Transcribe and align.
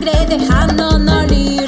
sangre 0.00 0.26
dejándonos 0.26 1.30
libres. 1.30 1.67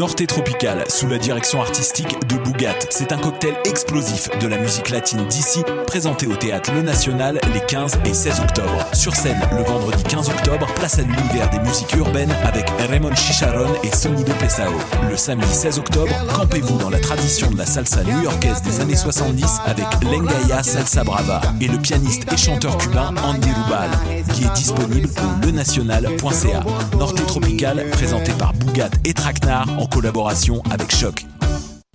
Norte 0.00 0.26
Tropical, 0.26 0.82
sous 0.88 1.08
la 1.08 1.18
direction 1.18 1.60
artistique 1.60 2.16
de 2.26 2.36
Bougat. 2.36 2.78
C'est 2.88 3.12
un 3.12 3.18
cocktail 3.18 3.52
explosif 3.66 4.30
de 4.40 4.46
la 4.46 4.56
musique 4.56 4.88
latine 4.88 5.26
d'ici, 5.26 5.62
présenté 5.86 6.26
au 6.26 6.34
théâtre 6.36 6.72
Le 6.74 6.80
National 6.80 7.38
les 7.52 7.60
15 7.60 7.98
et 8.06 8.14
16 8.14 8.40
octobre. 8.40 8.86
Sur 8.94 9.14
scène, 9.14 9.38
le 9.54 9.62
vendredi 9.62 10.02
15 10.04 10.30
octobre, 10.30 10.66
place 10.76 10.98
à 10.98 11.02
l'univers 11.02 11.50
des 11.50 11.58
musiques 11.58 11.92
urbaines 11.96 12.34
avec 12.44 12.70
Raymond 12.88 13.14
Chicharon 13.14 13.68
et 13.84 13.94
Sonido 13.94 14.32
Pesao. 14.40 14.72
Le 15.10 15.18
samedi 15.18 15.52
16 15.52 15.78
octobre, 15.80 16.14
campez-vous 16.34 16.78
dans 16.78 16.88
la 16.88 16.98
tradition 16.98 17.50
de 17.50 17.58
la 17.58 17.66
salsa 17.66 18.02
new-yorkaise 18.02 18.62
des 18.62 18.80
années 18.80 18.96
70 18.96 19.60
avec 19.66 19.84
Lengaya 20.02 20.62
Salsa 20.62 21.04
Brava 21.04 21.42
et 21.60 21.68
le 21.68 21.76
pianiste 21.76 22.22
et 22.32 22.38
chanteur 22.38 22.78
cubain 22.78 23.12
Andy 23.22 23.50
Rubal, 23.50 23.90
qui 24.32 24.44
est 24.44 24.54
disponible 24.54 25.10
au 25.18 25.44
lenational.ca. 25.44 26.64
Norte 26.98 27.26
Tropical, 27.26 27.84
présenté 27.92 28.32
par 28.32 28.54
Bougat 28.54 28.88
et 29.04 29.12
Traquenard 29.12 29.68
en 29.78 29.89
collaboration 29.90 30.62
avec 30.70 30.94
Choc. 30.94 31.26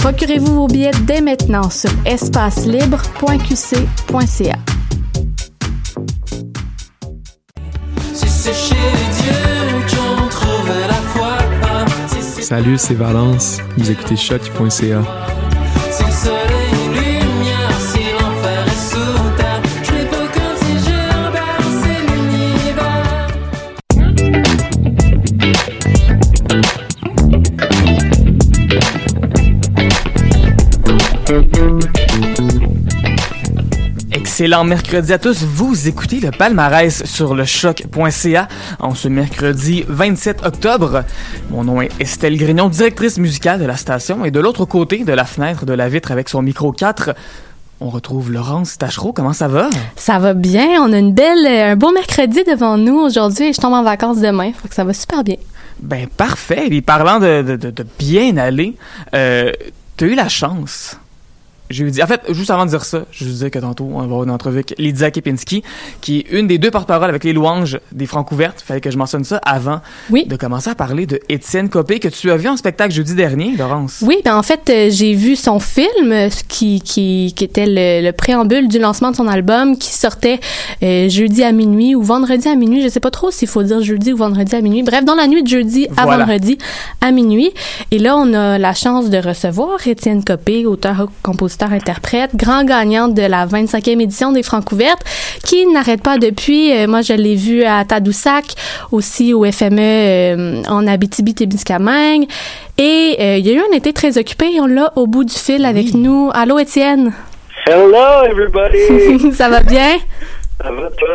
Procurez-vous 0.00 0.54
vos 0.54 0.66
billets 0.66 0.90
dès 1.02 1.20
maintenant 1.20 1.68
sur 1.68 1.90
espacelibre.qc.ca. 2.06 4.58
C'est 8.14 8.54
Salut, 12.42 12.78
c'est 12.78 12.94
Valence. 12.94 13.58
Vous 13.76 13.90
écoutez 13.90 14.16
choc.ca. 14.16 15.02
Excellent 34.40 34.64
mercredi 34.64 35.12
à 35.12 35.18
tous. 35.18 35.42
Vous 35.42 35.86
écoutez 35.86 36.18
le 36.18 36.30
palmarès 36.30 37.04
sur 37.04 37.34
le 37.34 37.44
choc.ca 37.44 38.48
en 38.78 38.94
ce 38.94 39.06
mercredi 39.08 39.84
27 39.86 40.46
octobre. 40.46 41.04
Mon 41.50 41.62
nom 41.64 41.82
est 41.82 41.90
Estelle 42.00 42.38
Grignon, 42.38 42.70
directrice 42.70 43.18
musicale 43.18 43.60
de 43.60 43.66
la 43.66 43.76
station. 43.76 44.24
Et 44.24 44.30
de 44.30 44.40
l'autre 44.40 44.64
côté 44.64 45.04
de 45.04 45.12
la 45.12 45.26
fenêtre 45.26 45.66
de 45.66 45.74
la 45.74 45.90
vitre 45.90 46.10
avec 46.10 46.30
son 46.30 46.40
micro 46.40 46.72
4, 46.72 47.10
on 47.82 47.90
retrouve 47.90 48.32
Laurence 48.32 48.78
Tachereau. 48.78 49.12
Comment 49.12 49.34
ça 49.34 49.46
va? 49.46 49.68
Ça 49.96 50.18
va 50.18 50.32
bien. 50.32 50.68
On 50.80 50.90
a 50.94 50.98
une 50.98 51.12
belle, 51.12 51.46
un 51.46 51.76
beau 51.76 51.92
mercredi 51.92 52.42
devant 52.44 52.78
nous 52.78 52.96
aujourd'hui 52.98 53.48
et 53.48 53.52
je 53.52 53.60
tombe 53.60 53.74
en 53.74 53.82
vacances 53.82 54.22
demain. 54.22 54.52
Fait 54.54 54.68
que 54.68 54.74
ça 54.74 54.84
va 54.84 54.94
super 54.94 55.22
bien. 55.22 55.36
Ben 55.82 56.06
parfait. 56.08 56.68
Et 56.70 56.80
parlant 56.80 57.20
de, 57.20 57.42
de, 57.42 57.56
de- 57.56 57.70
de 57.70 57.86
bien 57.98 58.38
aller, 58.38 58.74
euh, 59.14 59.52
t'as 59.98 60.06
eu 60.06 60.14
la 60.14 60.30
chance. 60.30 60.96
Jeudi. 61.70 62.02
En 62.02 62.06
fait, 62.08 62.20
juste 62.30 62.50
avant 62.50 62.64
de 62.64 62.70
dire 62.70 62.84
ça, 62.84 63.04
je 63.12 63.24
vous 63.24 63.30
disais 63.30 63.48
que 63.50 63.58
tantôt, 63.60 63.88
on 63.92 63.98
va 63.98 64.04
avoir 64.04 64.24
une 64.24 64.30
entrevue 64.30 64.56
avec 64.58 64.74
Lydia 64.76 65.10
Kepinski, 65.12 65.62
qui 66.00 66.18
est 66.18 66.26
une 66.32 66.48
des 66.48 66.58
deux 66.58 66.70
porte-paroles 66.72 67.08
avec 67.08 67.22
les 67.22 67.32
louanges 67.32 67.78
des 67.92 68.06
Francs 68.06 68.30
ouvertes. 68.32 68.60
Fallait 68.66 68.80
que 68.80 68.90
je 68.90 68.98
mentionne 68.98 69.22
ça 69.22 69.36
avant 69.46 69.80
Oui. 70.10 70.26
de 70.26 70.34
commencer 70.34 70.68
à 70.68 70.74
parler 70.74 71.06
de 71.06 71.20
Étienne 71.28 71.68
Copé, 71.68 72.00
que 72.00 72.08
tu 72.08 72.30
as 72.32 72.36
vu 72.36 72.48
en 72.48 72.56
spectacle 72.56 72.92
jeudi 72.92 73.14
dernier, 73.14 73.56
Laurence. 73.56 74.02
Oui, 74.04 74.16
ben 74.24 74.36
en 74.36 74.42
fait, 74.42 74.68
euh, 74.68 74.88
j'ai 74.90 75.14
vu 75.14 75.36
son 75.36 75.60
film 75.60 76.10
euh, 76.10 76.28
qui, 76.48 76.80
qui, 76.80 77.32
qui 77.36 77.44
était 77.44 77.66
le, 77.66 78.04
le 78.04 78.12
préambule 78.12 78.66
du 78.66 78.80
lancement 78.80 79.12
de 79.12 79.16
son 79.16 79.28
album 79.28 79.76
qui 79.78 79.92
sortait 79.94 80.40
euh, 80.82 81.08
jeudi 81.08 81.44
à 81.44 81.52
minuit 81.52 81.94
ou 81.94 82.02
vendredi 82.02 82.48
à 82.48 82.56
minuit. 82.56 82.82
Je 82.82 82.88
sais 82.88 82.98
pas 83.00 83.12
trop 83.12 83.30
s'il 83.30 83.46
faut 83.46 83.62
dire 83.62 83.80
jeudi 83.80 84.12
ou 84.12 84.16
vendredi 84.16 84.56
à 84.56 84.60
minuit. 84.60 84.82
Bref, 84.82 85.04
dans 85.04 85.14
la 85.14 85.28
nuit 85.28 85.44
de 85.44 85.48
jeudi 85.48 85.86
à 85.96 86.02
Voilà. 86.04 86.24
vendredi 86.24 86.58
à 87.00 87.12
minuit. 87.12 87.52
Et 87.92 87.98
là, 87.98 88.16
on 88.16 88.34
a 88.34 88.58
la 88.58 88.74
chance 88.74 89.08
de 89.08 89.18
recevoir 89.18 89.86
Étienne 89.86 90.24
Copé, 90.24 90.66
auteur, 90.66 91.06
compositeur, 91.22 91.59
interprète, 91.68 92.34
grand 92.34 92.64
gagnant 92.64 93.08
de 93.08 93.22
la 93.22 93.46
25e 93.46 94.00
édition 94.00 94.32
des 94.32 94.42
Francs 94.42 94.70
ouvertes, 94.72 95.02
qui 95.44 95.66
n'arrête 95.66 96.02
pas 96.02 96.18
depuis. 96.18 96.72
euh, 96.72 96.86
moi, 96.86 97.02
je 97.02 97.12
l'ai 97.12 97.34
vu 97.34 97.64
à 97.64 97.84
Tadoussac, 97.84 98.54
aussi 98.92 99.34
au 99.34 99.44
FME 99.50 99.78
euh, 99.80 100.62
en 100.68 100.86
Abitibi-Témiscamingue. 100.86 102.26
Et 102.78 103.16
euh, 103.20 103.36
il 103.36 103.46
y 103.46 103.50
a 103.50 103.54
eu 103.54 103.60
un 103.60 103.76
été 103.76 103.92
très 103.92 104.18
occupé 104.18 104.54
et 104.54 104.60
on 104.60 104.66
l'a 104.66 104.92
au 104.96 105.06
bout 105.06 105.24
du 105.24 105.34
fil 105.34 105.64
avec 105.64 105.94
nous. 105.94 106.30
Allô, 106.32 106.58
Étienne? 106.58 107.12
Hello 107.66 108.24
everybody! 108.24 109.32
Ça 109.34 109.48
va 109.48 109.60
bien? 109.60 109.96
Ça 110.62 110.70
va 110.70 110.90
toi? 110.90 111.08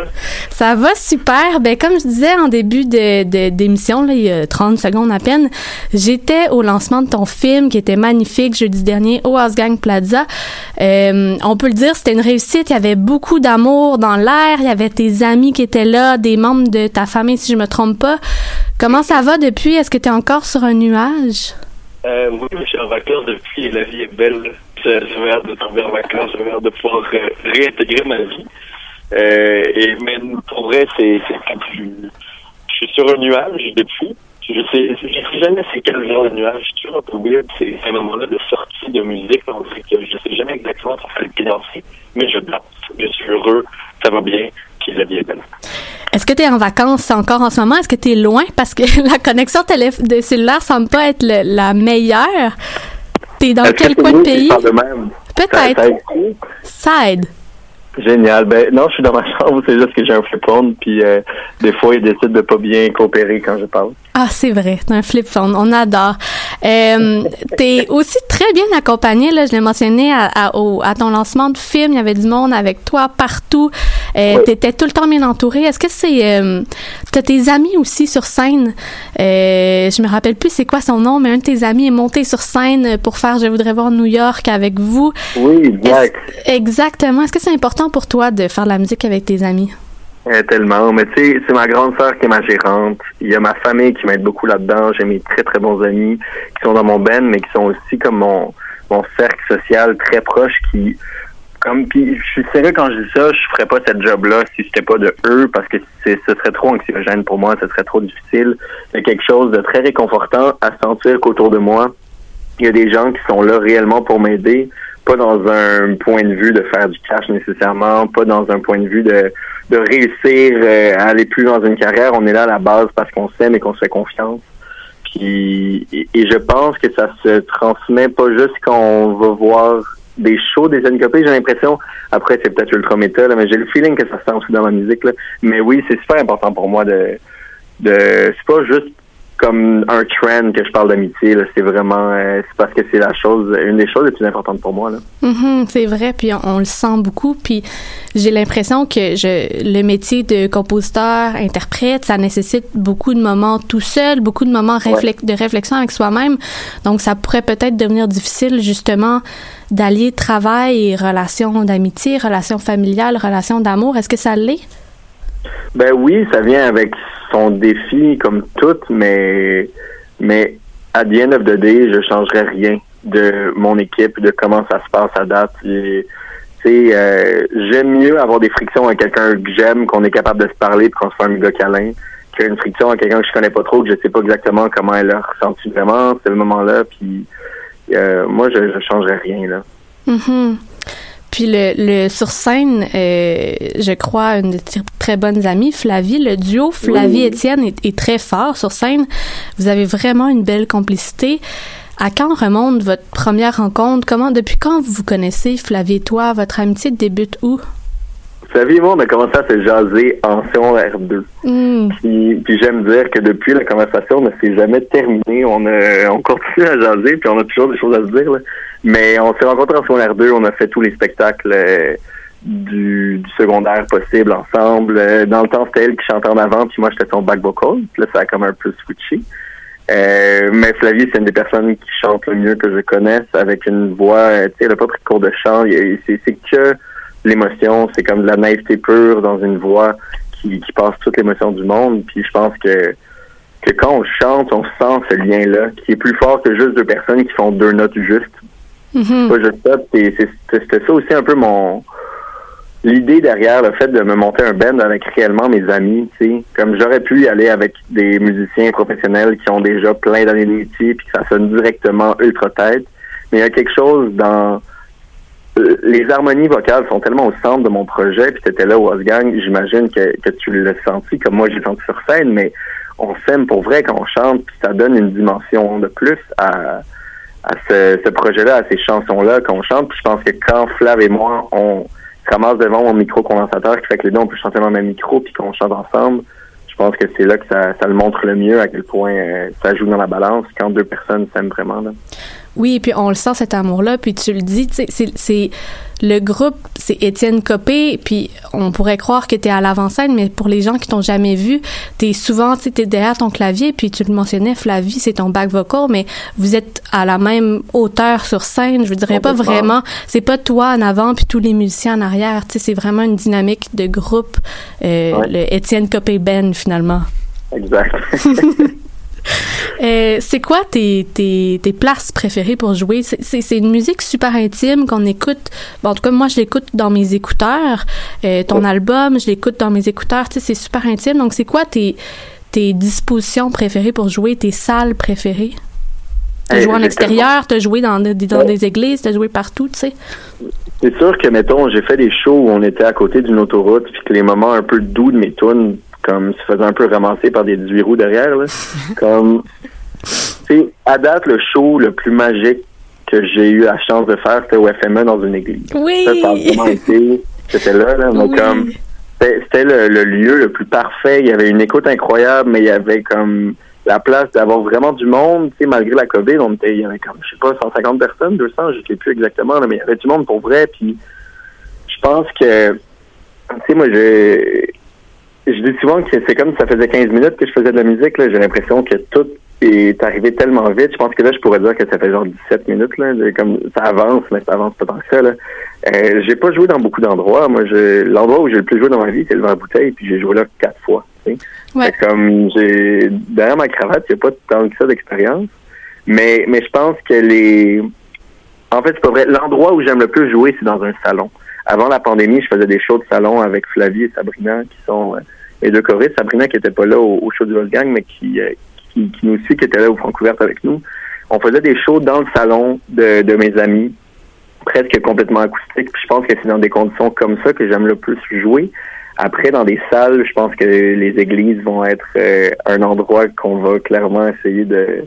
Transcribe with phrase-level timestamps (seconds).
[0.50, 1.60] Ça va super.
[1.60, 5.12] Ben, comme je disais en début de, de- d'émission, là, il y a 30 secondes
[5.12, 5.50] à peine,
[5.94, 10.26] j'étais au lancement de ton film qui était magnifique jeudi dernier au Gang Plaza.
[10.80, 12.70] Euh, on peut le dire, c'était une réussite.
[12.70, 14.56] Il y avait beaucoup d'amour dans l'air.
[14.58, 17.56] Il y avait tes amis qui étaient là, des membres de ta famille, si je
[17.56, 18.18] me trompe pas.
[18.78, 19.74] Comment ça va depuis?
[19.74, 21.54] Est-ce que tu es encore sur un nuage?
[22.04, 24.52] Euh, oui, je suis en vacances depuis et la vie est belle.
[24.84, 28.46] J'ai hâte de tomber en vacances, j'ai hâte de pouvoir euh, réintégrer ma vie.
[29.12, 30.16] Euh, et mais
[30.48, 31.20] pour vrai, c'est
[31.70, 31.92] plus.
[32.68, 34.16] Je suis sur un nuage depuis.
[34.48, 36.60] Je sais, je sais jamais c'est quel genre de nuage.
[36.60, 37.46] Je suis toujours un peu weird.
[37.58, 39.42] C'est un moment-là de sortie de musique.
[39.48, 41.82] On dirait que je sais jamais exactement pour faire le pied danser,
[42.14, 42.60] mais je danse.
[42.98, 43.64] Je suis heureux,
[44.04, 44.48] ça va bien,
[44.80, 45.40] puis la vie est belle.
[46.12, 47.76] Est-ce que tu es en vacances encore en ce moment?
[47.76, 48.44] Est-ce que tu es loin?
[48.56, 52.52] Parce que la connexion de cellulaire semble pas être le- la meilleure.
[53.40, 54.48] T'es dans Est-ce que quel coin de pays?
[55.34, 55.82] Peut-être.
[56.62, 57.26] ça aide.
[57.98, 58.44] Génial.
[58.44, 61.02] Ben non, je suis dans ma chambre, c'est juste que j'ai un flip phone, puis
[61.02, 61.20] euh,
[61.60, 63.92] des fois, il décide de pas bien coopérer quand je parle.
[64.18, 66.14] Ah, c'est vrai, c'est un flip phone, on adore.
[66.64, 67.22] Euh,
[67.58, 71.50] T'es aussi très bien accompagné, là, je l'ai mentionné à, à, au- à ton lancement
[71.50, 73.70] de film, il y avait du monde avec toi partout.
[74.16, 74.38] Euh.
[74.44, 75.64] T'étais tout le temps bien entouré.
[75.64, 76.24] Est-ce que c'est...
[76.40, 76.62] Euh,
[77.12, 78.72] T'as tes amis aussi sur scène?
[79.20, 81.90] Euh, je me rappelle plus c'est quoi son nom, mais un de tes amis est
[81.90, 85.12] monté sur scène pour faire Je voudrais voir New York avec vous.
[85.36, 86.16] Oui, exact.
[86.46, 87.20] Exactement.
[87.22, 89.70] Est-ce que c'est important pour toi de faire de la musique avec tes amis?
[90.28, 90.92] Euh, tellement.
[90.92, 92.98] Mais tu sais, c'est ma grande sœur qui est ma gérante.
[93.20, 94.92] Il y a ma famille qui m'aide beaucoup là-dedans.
[94.98, 97.98] J'ai mes très très bons amis qui sont dans mon band, mais qui sont aussi
[97.98, 98.52] comme mon
[98.90, 100.96] mon cercle social très proche qui
[101.60, 104.44] comme puis je suis sérieux quand je dis ça, je ferais pas cette job là
[104.54, 107.68] si j'étais pas de eux parce que c'est ce serait trop anxiogène pour moi, ce
[107.68, 108.56] serait trop difficile.
[108.92, 111.94] Il y a quelque chose de très réconfortant à sentir qu'autour de moi,
[112.58, 114.68] il y a des gens qui sont là réellement pour m'aider,
[115.06, 118.78] pas dans un point de vue de faire du cash nécessairement, pas dans un point
[118.78, 119.32] de vue de
[119.70, 122.12] de réussir euh, à aller plus dans une carrière.
[122.14, 124.40] On est là à la base parce qu'on s'aime et qu'on se fait confiance.
[125.04, 129.82] Puis, et, je pense que ça se transmet pas juste quand on va voir
[130.18, 131.78] des shows des Anicopées, j'ai l'impression,
[132.10, 134.52] après c'est peut-être ultra méta, là, mais j'ai le feeling que ça se sent aussi
[134.52, 135.02] dans ma musique.
[135.42, 137.18] Mais oui, c'est super important pour moi de
[137.80, 138.88] de c'est pas juste
[139.38, 143.12] comme un trend que je parle d'amitié, c'est vraiment euh, c'est parce que c'est la
[143.12, 144.90] chose une des choses les plus importantes pour moi.
[144.90, 144.98] Là.
[145.22, 147.34] Mhm, c'est vrai, puis on, on le sent beaucoup.
[147.34, 147.62] Puis
[148.14, 153.80] j'ai l'impression que je, le métier de compositeur, interprète, ça nécessite beaucoup de moments tout
[153.80, 156.36] seul, beaucoup de moments réflex- de réflexion avec soi-même.
[156.84, 159.20] Donc ça pourrait peut-être devenir difficile justement
[159.70, 163.96] d'allier travail et relations d'amitié, relations familiales, relations d'amour.
[163.96, 164.60] Est-ce que ça l'est?
[165.74, 166.92] Ben oui, ça vient avec
[167.30, 169.68] son défi comme tout, mais
[170.20, 170.56] mais
[170.94, 174.80] à the end of the day, je changerais rien de mon équipe, de comment ça
[174.84, 175.52] se passe à date.
[176.66, 180.54] Euh, j'aime mieux avoir des frictions avec quelqu'un que j'aime, qu'on est capable de se
[180.58, 181.92] parler, qu'on se fait un méga câlin,
[182.36, 184.94] qu'une friction avec quelqu'un que je connais pas trop, que je sais pas exactement comment
[184.94, 186.84] elle a ressenti vraiment ce moment-là.
[186.84, 187.24] Puis
[187.92, 189.62] euh, moi, je, je changerais rien là.
[190.06, 190.56] Mhm.
[191.36, 194.58] Puis le, le sur scène, euh, je crois une de
[194.98, 199.06] très bonnes amies, Flavie, le duo Flavie-Étienne est, est très fort sur scène.
[199.58, 201.42] Vous avez vraiment une belle complicité.
[201.98, 204.06] À quand remonte votre première rencontre?
[204.06, 205.96] Comment, depuis quand vous vous connaissez, Flavie?
[205.96, 206.32] Et toi?
[206.32, 207.60] Votre amitié débute où?
[208.56, 211.24] Vous savez, moi, on a commencé à se jaser en secondaire 2.
[211.44, 211.88] Hmm.
[212.00, 215.44] Puis, puis j'aime dire que depuis la conversation ne s'est jamais terminée.
[215.44, 218.32] On a, on continue à jaser, puis on a toujours des choses à se dire.
[218.32, 218.38] là.
[218.82, 221.96] Mais on s'est rencontrés en secondaire 2, on a fait tous les spectacles euh,
[222.40, 224.96] du, du secondaire possible ensemble.
[224.96, 227.40] Euh, dans le temps, c'était elle qui chantait en avant, puis moi j'étais son back
[227.40, 227.80] vocal.
[227.92, 229.20] Puis là, ça a comme un peu switché.
[229.90, 233.66] Euh, mais Flavie, c'est une des personnes qui chante le mieux que je connaisse, avec
[233.66, 235.64] une voix, euh, tu sais, elle a pas pris de cours de chant.
[236.06, 236.74] C'est que
[237.28, 239.94] l'émotion, c'est comme de la naïveté pure dans une voix
[240.32, 242.04] qui, qui passe toute l'émotion du monde.
[242.06, 242.94] Puis je pense que
[243.62, 246.84] que quand on chante, on sent ce lien-là, qui est plus fort que juste deux
[246.84, 248.30] personnes qui font deux notes justes.
[249.28, 249.76] Pas juste ça.
[249.92, 251.82] puis c'est- c'est- C'était ça aussi un peu mon
[252.84, 256.44] l'idée derrière le fait de me monter un band avec réellement mes amis, tu sais.
[256.56, 260.52] Comme j'aurais pu y aller avec des musiciens professionnels qui ont déjà plein d'années de
[260.52, 262.84] métier puis que ça sonne directement ultra tête.
[263.32, 264.62] Mais il y a quelque chose dans
[265.56, 269.34] les harmonies vocales sont tellement au centre de mon projet, puis t'étais là au Wolfgang,
[269.40, 272.52] j'imagine que, tu l'as senti comme moi j'ai senti sur scène, mais
[272.98, 276.80] on s'aime pour vrai quand on chante, puis ça donne une dimension de plus à,
[277.68, 279.88] ce, projet-là, à ces chansons-là qu'on chante.
[279.88, 281.86] Puis je pense que quand Flav et moi, on
[282.30, 284.88] ramasse devant mon micro-condensateur, qui fait que les deux, on peut chanter dans le même
[284.88, 286.22] micro, puis qu'on chante ensemble,
[286.68, 289.12] je pense que c'est là que ça, ça le montre le mieux, à quel point
[289.12, 291.80] euh, ça joue dans la balance quand deux personnes s'aiment vraiment.
[291.80, 291.92] Là.
[292.56, 295.50] Oui, puis on le sent cet amour-là, puis tu le dis, tu c'est,
[296.02, 300.48] le groupe, c'est Étienne Copé, puis on pourrait croire que t'es à l'avant-scène, mais pour
[300.48, 301.62] les gens qui t'ont jamais vu,
[301.96, 305.86] t'es souvent, tu derrière ton clavier, puis tu le mentionnais, Flavie, c'est ton back vocal,
[305.88, 306.04] mais
[306.36, 310.74] vous êtes à la même hauteur sur scène, je dirais pas vraiment, c'est pas toi
[310.76, 314.36] en avant puis tous les musiciens en arrière, tu c'est vraiment une dynamique de groupe,
[314.84, 315.28] euh, Ouais.
[315.28, 317.02] le Étienne Copé Ben finalement.
[317.54, 317.94] Exact.
[319.82, 323.02] Euh, c'est quoi tes, tes, tes places préférées pour jouer?
[323.02, 325.50] C'est- une musique super intime qu'on écoute.
[325.82, 327.84] Bon, en tout cas, moi, je l'écoute dans mes écouteurs.
[328.24, 330.28] Euh, ton album, je l'écoute dans mes écouteurs.
[330.28, 331.18] Tu sais, c'est super intime.
[331.18, 331.96] Donc, c'est quoi tes,
[332.50, 335.52] tes dispositions préférées pour jouer, tes salles préférées?
[336.48, 339.92] T'as joué en extérieur, t'as joué dans, des églises, t'as joué partout, tu sais?
[340.80, 343.84] C'est sûr que, mettons, j'ai fait des shows où on était à côté d'une autoroute,
[343.90, 346.86] puis que les moments un peu doux de mes tunes, comme se faisaient un peu
[346.86, 348.44] ramasser par des 18 roues derrière, là.
[348.98, 349.42] comme,
[350.02, 350.08] tu
[350.46, 352.60] sais, à date, le show le plus magique
[353.06, 355.68] que j'ai eu la chance de faire, c'était au FME dans une église.
[355.74, 356.04] Oui.
[356.04, 358.10] Ça, ça a vraiment été, c'était là, là.
[358.10, 358.38] Donc, Oui.
[358.38, 358.70] comme,
[359.20, 361.20] c'était le, le lieu le plus parfait.
[361.20, 363.54] Il y avait une écoute incroyable, mais il y avait comme
[363.86, 365.50] la place d'avoir vraiment du monde.
[365.52, 367.98] Tu sais, malgré la COVID, on était, il y avait comme, je sais pas, 150
[367.98, 370.66] personnes, 200, je sais plus exactement, là, mais il y avait du monde pour vrai.
[370.66, 370.96] Puis,
[371.88, 372.78] je pense que, tu
[373.68, 374.66] sais, moi, je,
[375.46, 377.76] je dis souvent que c'est comme si ça faisait 15 minutes que je faisais de
[377.76, 378.14] la musique.
[378.18, 379.28] J'ai l'impression que tout
[379.60, 380.92] est arrivé tellement vite.
[380.92, 382.96] Je pense que là, je pourrais dire que ça fait genre 17 minutes.
[382.98, 383.14] Là.
[383.14, 385.22] J'ai Comme ça avance, mais ça avance pas tant que ça.
[385.22, 385.32] Là.
[385.94, 387.48] Euh, j'ai pas joué dans beaucoup d'endroits.
[387.48, 389.92] Moi, je, l'endroit où j'ai le plus joué dans ma vie, c'est le verre bouteille,
[389.92, 391.06] puis j'ai joué là quatre fois.
[391.26, 391.92] Ouais.
[392.00, 395.48] Comme j'ai derrière ma cravate, a pas tant que ça d'expérience.
[396.06, 397.82] Mais mais je pense que les
[398.70, 399.26] en fait, c'est pas vrai.
[399.26, 401.30] L'endroit où j'aime le plus jouer, c'est dans un salon.
[401.66, 405.16] Avant la pandémie, je faisais des shows de salon avec Flavie et Sabrina, qui sont
[405.16, 405.20] euh,
[405.62, 406.14] les deux choristes.
[406.18, 408.50] Sabrina qui était pas là au, show du Wolfgang, mais qui, euh,
[408.92, 410.82] qui, qui nous suit, qui était là au Francouverte avec nous.
[411.30, 413.94] On faisait des shows dans le salon de, de mes amis,
[414.64, 415.92] presque complètement acoustiques.
[415.92, 418.70] Puis je pense que c'est dans des conditions comme ça que j'aime le plus jouer.
[419.16, 423.56] Après, dans des salles, je pense que les églises vont être euh, un endroit qu'on
[423.56, 425.04] va clairement essayer de,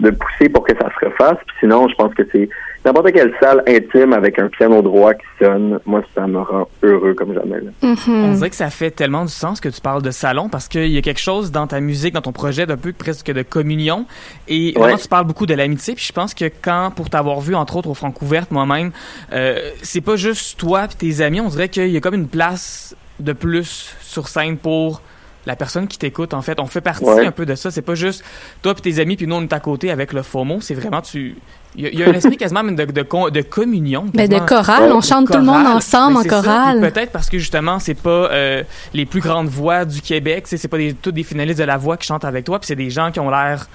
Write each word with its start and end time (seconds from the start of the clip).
de 0.00 0.10
pousser 0.10 0.48
pour 0.48 0.64
que 0.64 0.74
ça 0.76 0.90
se 0.90 1.06
refasse. 1.06 1.38
Puis 1.46 1.56
sinon, 1.60 1.88
je 1.88 1.94
pense 1.94 2.12
que 2.14 2.22
c'est 2.32 2.48
n'importe 2.84 3.12
quelle 3.12 3.32
salle 3.40 3.62
intime 3.66 4.12
avec 4.12 4.38
un 4.38 4.48
piano 4.48 4.82
droit 4.82 5.14
qui 5.14 5.24
sonne. 5.40 5.78
Moi, 5.86 6.02
ça 6.14 6.26
me 6.26 6.38
rend 6.40 6.68
heureux 6.82 7.14
comme 7.14 7.32
jamais. 7.34 7.60
là. 7.60 7.70
Mhm. 7.82 7.96
On 8.24 8.32
dirait 8.34 8.50
que 8.50 8.56
ça 8.56 8.70
fait 8.70 8.90
tellement 8.90 9.24
du 9.24 9.32
sens 9.32 9.60
que 9.60 9.68
tu 9.68 9.80
parles 9.80 10.02
de 10.02 10.10
salon 10.10 10.48
parce 10.48 10.68
qu'il 10.68 10.88
y 10.90 10.98
a 10.98 11.02
quelque 11.02 11.20
chose 11.20 11.50
dans 11.52 11.66
ta 11.66 11.80
musique, 11.80 12.14
dans 12.14 12.20
ton 12.22 12.32
projet 12.32 12.66
d'un 12.66 12.76
peu 12.76 12.92
presque 12.92 13.30
de 13.32 13.42
communion. 13.42 14.06
Et 14.48 14.72
vraiment, 14.72 14.94
Ouais. 14.94 15.00
tu 15.00 15.08
parles 15.08 15.26
beaucoup 15.26 15.46
de 15.46 15.54
l'amitié. 15.54 15.94
Puis 15.94 16.04
je 16.06 16.12
pense 16.12 16.34
que 16.34 16.44
quand, 16.62 16.90
pour 16.94 17.10
t'avoir 17.10 17.40
vu, 17.40 17.54
entre 17.54 17.76
autres, 17.76 17.88
au 17.90 17.94
Francouverte, 17.94 18.50
moi-même, 18.50 18.90
euh, 19.32 19.70
c'est 19.82 20.00
pas 20.00 20.16
juste 20.16 20.58
toi 20.58 20.84
et 20.84 20.88
tes 20.96 21.20
amis. 21.22 21.40
On 21.40 21.48
dirait 21.48 21.68
qu'il 21.68 21.88
y 21.90 21.96
a 21.96 22.00
comme 22.00 22.14
une 22.14 22.28
place 22.28 22.96
de 23.20 23.32
plus 23.32 23.94
sur 24.00 24.28
scène 24.28 24.56
pour 24.58 25.00
la 25.46 25.56
personne 25.56 25.86
qui 25.88 25.98
t'écoute. 25.98 26.32
En 26.34 26.42
fait, 26.42 26.58
on 26.60 26.66
fait 26.66 26.80
partie 26.80 27.04
Ouais. 27.04 27.26
un 27.26 27.30
peu 27.32 27.44
de 27.46 27.54
ça. 27.54 27.70
C'est 27.70 27.82
pas 27.82 27.94
juste 27.94 28.24
toi 28.62 28.72
et 28.76 28.80
tes 28.80 28.98
amis, 29.00 29.16
puis 29.16 29.26
nous, 29.26 29.36
on 29.36 29.42
est 29.42 29.52
à 29.52 29.60
côté 29.60 29.90
avec 29.90 30.12
le 30.12 30.22
FOMO. 30.22 30.60
C'est 30.60 30.74
vraiment, 30.74 31.02
tu. 31.02 31.36
Il 31.76 31.82
y, 31.82 31.86
a- 31.86 31.90
il 31.90 31.98
y 31.98 32.02
a 32.04 32.08
un 32.08 32.12
esprit 32.14 32.36
quasiment 32.36 32.62
même 32.62 32.76
de, 32.76 32.84
de, 32.84 33.42
communion. 33.42 34.06
Ben, 34.14 34.28
de 34.28 34.38
chorale, 34.38 34.92
on 34.92 35.00
chante 35.00 35.26
tout 35.30 35.38
le 35.38 35.44
monde 35.44 35.66
ensemble 35.66 36.18
en 36.18 36.22
chorale. 36.22 36.80
Puis 36.80 36.90
Peut-être 36.92 37.10
parce 37.12 37.28
que 37.28 37.38
justement, 37.38 37.78
c'est 37.80 37.94
pas 37.94 38.10
euh, 38.30 38.62
les 38.92 39.06
plus 39.06 39.20
grandes 39.20 39.48
voix 39.48 39.84
du 39.84 40.00
Québec. 40.00 40.44
C'est 40.46 40.68
pas 40.68 40.78
des, 40.78 40.94
toutes 40.94 41.14
des 41.16 41.24
finalistes 41.24 41.58
de 41.58 41.64
la 41.64 41.76
voix 41.76 41.96
qui 41.96 42.06
chantent 42.06 42.24
avec 42.24 42.44
toi. 42.44 42.58
Puis 42.60 42.68
c'est 42.68 42.76
des 42.76 42.90
gens 42.90 43.10
qui 43.10 43.18
ont 43.20 43.28
l'air 43.30 43.66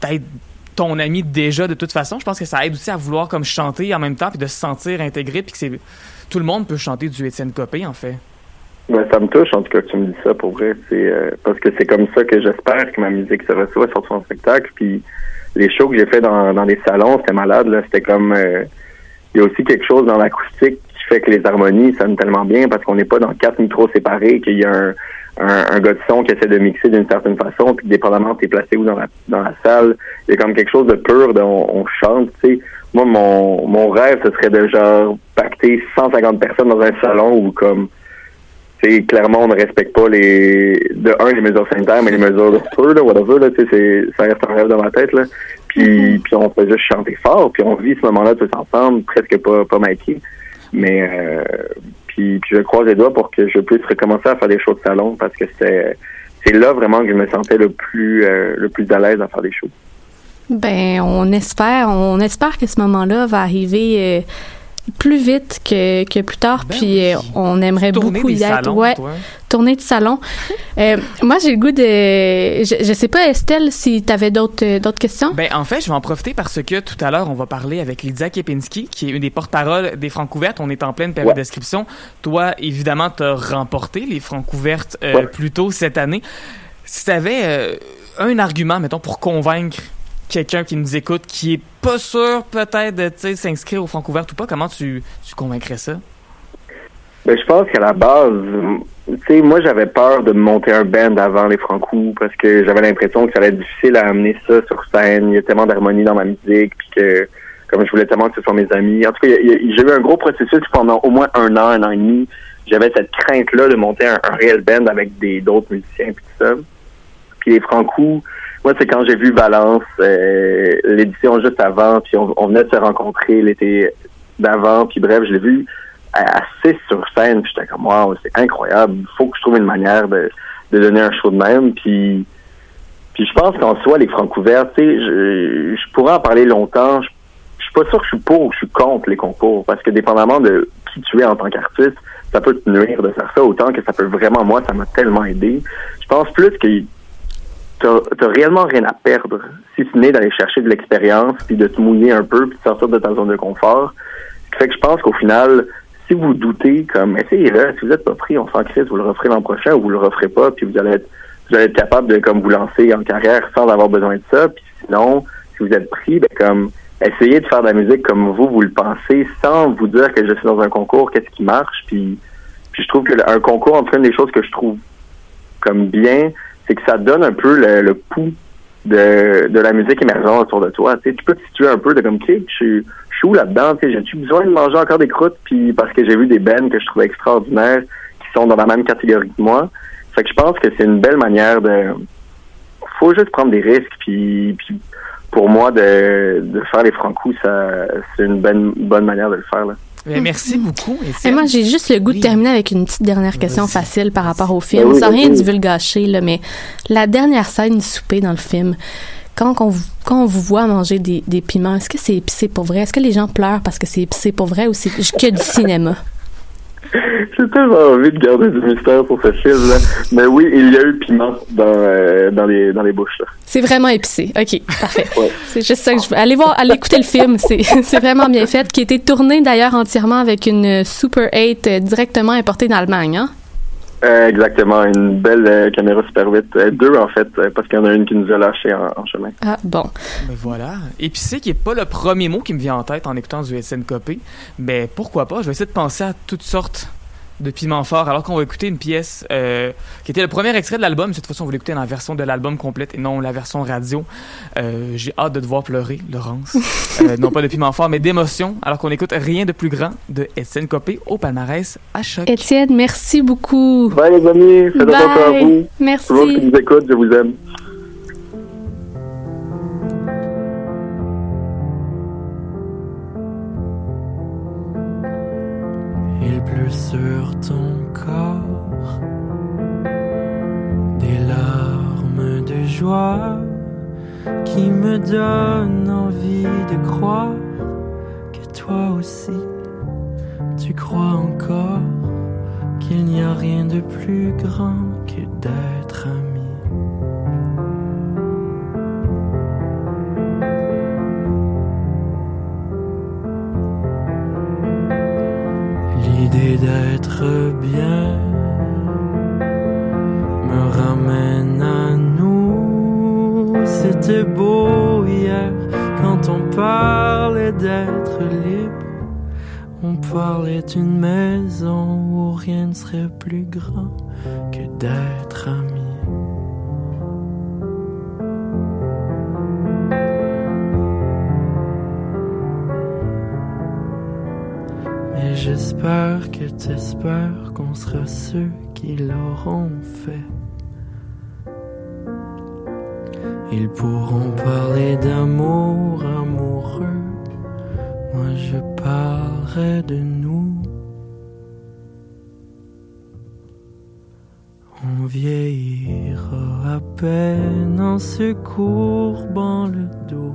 d'être 0.00 0.22
ton 0.76 0.98
ami 0.98 1.22
déjà 1.22 1.66
de 1.66 1.74
toute 1.74 1.90
façon. 1.90 2.18
Je 2.20 2.24
pense 2.24 2.38
que 2.38 2.44
ça 2.44 2.64
aide 2.66 2.74
aussi 2.74 2.90
à 2.90 2.96
vouloir 2.96 3.28
comme 3.28 3.44
chanter 3.44 3.94
en 3.94 3.98
même 3.98 4.14
temps 4.14 4.28
puis 4.30 4.38
de 4.38 4.46
se 4.46 4.56
sentir 4.58 5.00
intégré 5.00 5.42
puis 5.42 5.52
que 5.52 5.58
c'est 5.58 5.80
tout 6.28 6.38
le 6.38 6.44
monde 6.44 6.66
peut 6.66 6.76
chanter 6.76 7.08
du 7.08 7.26
Étienne 7.26 7.50
Copé 7.52 7.86
en 7.86 7.94
fait. 7.94 8.18
Ben, 8.88 9.04
ça 9.10 9.18
me 9.18 9.26
touche 9.26 9.52
en 9.52 9.62
tout 9.62 9.70
cas 9.70 9.80
que 9.82 9.88
tu 9.88 9.96
me 9.96 10.06
dis 10.06 10.16
ça 10.22 10.32
pour 10.34 10.52
vrai. 10.52 10.74
C'est 10.88 11.10
euh, 11.10 11.30
parce 11.42 11.58
que 11.58 11.70
c'est 11.76 11.86
comme 11.86 12.06
ça 12.14 12.24
que 12.24 12.40
j'espère 12.40 12.92
que 12.92 13.00
ma 13.00 13.10
musique 13.10 13.42
se 13.42 13.52
reçoit 13.52 13.88
sur 13.88 14.06
son 14.06 14.22
spectacle. 14.24 14.70
Puis 14.74 15.02
les 15.56 15.70
shows 15.70 15.88
que 15.88 15.98
j'ai 15.98 16.06
fait 16.06 16.20
dans, 16.20 16.54
dans 16.54 16.66
des 16.66 16.80
salons, 16.86 17.18
c'était 17.18 17.32
malade. 17.32 17.66
Là, 17.66 17.82
c'était 17.84 18.00
comme 18.00 18.32
euh, 18.32 18.64
il 19.34 19.38
y 19.38 19.40
a 19.44 19.46
aussi 19.46 19.64
quelque 19.64 19.84
chose 19.84 20.06
dans 20.06 20.18
l'acoustique 20.18 20.78
qui 20.88 21.04
fait 21.08 21.20
que 21.20 21.30
les 21.30 21.44
harmonies 21.44 21.94
sonnent 21.94 22.16
tellement 22.16 22.44
bien 22.44 22.68
parce 22.68 22.84
qu'on 22.84 22.94
n'est 22.94 23.04
pas 23.04 23.18
dans 23.18 23.34
quatre 23.34 23.58
micros 23.58 23.88
séparés, 23.92 24.40
qu'il 24.40 24.58
y 24.60 24.64
a 24.64 24.70
un, 24.70 24.94
un, 25.38 25.64
un 25.72 25.80
gars 25.80 25.94
de 25.94 25.98
son 26.08 26.22
qui 26.22 26.32
essaie 26.32 26.46
de 26.48 26.58
mixer 26.58 26.88
d'une 26.88 27.08
certaine 27.08 27.36
façon, 27.36 27.74
puis 27.74 27.86
dépendamment 27.88 28.34
t'es 28.34 28.48
placé 28.48 28.76
où 28.76 28.84
dans 28.84 28.96
la 28.96 29.06
dans 29.28 29.42
la 29.42 29.52
salle, 29.62 29.96
il 30.26 30.34
y 30.34 30.34
a 30.34 30.40
comme 30.40 30.54
quelque 30.54 30.70
chose 30.70 30.86
de 30.86 30.94
pur, 30.94 31.34
de, 31.34 31.40
on, 31.40 31.80
on 31.80 31.84
chante, 32.00 32.30
tu 32.42 32.56
sais. 32.56 32.60
Moi, 32.94 33.04
mon, 33.04 33.66
mon 33.66 33.90
rêve, 33.90 34.20
ce 34.24 34.30
serait 34.30 34.48
de 34.48 34.68
genre 34.68 35.18
pacter 35.34 35.82
150 35.96 36.40
personnes 36.40 36.68
dans 36.70 36.80
un 36.80 36.92
salon 37.02 37.36
où 37.36 37.52
comme 37.52 37.88
sais, 38.88 39.02
clairement, 39.02 39.40
on 39.40 39.48
ne 39.48 39.54
respecte 39.54 39.92
pas 39.92 40.08
les, 40.08 40.78
de 40.94 41.14
un, 41.18 41.32
les 41.32 41.40
mesures 41.40 41.66
sanitaires, 41.72 42.02
mais 42.02 42.10
les 42.10 42.18
mesures 42.18 42.52
de 42.52 42.60
feu, 42.74 42.94
là, 42.94 43.02
whatever, 43.02 43.38
là, 43.38 43.50
tu 43.50 43.62
sais, 43.62 43.68
c'est, 43.70 44.04
ça 44.16 44.24
reste 44.24 44.44
un 44.48 44.54
rêve 44.54 44.68
dans 44.68 44.82
ma 44.82 44.90
tête, 44.90 45.12
là. 45.12 45.24
Puis, 45.68 46.18
puis 46.20 46.34
on 46.34 46.48
fait 46.50 46.68
juste 46.68 46.84
chanter 46.90 47.16
fort, 47.22 47.52
puis 47.52 47.62
on 47.62 47.74
vit 47.74 47.94
ce 47.94 48.06
moment-là 48.06 48.34
tous 48.34 48.48
ensemble, 48.56 49.02
presque 49.02 49.36
pas, 49.38 49.64
pas. 49.64 49.78
Mais, 50.72 51.08
euh, 51.10 51.42
puis, 52.06 52.38
puis 52.38 52.56
je 52.56 52.62
croise 52.62 52.86
les 52.86 52.94
doigts 52.94 53.12
pour 53.12 53.30
que 53.30 53.48
je 53.48 53.60
puisse 53.60 53.84
recommencer 53.88 54.28
à 54.28 54.36
faire 54.36 54.48
des 54.48 54.58
shows 54.58 54.74
de 54.74 54.80
salon, 54.80 55.16
parce 55.16 55.34
que 55.34 55.44
c'est, 55.58 55.96
c'est 56.44 56.54
là 56.54 56.72
vraiment 56.72 57.00
que 57.00 57.08
je 57.08 57.14
me 57.14 57.26
sentais 57.28 57.58
le 57.58 57.70
plus, 57.70 58.24
euh, 58.24 58.54
le 58.56 58.68
plus 58.68 58.90
à 58.90 58.98
l'aise 58.98 59.20
à 59.20 59.28
faire 59.28 59.42
des 59.42 59.52
shows. 59.52 59.70
Ben, 60.48 61.00
on 61.00 61.32
espère, 61.32 61.88
on 61.88 62.20
espère 62.20 62.56
que 62.56 62.66
ce 62.66 62.80
moment-là 62.80 63.26
va 63.26 63.40
arriver 63.40 63.96
euh, 63.98 64.20
plus 64.98 65.18
vite 65.18 65.60
que, 65.64 66.04
que 66.04 66.20
plus 66.20 66.36
tard, 66.36 66.64
Ben 66.68 66.76
puis 66.78 67.04
euh, 67.04 67.16
oui. 67.18 67.30
on 67.34 67.60
aimerait 67.60 67.92
Tourner 67.92 68.10
beaucoup 68.20 68.28
y 68.30 68.42
être. 68.42 68.70
ouais, 68.72 68.94
toi. 68.94 69.10
tourner 69.48 69.76
de 69.76 69.80
salon. 69.80 70.18
Euh, 70.78 70.98
moi, 71.22 71.36
j'ai 71.42 71.52
le 71.52 71.56
goût 71.56 71.70
de. 71.70 72.62
Je, 72.62 72.84
je 72.84 72.92
sais 72.92 73.08
pas, 73.08 73.28
Estelle, 73.28 73.72
si 73.72 74.02
tu 74.02 74.12
avais 74.12 74.30
d'autres 74.30 74.62
euh, 74.62 74.78
d'autres 74.78 74.98
questions. 74.98 75.32
Ben, 75.32 75.48
en 75.54 75.64
fait, 75.64 75.80
je 75.80 75.86
vais 75.86 75.94
en 75.94 76.02
profiter 76.02 76.34
parce 76.34 76.62
que 76.62 76.80
tout 76.80 77.02
à 77.02 77.10
l'heure, 77.10 77.30
on 77.30 77.34
va 77.34 77.46
parler 77.46 77.80
avec 77.80 78.02
Lydia 78.02 78.28
Kepinski, 78.28 78.86
qui 78.86 79.08
est 79.08 79.12
une 79.12 79.20
des 79.20 79.30
porte-paroles 79.30 79.96
des 79.96 80.10
Francouvertes. 80.10 80.60
On 80.60 80.68
est 80.68 80.82
en 80.82 80.92
pleine 80.92 81.14
période 81.14 81.30
Ouais. 81.30 81.34
d'inscription. 81.40 81.86
Toi, 82.20 82.52
évidemment, 82.58 83.08
tu 83.08 83.22
as 83.22 83.34
remporté 83.34 84.00
les 84.00 84.20
Francouvertes 84.20 84.98
euh, 85.02 85.14
Ouais. 85.14 85.26
plus 85.26 85.50
tôt 85.50 85.70
cette 85.70 85.96
année. 85.96 86.20
Si 86.84 87.06
tu 87.06 87.10
avais 87.10 87.78
un 88.18 88.38
argument, 88.38 88.78
mettons, 88.78 88.98
pour 89.00 89.18
convaincre 89.18 89.78
quelqu'un 90.28 90.64
qui 90.64 90.76
nous 90.76 90.96
écoute, 90.96 91.22
qui 91.26 91.54
est 91.54 91.60
pas 91.82 91.98
sûr 91.98 92.44
peut-être 92.50 92.94
de 92.94 93.10
s'inscrire 93.34 93.82
aux 93.82 93.86
Francouvertes 93.86 94.32
ou 94.32 94.34
pas, 94.34 94.46
comment 94.46 94.68
tu, 94.68 95.02
tu 95.24 95.34
convaincrais 95.34 95.76
ça? 95.76 95.98
Ben, 97.24 97.36
je 97.36 97.44
pense 97.44 97.68
qu'à 97.70 97.80
la 97.80 97.92
base, 97.92 98.32
tu 99.06 99.18
sais, 99.26 99.42
moi, 99.42 99.60
j'avais 99.60 99.86
peur 99.86 100.22
de 100.22 100.32
monter 100.32 100.72
un 100.72 100.84
band 100.84 101.16
avant 101.16 101.46
les 101.48 101.56
Franco 101.56 102.14
parce 102.18 102.34
que 102.36 102.64
j'avais 102.64 102.82
l'impression 102.82 103.26
que 103.26 103.32
ça 103.32 103.38
allait 103.38 103.48
être 103.48 103.58
difficile 103.58 103.96
à 103.96 104.06
amener 104.06 104.36
ça 104.46 104.60
sur 104.66 104.84
scène. 104.94 105.30
Il 105.30 105.34
y 105.34 105.38
a 105.38 105.42
tellement 105.42 105.66
d'harmonie 105.66 106.04
dans 106.04 106.14
ma 106.14 106.24
musique, 106.24 106.72
puis 106.76 106.88
que, 106.94 107.28
comme 107.68 107.84
je 107.84 107.90
voulais 107.90 108.06
tellement 108.06 108.28
que 108.28 108.36
ce 108.36 108.42
soit 108.42 108.52
mes 108.52 108.70
amis. 108.70 109.04
En 109.06 109.12
tout 109.12 109.26
cas, 109.26 109.28
j'ai 109.28 109.82
eu 109.82 109.90
un 109.90 110.00
gros 110.00 110.16
processus 110.16 110.62
pendant 110.72 111.00
au 111.02 111.10
moins 111.10 111.28
un 111.34 111.56
an, 111.56 111.68
un 111.70 111.82
an 111.82 111.90
et 111.90 111.96
demi. 111.96 112.28
J'avais 112.68 112.92
cette 112.96 113.10
crainte-là 113.10 113.68
de 113.68 113.76
monter 113.76 114.06
un, 114.06 114.20
un 114.22 114.36
réel 114.36 114.60
band 114.60 114.86
avec 114.86 115.18
des 115.18 115.40
d'autres 115.40 115.72
musiciens, 115.72 116.12
puis 116.12 116.24
tout 116.38 116.44
ça. 116.44 116.54
Puis 117.40 117.52
les 117.52 117.60
Franco, 117.60 118.22
moi, 118.66 118.74
c'est 118.80 118.86
quand 118.88 119.04
j'ai 119.06 119.14
vu 119.14 119.30
Valence, 119.30 119.84
euh, 120.00 120.72
l'édition 120.82 121.40
juste 121.40 121.60
avant, 121.60 122.00
puis 122.00 122.16
on, 122.16 122.48
venait 122.48 122.64
de 122.64 122.68
se 122.68 122.74
rencontrer 122.74 123.40
l'été 123.40 123.92
d'avant, 124.40 124.86
puis 124.86 124.98
bref, 124.98 125.22
je 125.22 125.34
l'ai 125.34 125.38
vu 125.38 125.66
assez 126.12 126.76
sur 126.88 127.00
scène, 127.16 127.42
puis 127.42 127.52
j'étais 127.54 127.68
comme 127.68 127.86
wow, 127.86 128.16
c'est 128.24 128.36
incroyable, 128.36 128.94
il 128.96 129.06
faut 129.16 129.28
que 129.28 129.36
je 129.36 129.42
trouve 129.42 129.56
une 129.56 129.66
manière 129.66 130.08
de, 130.08 130.28
de 130.72 130.78
donner 130.80 131.00
un 131.00 131.12
show 131.12 131.30
de 131.30 131.36
même, 131.36 131.74
puis 131.74 132.26
puis 133.14 133.24
je 133.24 133.32
pense 133.40 133.56
qu'en 133.56 133.80
soi, 133.82 133.98
les 133.98 134.08
francs 134.08 134.28
couverts, 134.30 134.66
tu 134.76 134.82
sais, 134.82 134.98
je, 134.98 135.92
pourrais 135.92 136.14
en 136.14 136.20
parler 136.20 136.44
longtemps, 136.44 137.00
je, 137.02 137.08
je 137.58 137.64
suis 137.66 137.72
pas 137.72 137.88
sûr 137.88 138.00
que 138.00 138.04
je 138.04 138.16
suis 138.16 138.24
pour 138.24 138.42
ou 138.42 138.48
que 138.48 138.54
je 138.54 138.66
suis 138.66 138.70
contre 138.70 139.08
les 139.08 139.16
concours, 139.16 139.64
parce 139.64 139.80
que 139.84 139.90
dépendamment 139.90 140.40
de 140.40 140.68
qui 140.92 141.00
tu 141.02 141.20
es 141.20 141.24
en 141.24 141.36
tant 141.36 141.48
qu'artiste, 141.50 141.96
ça 142.32 142.40
peut 142.40 142.56
te 142.56 142.68
nuire 142.68 143.00
de 143.00 143.10
faire 143.12 143.30
ça, 143.32 143.44
autant 143.44 143.72
que 143.72 143.80
ça 143.84 143.92
peut 143.92 144.06
vraiment, 144.06 144.44
moi, 144.44 144.60
ça 144.66 144.74
m'a 144.74 144.86
tellement 144.86 145.24
aidé. 145.24 145.62
Je 146.02 146.06
pense 146.08 146.28
plus 146.32 146.50
que 146.58 146.82
t'as 147.80 148.28
réellement 148.28 148.64
rien 148.64 148.84
à 148.84 148.92
perdre, 148.92 149.40
si 149.74 149.86
ce 149.92 149.98
n'est 149.98 150.12
d'aller 150.12 150.30
chercher 150.30 150.62
de 150.62 150.68
l'expérience, 150.68 151.34
puis 151.46 151.56
de 151.56 151.66
te 151.66 151.80
mouiller 151.80 152.12
un 152.12 152.24
peu, 152.24 152.46
puis 152.48 152.58
de 152.58 152.62
sortir 152.62 152.88
de 152.88 152.98
ta 152.98 153.14
zone 153.14 153.28
de 153.28 153.36
confort. 153.36 153.94
Ce 154.46 154.50
qui 154.52 154.58
fait 154.58 154.68
que 154.68 154.74
je 154.74 154.80
pense 154.80 155.00
qu'au 155.02 155.12
final, 155.12 155.66
si 156.06 156.14
vous 156.14 156.34
doutez, 156.34 156.84
comme 156.84 157.18
essayez-le, 157.18 157.74
si 157.74 157.80
vous 157.82 157.88
n'êtes 157.88 158.04
pas 158.04 158.14
pris, 158.14 158.38
on 158.38 158.48
s'en 158.48 158.64
crise, 158.64 158.84
vous 158.88 158.96
le 158.96 159.02
referez 159.02 159.28
l'an 159.28 159.42
prochain 159.42 159.74
ou 159.74 159.82
vous 159.82 159.90
le 159.90 159.98
referez 159.98 160.28
pas, 160.28 160.50
puis 160.50 160.66
vous 160.66 160.78
allez 160.78 160.92
être 160.92 161.08
vous 161.48 161.56
allez 161.56 161.66
être 161.66 161.76
capable 161.76 162.08
de 162.08 162.18
comme 162.18 162.40
vous 162.40 162.48
lancer 162.48 162.92
en 162.92 163.02
carrière 163.02 163.48
sans 163.54 163.68
avoir 163.68 163.88
besoin 163.88 164.16
de 164.16 164.22
ça. 164.32 164.48
Puis 164.48 164.64
sinon, 164.84 165.24
si 165.56 165.62
vous 165.62 165.72
êtes 165.72 165.88
pris, 165.90 166.18
ben 166.18 166.28
comme 166.36 166.70
essayez 167.00 167.40
de 167.40 167.46
faire 167.46 167.60
de 167.60 167.66
la 167.66 167.72
musique 167.72 168.02
comme 168.02 168.30
vous 168.32 168.48
vous 168.48 168.62
le 168.62 168.70
pensez, 168.70 169.26
sans 169.42 169.70
vous 169.70 169.86
dire 169.86 170.12
que 170.12 170.26
je 170.26 170.34
suis 170.34 170.44
dans 170.44 170.60
un 170.60 170.68
concours, 170.68 171.10
qu'est-ce 171.10 171.30
qui 171.30 171.42
marche. 171.42 171.84
Puis, 171.86 172.18
puis 172.72 172.82
je 172.82 172.88
trouve 172.88 173.04
que 173.04 173.14
un 173.30 173.40
concours, 173.40 173.74
en 173.74 173.96
une 173.96 174.02
des 174.02 174.12
choses 174.12 174.30
que 174.32 174.42
je 174.42 174.50
trouve 174.50 174.78
comme 175.60 175.86
bien, 175.86 176.32
c'est 176.66 176.74
que 176.74 176.82
ça 176.86 176.98
donne 176.98 177.22
un 177.24 177.32
peu 177.32 177.56
le, 177.56 177.82
le 177.82 177.94
pouls 177.94 178.32
de, 178.84 179.48
de 179.48 179.60
la 179.60 179.72
musique 179.72 180.00
émergente 180.02 180.46
autour 180.46 180.60
de 180.60 180.70
toi. 180.70 180.96
Tu 181.02 181.14
peux 181.24 181.34
te 181.34 181.44
situer 181.46 181.68
un 181.68 181.78
peu 181.78 181.94
de 181.94 182.00
comme, 182.00 182.18
sais, 182.26 182.42
je 182.48 182.82
suis 182.84 182.84
où 183.24 183.34
là-dedans? 183.34 183.76
J'ai-tu 183.82 184.16
besoin 184.16 184.44
de 184.44 184.50
manger 184.50 184.76
encore 184.78 184.98
des 184.98 185.08
croûtes? 185.08 185.36
Puis 185.44 185.72
parce 185.72 185.92
que 185.92 186.04
j'ai 186.04 186.16
vu 186.16 186.26
des 186.26 186.38
bands 186.38 186.68
que 186.68 186.78
je 186.78 186.86
trouvais 186.86 187.06
extraordinaires 187.06 187.82
qui 188.20 188.26
sont 188.34 188.46
dans 188.46 188.56
la 188.56 188.66
même 188.66 188.84
catégorie 188.84 189.28
que 189.28 189.42
moi. 189.42 189.70
Fait 190.14 190.22
que 190.22 190.28
je 190.28 190.34
pense 190.34 190.58
que 190.58 190.68
c'est 190.76 190.84
une 190.84 191.00
belle 191.00 191.18
manière 191.18 191.60
de... 191.60 191.90
Faut 192.98 193.14
juste 193.14 193.30
prendre 193.30 193.50
des 193.50 193.60
risques. 193.60 193.92
Puis, 194.00 194.54
puis 194.58 194.80
pour 195.30 195.48
moi, 195.48 195.70
de, 195.70 196.40
de 196.42 196.60
faire 196.70 196.82
les 196.82 196.92
francs 196.92 197.14
ça 197.42 197.86
c'est 198.16 198.24
une 198.24 198.40
bonne, 198.40 198.72
bonne 198.76 199.04
manière 199.04 199.30
de 199.30 199.36
le 199.36 199.44
faire. 199.50 199.66
Là. 199.66 199.74
Ben, 200.06 200.22
merci 200.22 200.56
beaucoup. 200.56 200.96
Et 201.24 201.30
moi, 201.32 201.46
j'ai 201.46 201.64
juste 201.64 201.88
le 201.90 201.98
goût 201.98 202.12
de 202.12 202.20
terminer 202.20 202.50
avec 202.50 202.70
une 202.70 202.84
petite 202.84 203.02
dernière 203.02 203.38
question 203.38 203.66
facile 203.66 204.12
par 204.12 204.24
rapport 204.24 204.52
au 204.54 204.60
film. 204.60 204.92
Oui, 204.92 205.00
Sans 205.00 205.10
rien 205.10 205.28
divulgacher, 205.28 206.06
là, 206.06 206.20
mais 206.20 206.40
la 206.88 207.06
dernière 207.06 207.48
scène 207.48 207.78
du 207.78 207.84
souper 207.84 208.20
dans 208.20 208.30
le 208.30 208.36
film, 208.36 208.76
quand 209.34 209.60
on, 209.60 209.68
vous- 209.68 209.84
quand 210.04 210.22
on 210.22 210.26
vous 210.26 210.40
voit 210.40 210.66
manger 210.66 210.98
des, 210.98 211.22
des 211.26 211.40
piments, 211.40 211.74
est-ce 211.76 211.88
que 211.90 211.98
c'est 211.98 212.14
épicé 212.16 212.48
pour 212.48 212.64
vrai? 212.64 212.78
Est-ce 212.80 212.92
que 212.92 213.00
les 213.00 213.12
gens 213.12 213.26
pleurent 213.28 213.60
parce 213.62 213.78
que 213.78 213.86
c'est 213.86 214.02
épicé 214.02 214.32
pour 214.32 214.46
vrai 214.46 214.66
ou 214.68 214.72
c'est 214.74 214.90
que 214.90 215.30
du 215.30 215.42
cinéma? 215.42 215.96
J'ai 216.92 217.48
tellement 217.50 217.92
envie 217.92 218.10
de 218.10 218.18
garder 218.18 218.48
du 218.48 218.60
mystère 218.60 219.04
pour 219.04 219.20
ce 219.22 219.32
film. 219.32 219.68
Là. 219.68 219.76
Mais 220.12 220.26
oui, 220.26 220.48
il 220.52 220.72
y 220.72 220.76
a 220.76 220.82
eu 220.82 220.98
piment 220.98 221.34
dans, 221.50 221.64
euh, 221.66 222.30
dans, 222.30 222.46
les, 222.46 222.72
dans 222.72 222.82
les 222.82 222.92
bouches. 222.92 223.22
C'est 223.44 223.60
vraiment 223.60 223.88
épicé. 223.88 224.32
OK, 224.36 224.60
parfait. 224.80 225.06
Ouais. 225.16 225.30
C'est 225.46 225.66
juste 225.66 225.82
ça 225.82 225.94
que 225.94 226.02
je 226.02 226.08
veux. 226.08 226.16
Allez 226.16 226.36
voir, 226.36 226.54
allez 226.58 226.74
écouter 226.74 226.96
le 226.98 227.02
film. 227.02 227.38
C'est 227.38 227.62
c'est 227.82 228.00
vraiment 228.00 228.28
bien 228.28 228.46
fait. 228.46 228.70
Qui 228.72 228.80
a 228.80 228.82
été 228.84 228.98
tourné 228.98 229.40
d'ailleurs 229.40 229.74
entièrement 229.74 230.18
avec 230.18 230.46
une 230.46 230.84
Super 230.84 231.28
8 231.32 231.66
euh, 231.66 231.80
directement 231.80 232.32
importée 232.32 232.68
d'Allemagne. 232.68 233.18
Hein? 233.18 233.30
Euh, 234.04 234.28
exactement, 234.28 234.84
une 234.84 235.20
belle 235.20 235.46
euh, 235.46 235.70
caméra 235.70 236.02
Super 236.06 236.28
8. 236.28 236.44
Euh, 236.56 236.70
deux 236.70 236.94
en 236.96 237.08
fait, 237.08 237.28
euh, 237.38 237.50
parce 237.54 237.66
qu'il 237.68 237.78
y 237.78 237.82
en 237.82 237.84
a 237.84 237.92
une 237.94 238.04
qui 238.04 238.14
nous 238.14 238.30
a 238.32 238.38
lâché 238.38 238.72
en, 238.72 238.88
en 238.96 239.06
chemin. 239.06 239.30
Ah, 239.44 239.56
bon. 239.64 239.84
Ben 240.28 240.34
voilà. 240.36 240.74
Épicé 241.00 241.40
qui 241.40 241.50
est 241.50 241.54
pas 241.54 241.74
le 241.74 241.84
premier 241.84 242.28
mot 242.28 242.40
qui 242.40 242.52
me 242.52 242.58
vient 242.58 242.76
en 242.76 242.82
tête 242.82 243.06
en 243.06 243.16
écoutant 243.16 243.42
du 243.42 243.60
SN 243.60 243.82
Copé. 243.82 244.18
Ben 244.58 244.88
pourquoi 244.94 245.26
pas, 245.26 245.40
je 245.40 245.46
vais 245.46 245.52
essayer 245.52 245.66
de 245.66 245.72
penser 245.72 246.04
à 246.04 246.12
toutes 246.26 246.42
sortes 246.42 246.88
de 247.40 247.50
piments 247.50 247.84
forts 247.84 248.08
alors 248.08 248.22
qu'on 248.22 248.36
va 248.36 248.42
écouter 248.42 248.66
une 248.68 248.78
pièce 248.78 249.26
euh, 249.30 249.72
qui 250.04 250.10
était 250.10 250.22
le 250.22 250.28
premier 250.28 250.54
extrait 250.56 250.76
de 250.76 250.82
l'album. 250.82 251.12
Cette 251.12 251.26
fois-ci, 251.26 251.42
on 251.42 251.46
va 251.46 251.52
l'écouter 251.52 251.72
dans 251.74 251.80
la 251.80 251.86
version 251.86 252.14
de 252.14 252.22
l'album 252.24 252.56
complète 252.56 252.94
et 252.94 252.98
non 252.98 253.20
la 253.20 253.32
version 253.32 253.62
radio. 253.62 254.04
Euh, 254.58 254.92
J'ai 254.96 255.12
hâte 255.18 255.32
de 255.34 255.40
te 255.40 255.46
voir 255.46 255.62
pleurer, 255.62 256.00
Laurence. 256.12 256.56
Euh, 257.02 257.18
non 257.18 257.30
pas 257.30 257.42
de 257.42 257.46
piment 257.46 257.72
fort, 257.72 257.90
mais 257.90 257.98
d'émotion 257.98 258.56
alors 258.62 258.78
qu'on 258.78 258.88
écoute 258.90 259.12
Rien 259.12 259.44
de 259.44 259.52
plus 259.52 259.68
grand 259.68 259.90
de 260.08 260.26
SN 260.42 260.66
Copé 260.66 260.98
au 261.04 261.18
palmarès 261.18 261.76
à 261.92 262.02
choc. 262.02 262.26
Étienne, 262.30 262.74
merci 262.74 263.20
beaucoup. 263.20 263.92
Bye 263.94 264.18
les 264.18 264.26
amis, 264.26 264.70
faites 264.72 264.80
attention 264.88 265.10
à 265.26 265.30
Bye. 265.30 265.44
vous. 265.44 265.66
Merci. 265.78 266.06
Tout 266.08 266.14
le 266.14 266.20
monde 266.20 266.34
qui 266.36 266.46
nous 266.46 266.58
écoute, 266.58 266.84
je 266.88 266.94
vous 266.94 267.12
aime. 267.12 267.34
Pleut 276.46 276.70
sur 276.70 277.38
ton 277.40 277.76
corps 277.92 279.00
des 280.98 281.18
larmes 281.18 282.44
de 282.44 282.64
joie 282.64 283.38
qui 284.44 284.70
me 284.70 284.98
donnent 284.98 285.90
envie 285.90 286.44
de 286.44 286.86
croire 286.86 287.34
que 288.32 288.58
toi 288.58 288.90
aussi 288.96 289.32
tu 290.56 290.74
crois 290.74 291.14
encore 291.14 291.80
qu'il 292.80 293.04
n'y 293.04 293.22
a 293.22 293.34
rien 293.34 293.64
de 293.64 293.80
plus 293.80 294.32
grand 294.42 295.04
que 295.06 295.20
d'être 295.40 296.08
ami. 296.08 296.25
Bien 307.08 308.18
me 310.48 310.70
ramène 310.70 311.62
à 311.62 311.96
nous. 311.96 313.54
C'était 313.64 314.24
beau 314.24 315.04
hier 315.04 315.52
quand 316.02 316.28
on 316.28 316.54
parlait 316.54 317.52
d'être 317.52 318.20
libre. 318.44 318.72
On 319.82 319.94
parlait 319.96 320.62
d'une 320.62 320.98
maison 320.98 321.98
où 322.10 322.32
rien 322.32 322.66
ne 322.66 322.74
serait 322.74 323.08
plus 323.18 323.44
grand 323.44 323.96
que 324.52 324.66
d'être 324.78 325.48
ami. 325.48 325.82
Mais 335.14 335.34
j'espère 335.34 336.25
que 336.56 336.62
t'espères 336.62 337.52
qu'on 337.54 337.74
sera 337.74 338.06
ceux 338.06 338.50
qui 338.74 338.96
l'auront 338.96 339.70
fait. 339.82 340.24
Ils 343.52 343.68
pourront 343.68 344.30
parler 344.32 344.96
d'amour 344.96 346.04
amoureux. 346.04 347.02
Moi 348.14 348.34
je 348.34 348.58
parlerai 348.82 349.82
de 349.82 349.96
nous. 349.96 350.62
On 354.84 355.06
vieillira 355.06 356.74
à 356.74 356.80
peine 356.96 357.80
en 357.80 357.98
se 357.98 358.32
courbant 358.32 359.66
le 359.66 359.88
dos. 360.08 360.25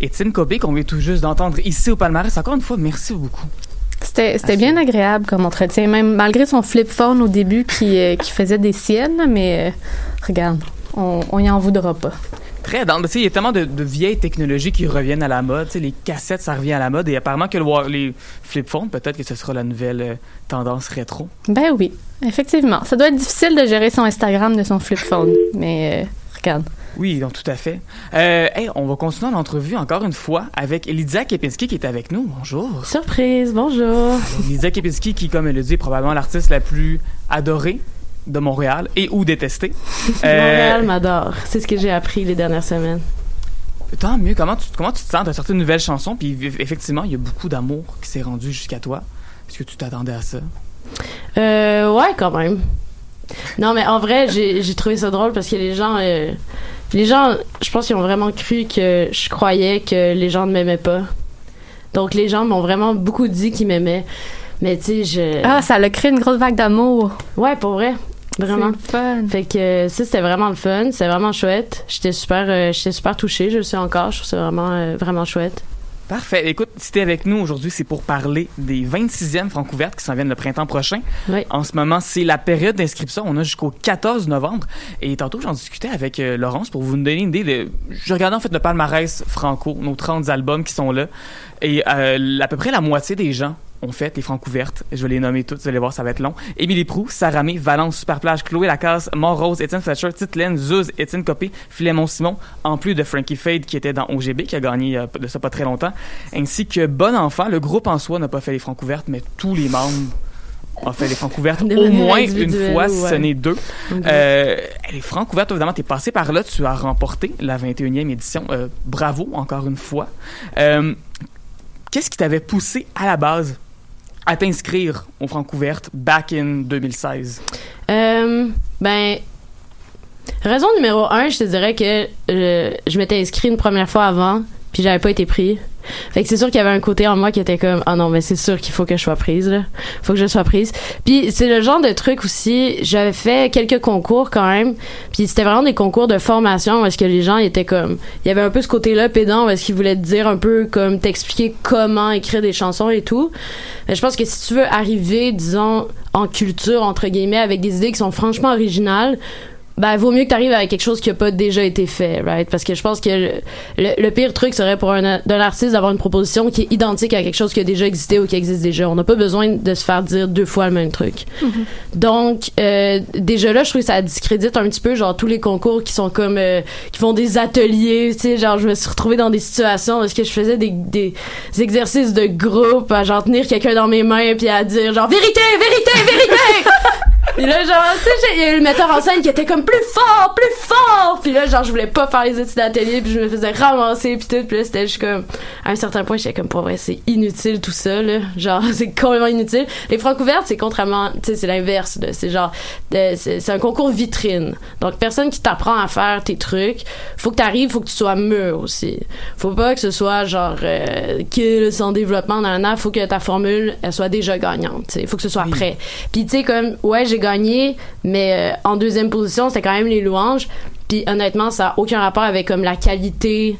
Étienne 0.00 0.32
Copé, 0.32 0.58
qu'on 0.58 0.72
vient 0.72 0.84
tout 0.84 1.00
juste 1.00 1.22
d'entendre 1.22 1.58
ici 1.64 1.90
au 1.90 1.96
palmarès. 1.96 2.36
Encore 2.36 2.54
une 2.54 2.60
fois, 2.60 2.76
merci 2.78 3.12
beaucoup. 3.14 3.46
C'était 4.00 4.38
c'était 4.38 4.56
bien 4.56 4.76
agréable 4.76 5.26
comme 5.26 5.44
entretien, 5.44 5.88
même 5.88 6.14
malgré 6.14 6.46
son 6.46 6.62
flip 6.62 6.88
phone 6.88 7.20
au 7.20 7.28
début 7.28 7.64
qui, 7.64 7.98
euh, 7.98 8.14
qui 8.16 8.30
faisait 8.30 8.58
des 8.58 8.72
siennes, 8.72 9.26
mais 9.28 9.68
euh, 9.68 10.26
regarde, 10.26 10.62
on, 10.96 11.20
on 11.32 11.38
y 11.40 11.50
en 11.50 11.58
voudra 11.58 11.94
pas. 11.94 12.12
Très 12.62 12.84
dans, 12.84 13.00
il 13.02 13.22
y 13.22 13.26
a 13.26 13.30
tellement 13.30 13.50
de, 13.50 13.64
de 13.64 13.82
vieilles 13.82 14.18
technologies 14.18 14.72
qui 14.72 14.86
reviennent 14.86 15.22
à 15.22 15.28
la 15.28 15.42
mode. 15.42 15.68
Les 15.74 15.92
cassettes, 15.92 16.42
ça 16.42 16.54
revient 16.54 16.74
à 16.74 16.78
la 16.78 16.90
mode. 16.90 17.08
Et 17.08 17.16
apparemment 17.16 17.48
que 17.48 17.56
le, 17.58 17.88
les 17.88 18.14
flip 18.42 18.68
phones, 18.68 18.90
peut-être 18.90 19.16
que 19.16 19.22
ce 19.22 19.34
sera 19.34 19.54
la 19.54 19.64
nouvelle 19.64 20.02
euh, 20.02 20.14
tendance 20.48 20.88
rétro. 20.88 21.28
Ben 21.48 21.72
oui, 21.78 21.92
effectivement. 22.22 22.84
Ça 22.84 22.94
doit 22.94 23.08
être 23.08 23.16
difficile 23.16 23.56
de 23.56 23.66
gérer 23.66 23.90
son 23.90 24.02
Instagram 24.02 24.54
de 24.54 24.62
son 24.62 24.78
flip 24.78 24.98
phone, 24.98 25.32
mais 25.54 26.06
regarde. 26.36 26.64
Oui, 26.98 27.20
donc 27.20 27.32
tout 27.32 27.48
à 27.48 27.54
fait. 27.54 27.80
Euh, 28.12 28.48
hey, 28.54 28.68
on 28.74 28.86
va 28.86 28.96
continuer 28.96 29.30
l'entrevue 29.30 29.76
encore 29.76 30.02
une 30.04 30.12
fois 30.12 30.46
avec 30.54 30.86
Lydia 30.86 31.24
Kepinski 31.24 31.68
qui 31.68 31.76
est 31.76 31.84
avec 31.84 32.10
nous. 32.10 32.26
Bonjour. 32.36 32.84
Surprise, 32.84 33.54
bonjour. 33.54 34.18
Lydia 34.48 34.72
Kepinski 34.72 35.14
qui, 35.14 35.28
comme 35.28 35.46
elle 35.46 35.54
le 35.54 35.62
dit, 35.62 35.74
est 35.74 35.78
probablement 35.78 36.12
l'artiste 36.12 36.50
la 36.50 36.58
plus 36.58 37.00
adorée 37.30 37.80
de 38.26 38.38
Montréal 38.40 38.88
et 38.96 39.08
ou 39.10 39.24
détestée. 39.24 39.72
Euh, 40.24 40.40
Montréal 40.40 40.86
m'adore. 40.86 41.34
C'est 41.44 41.60
ce 41.60 41.66
que 41.68 41.76
j'ai 41.76 41.90
appris 41.90 42.24
les 42.24 42.34
dernières 42.34 42.64
semaines. 42.64 43.00
Tant 44.00 44.18
mieux. 44.18 44.34
Comment 44.34 44.56
tu, 44.56 44.66
comment 44.76 44.90
tu 44.90 45.04
te 45.04 45.10
sens? 45.10 45.22
Tu 45.22 45.30
as 45.30 45.32
sorti 45.32 45.52
une 45.52 45.58
nouvelle 45.58 45.80
chanson, 45.80 46.16
puis 46.16 46.36
effectivement, 46.58 47.04
il 47.04 47.12
y 47.12 47.14
a 47.14 47.18
beaucoup 47.18 47.48
d'amour 47.48 47.84
qui 48.02 48.08
s'est 48.08 48.22
rendu 48.22 48.52
jusqu'à 48.52 48.80
toi. 48.80 49.02
Est-ce 49.48 49.58
que 49.58 49.64
tu 49.64 49.76
t'attendais 49.76 50.12
à 50.12 50.22
ça? 50.22 50.38
Euh, 51.36 51.92
ouais, 51.94 52.14
quand 52.16 52.30
même. 52.32 52.60
Non, 53.58 53.74
mais 53.74 53.86
en 53.86 53.98
vrai, 54.00 54.28
j'ai 54.28 54.62
j'ai 54.62 54.74
trouvé 54.74 54.96
ça 54.96 55.10
drôle 55.10 55.32
parce 55.32 55.48
que 55.48 55.56
les 55.56 55.74
gens, 55.74 55.96
euh, 55.98 56.32
les 56.92 57.04
gens, 57.04 57.34
je 57.62 57.70
pense 57.70 57.86
qu'ils 57.86 57.96
ont 57.96 58.02
vraiment 58.02 58.32
cru 58.32 58.64
que 58.64 59.08
je 59.10 59.28
croyais 59.28 59.80
que 59.80 60.14
les 60.14 60.30
gens 60.30 60.46
ne 60.46 60.52
m'aimaient 60.52 60.76
pas. 60.76 61.02
Donc 61.94 62.14
les 62.14 62.28
gens 62.28 62.44
m'ont 62.44 62.60
vraiment 62.60 62.94
beaucoup 62.94 63.28
dit 63.28 63.50
qu'ils 63.50 63.66
m'aimaient. 63.66 64.04
Mais 64.60 64.76
tu 64.76 64.84
sais, 64.84 65.04
je. 65.04 65.40
Ah, 65.44 65.62
ça 65.62 65.74
a 65.74 65.90
créé 65.90 66.10
une 66.10 66.18
grosse 66.18 66.38
vague 66.38 66.56
d'amour. 66.56 67.12
Ouais, 67.36 67.56
pour 67.56 67.72
vrai. 67.72 67.94
Vraiment. 68.38 68.72
Fun. 68.78 69.26
Fait 69.28 69.44
que 69.44 69.86
ça, 69.88 70.04
c'était 70.04 70.20
vraiment 70.20 70.48
le 70.48 70.54
fun. 70.54 70.90
C'était 70.92 71.08
vraiment 71.08 71.32
chouette. 71.32 71.84
J'étais 71.88 72.12
super, 72.12 72.46
euh, 72.48 72.72
j'étais 72.72 72.92
super 72.92 73.16
touchée. 73.16 73.50
Je 73.50 73.58
le 73.58 73.62
suis 73.62 73.76
encore. 73.76 74.12
Je 74.12 74.18
trouve 74.18 74.28
ça 74.28 74.40
vraiment, 74.40 74.70
euh, 74.70 74.96
vraiment 74.96 75.24
chouette. 75.24 75.62
Parfait. 76.08 76.48
Écoute, 76.48 76.70
si 76.78 76.90
t'es 76.90 77.02
avec 77.02 77.26
nous 77.26 77.36
aujourd'hui, 77.36 77.70
c'est 77.70 77.84
pour 77.84 78.02
parler 78.02 78.48
des 78.56 78.82
26e 78.82 79.50
Francouvertes 79.50 79.96
qui 79.96 80.04
s'en 80.04 80.14
viennent 80.14 80.30
le 80.30 80.34
printemps 80.34 80.64
prochain. 80.64 81.02
Oui. 81.28 81.44
En 81.50 81.64
ce 81.64 81.76
moment, 81.76 82.00
c'est 82.00 82.24
la 82.24 82.38
période 82.38 82.76
d'inscription. 82.76 83.24
On 83.26 83.36
a 83.36 83.42
jusqu'au 83.42 83.70
14 83.70 84.26
novembre. 84.26 84.66
Et 85.02 85.14
tantôt, 85.18 85.38
j'en 85.42 85.52
discutais 85.52 85.88
avec 85.88 86.18
euh, 86.18 86.38
Laurence 86.38 86.70
pour 86.70 86.82
vous 86.82 86.96
donner 86.96 87.16
une 87.16 87.28
idée. 87.28 87.44
De... 87.44 87.70
Je 87.90 88.14
regardais 88.14 88.36
en 88.36 88.40
fait 88.40 88.52
le 88.52 88.58
palmarès 88.58 89.22
franco, 89.26 89.76
nos 89.78 89.96
30 89.96 90.30
albums 90.30 90.64
qui 90.64 90.72
sont 90.72 90.92
là. 90.92 91.08
Et 91.60 91.82
euh, 91.86 92.38
à 92.40 92.48
peu 92.48 92.56
près 92.56 92.70
la 92.70 92.80
moitié 92.80 93.14
des 93.14 93.34
gens 93.34 93.56
ont 93.82 93.92
fait 93.92 94.16
les 94.16 94.22
Francouvertes. 94.22 94.82
Je 94.92 95.02
vais 95.02 95.08
les 95.08 95.20
nommer 95.20 95.44
toutes, 95.44 95.60
vous 95.60 95.68
allez 95.68 95.78
voir, 95.78 95.92
ça 95.92 96.02
va 96.02 96.10
être 96.10 96.20
long. 96.20 96.34
Émilie 96.56 96.84
Prou, 96.84 97.08
Saramé, 97.08 97.58
Valence, 97.58 97.98
Superplage, 97.98 98.42
Chloé 98.44 98.66
Lacasse, 98.66 99.10
Mont-Rose, 99.14 99.60
Étienne 99.60 99.80
Fletcher, 99.80 100.12
Titelaine, 100.12 100.56
Zuz, 100.56 100.90
Étienne 100.98 101.24
Copé, 101.24 101.50
Philémon 101.70 102.06
Simon, 102.06 102.36
en 102.64 102.76
plus 102.76 102.94
de 102.94 103.02
Frankie 103.02 103.36
Fade 103.36 103.64
qui 103.64 103.76
était 103.76 103.92
dans 103.92 104.06
OGB, 104.08 104.42
qui 104.42 104.56
a 104.56 104.60
gagné 104.60 104.98
euh, 104.98 105.06
de 105.18 105.26
ça 105.26 105.38
pas 105.38 105.50
très 105.50 105.64
longtemps, 105.64 105.92
ainsi 106.34 106.66
que 106.66 106.86
Bon 106.86 107.16
Enfant. 107.16 107.48
Le 107.48 107.60
groupe 107.60 107.86
en 107.86 107.98
soi 107.98 108.18
n'a 108.18 108.28
pas 108.28 108.40
fait 108.40 108.52
les 108.52 108.58
Francouvertes, 108.58 109.06
mais 109.08 109.22
tous 109.36 109.54
les 109.54 109.68
membres 109.68 109.92
ont 110.82 110.92
fait 110.92 111.08
les 111.08 111.16
Francouvertes 111.16 111.64
De 111.64 111.76
au 111.76 111.90
moins 111.90 112.18
une 112.18 112.72
fois, 112.72 112.88
si 112.88 113.00
ce 113.00 113.02
ouais. 113.04 113.18
n'est 113.18 113.34
deux. 113.34 113.56
Euh, 113.92 114.56
les 114.92 115.00
Francouvertes, 115.00 115.50
évidemment, 115.50 115.72
t'es 115.72 115.82
passé 115.82 116.12
par 116.12 116.32
là, 116.32 116.44
tu 116.44 116.64
as 116.64 116.74
remporté 116.74 117.32
la 117.40 117.58
21e 117.58 118.10
édition. 118.10 118.44
Euh, 118.50 118.68
bravo, 118.84 119.28
encore 119.32 119.66
une 119.66 119.76
fois. 119.76 120.08
Qu'est-ce 121.90 122.10
qui 122.10 122.18
t'avait 122.18 122.40
poussé 122.40 122.86
à 122.94 123.06
la 123.06 123.16
base 123.16 123.58
à 124.28 124.36
t'inscrire 124.36 125.06
aux 125.20 125.26
Francouvertes 125.26 125.88
back 125.94 126.34
in 126.34 126.62
2016? 126.66 127.40
Euh, 127.90 128.48
ben, 128.78 129.16
raison 130.42 130.66
numéro 130.76 131.06
un, 131.06 131.30
je 131.30 131.38
te 131.38 131.44
dirais 131.44 131.74
que 131.74 132.06
euh, 132.30 132.74
je 132.86 132.98
m'étais 132.98 133.18
inscrit 133.18 133.48
une 133.48 133.56
première 133.56 133.88
fois 133.88 134.04
avant, 134.04 134.42
puis 134.70 134.82
j'avais 134.82 134.98
pas 134.98 135.10
été 135.10 135.24
pris. 135.24 135.58
Fait 136.12 136.22
que 136.22 136.28
c'est 136.28 136.36
sûr 136.36 136.46
qu'il 136.46 136.56
y 136.56 136.60
avait 136.60 136.70
un 136.70 136.80
côté 136.80 137.06
en 137.06 137.16
moi 137.16 137.32
qui 137.32 137.40
était 137.40 137.58
comme 137.58 137.82
ah 137.86 137.96
non 137.96 138.08
mais 138.08 138.20
c'est 138.20 138.36
sûr 138.36 138.60
qu'il 138.60 138.72
faut 138.72 138.84
que 138.84 138.96
je 138.96 139.02
sois 139.02 139.16
prise 139.16 139.48
là, 139.48 139.64
faut 140.02 140.14
que 140.14 140.18
je 140.18 140.26
sois 140.26 140.44
prise. 140.44 140.72
Puis 141.04 141.30
c'est 141.30 141.48
le 141.48 141.60
genre 141.62 141.80
de 141.80 141.92
truc 141.92 142.24
aussi, 142.24 142.76
j'avais 142.82 143.12
fait 143.12 143.50
quelques 143.50 143.80
concours 143.80 144.30
quand 144.30 144.46
même, 144.46 144.74
puis 145.12 145.26
c'était 145.26 145.44
vraiment 145.44 145.62
des 145.62 145.74
concours 145.74 146.08
de 146.08 146.18
formation 146.18 146.82
où 146.82 146.86
est-ce 146.86 146.98
que 146.98 147.04
les 147.04 147.22
gens 147.22 147.36
étaient 147.36 147.64
comme 147.64 147.98
il 148.24 148.28
y 148.28 148.30
avait 148.30 148.40
un 148.40 148.50
peu 148.50 148.62
ce 148.62 148.68
côté-là 148.68 149.08
pédant 149.08 149.46
où 149.46 149.50
est-ce 149.50 149.64
qu'ils 149.64 149.74
voulaient 149.74 149.96
te 149.96 150.04
dire 150.04 150.26
un 150.26 150.36
peu 150.36 150.68
comme 150.70 151.00
t'expliquer 151.00 151.54
comment 151.62 152.10
écrire 152.10 152.42
des 152.42 152.52
chansons 152.52 152.90
et 152.90 153.02
tout. 153.02 153.30
Mais 153.86 153.94
je 153.94 154.00
pense 154.00 154.16
que 154.16 154.24
si 154.24 154.48
tu 154.48 154.54
veux 154.54 154.66
arriver 154.66 155.32
disons 155.32 155.88
en 156.12 156.26
culture 156.26 156.82
entre 156.82 157.08
guillemets 157.08 157.38
avec 157.38 157.60
des 157.60 157.76
idées 157.76 157.92
qui 157.92 157.98
sont 157.98 158.10
franchement 158.10 158.52
originales, 158.52 159.18
ben 159.78 159.96
vaut 159.96 160.10
mieux 160.10 160.24
que 160.24 160.28
tu 160.28 160.34
arrives 160.34 160.52
avec 160.52 160.68
quelque 160.70 160.82
chose 160.82 161.00
qui 161.00 161.08
a 161.10 161.14
pas 161.14 161.30
déjà 161.30 161.62
été 161.62 161.86
fait, 161.86 162.20
right? 162.20 162.50
Parce 162.50 162.64
que 162.64 162.74
je 162.74 162.82
pense 162.82 163.00
que 163.00 163.08
le, 163.08 163.30
le- 163.78 163.94
le 164.02 164.10
pire 164.10 164.32
truc 164.34 164.52
serait 164.54 164.76
pour 164.76 164.92
un, 164.92 165.20
d'un 165.24 165.40
artiste 165.40 165.72
d'avoir 165.72 165.92
une 165.92 165.98
proposition 165.98 166.50
qui 166.50 166.62
est 166.62 166.72
identique 166.72 167.14
à 167.14 167.22
quelque 167.22 167.36
chose 167.36 167.52
qui 167.52 167.60
a 167.60 167.64
déjà 167.64 167.86
existé 167.86 168.18
ou 168.18 168.26
qui 168.26 168.36
existe 168.36 168.62
déjà. 168.62 168.88
On 168.88 168.94
n'a 168.94 169.04
pas 169.04 169.14
besoin 169.14 169.48
de 169.48 169.74
se 169.74 169.84
faire 169.84 170.02
dire 170.02 170.28
deux 170.28 170.44
fois 170.44 170.66
le 170.66 170.72
même 170.72 170.90
truc. 170.90 171.24
Donc 171.94 172.50
euh, 172.60 173.00
déjà 173.14 173.52
là, 173.52 173.64
je 173.64 173.70
trouve 173.70 173.80
que 173.82 173.86
ça 173.86 174.02
discrédite 174.02 174.56
un 174.56 174.68
petit 174.68 174.80
peu 174.80 174.94
genre 174.94 175.16
tous 175.16 175.26
les 175.26 175.40
concours 175.40 175.82
qui 175.84 175.92
sont 175.92 176.10
comme 176.10 176.36
euh, 176.38 176.60
qui 176.92 176.98
font 176.98 177.12
des 177.12 177.38
ateliers, 177.38 178.10
tu 178.14 178.20
sais, 178.20 178.36
genre 178.36 178.58
je 178.58 178.68
me 178.68 178.74
suis 178.74 178.88
retrouvée 178.88 179.16
dans 179.16 179.30
des 179.30 179.38
situations 179.38 180.00
où 180.00 180.04
est-ce 180.04 180.14
que 180.14 180.24
je 180.24 180.30
faisais 180.32 180.56
des, 180.56 180.70
des 180.70 181.14
exercices 181.60 182.12
de 182.12 182.26
groupe, 182.26 182.90
à 182.92 183.04
genre 183.04 183.24
tenir 183.24 183.46
quelqu'un 183.46 183.74
dans 183.74 183.88
mes 183.88 184.02
mains 184.02 184.34
puis 184.36 184.48
à 184.48 184.64
dire 184.64 184.92
genre 184.92 185.08
vérité, 185.08 185.40
vérité, 185.58 185.90
vérité. 186.12 186.34
Puis 187.38 187.46
là, 187.46 187.64
genre, 187.64 187.84
tu 187.96 188.04
sais, 188.04 188.10
il 188.34 188.40
y 188.40 188.42
a 188.44 188.52
eu 188.52 188.56
le 188.56 188.62
metteur 188.62 188.90
en 188.90 189.00
scène 189.00 189.22
qui 189.22 189.28
était 189.28 189.44
comme 189.46 189.64
plus 189.64 189.82
fort, 189.94 190.34
plus 190.34 190.54
fort. 190.60 191.20
Puis 191.22 191.32
là, 191.32 191.46
genre, 191.46 191.62
je 191.64 191.70
voulais 191.70 191.86
pas 191.86 192.06
faire 192.08 192.24
les 192.24 192.38
études 192.40 192.56
d'atelier, 192.56 193.00
puis 193.00 193.12
je 193.12 193.20
me 193.20 193.28
faisais 193.28 193.52
ramasser, 193.52 194.16
puis 194.16 194.26
tout. 194.26 194.44
Puis 194.46 194.58
là, 194.58 194.64
c'était 194.64 194.86
juste 194.86 195.00
comme, 195.00 195.24
à 195.64 195.70
un 195.70 195.76
certain 195.76 196.02
point, 196.04 196.16
j'étais 196.16 196.32
comme, 196.34 196.48
pour 196.48 196.62
vrai, 196.62 196.76
c'est 196.76 196.98
inutile 197.06 197.60
tout 197.60 197.70
ça, 197.70 198.02
là. 198.02 198.18
Genre, 198.36 198.62
c'est 198.72 198.90
complètement 198.90 199.26
inutile. 199.28 199.66
Les 199.88 199.98
francs 199.98 200.18
ouvertes, 200.20 200.44
c'est 200.46 200.56
contrairement, 200.56 201.10
tu 201.12 201.18
sais, 201.30 201.36
c'est 201.36 201.46
l'inverse, 201.46 201.98
là. 202.02 202.08
C'est 202.12 202.30
genre, 202.30 202.50
de- 202.90 203.14
c'est 203.16 203.50
un 203.50 203.58
concours 203.58 203.90
vitrine. 203.90 204.54
Donc, 204.80 204.96
personne 204.98 205.30
qui 205.30 205.40
t'apprend 205.40 205.78
à 205.80 205.86
faire 205.88 206.22
tes 206.24 206.36
trucs. 206.36 206.80
Faut 207.16 207.30
que 207.30 207.36
t'arrives, 207.36 207.70
faut 207.70 207.80
que 207.80 207.86
tu 207.86 207.94
sois 207.94 208.16
mûr 208.16 208.58
aussi. 208.60 208.98
Faut 209.36 209.52
pas 209.52 209.74
que 209.74 209.80
ce 209.80 209.90
soit 209.92 210.24
genre, 210.24 210.56
euh, 210.62 211.22
que 211.34 211.70
sans 211.70 211.92
développement 211.92 212.40
dans 212.42 212.48
un 212.48 212.64
an, 212.64 212.76
faut 212.76 212.90
que 212.90 213.04
ta 213.06 213.20
formule, 213.20 213.76
elle 213.82 213.92
soit 213.92 214.08
déjà 214.08 214.38
gagnante, 214.38 214.86
tu 214.88 215.00
sais. 215.00 215.06
Faut 215.06 215.16
que 215.16 215.22
ce 215.22 215.28
soit 215.28 215.46
prêt. 215.50 215.76
Puis, 216.12 216.24
tu 216.26 216.38
sais, 216.38 216.42
comme, 216.44 216.76
ouais, 216.82 217.04
j'ai 217.04 217.18
gagné, 217.32 217.76
mais 218.04 218.52
euh, 218.54 218.56
en 218.64 218.76
deuxième 218.76 219.10
position, 219.10 219.48
c'était 219.48 219.62
quand 219.62 219.72
même 219.72 219.86
les 219.86 220.00
louanges. 220.00 220.48
Puis, 220.88 221.04
honnêtement, 221.06 221.50
ça 221.50 221.68
a 221.68 221.74
aucun 221.78 222.00
rapport 222.00 222.22
avec 222.22 222.48
comme 222.48 222.62
la 222.64 222.76
qualité 222.76 223.58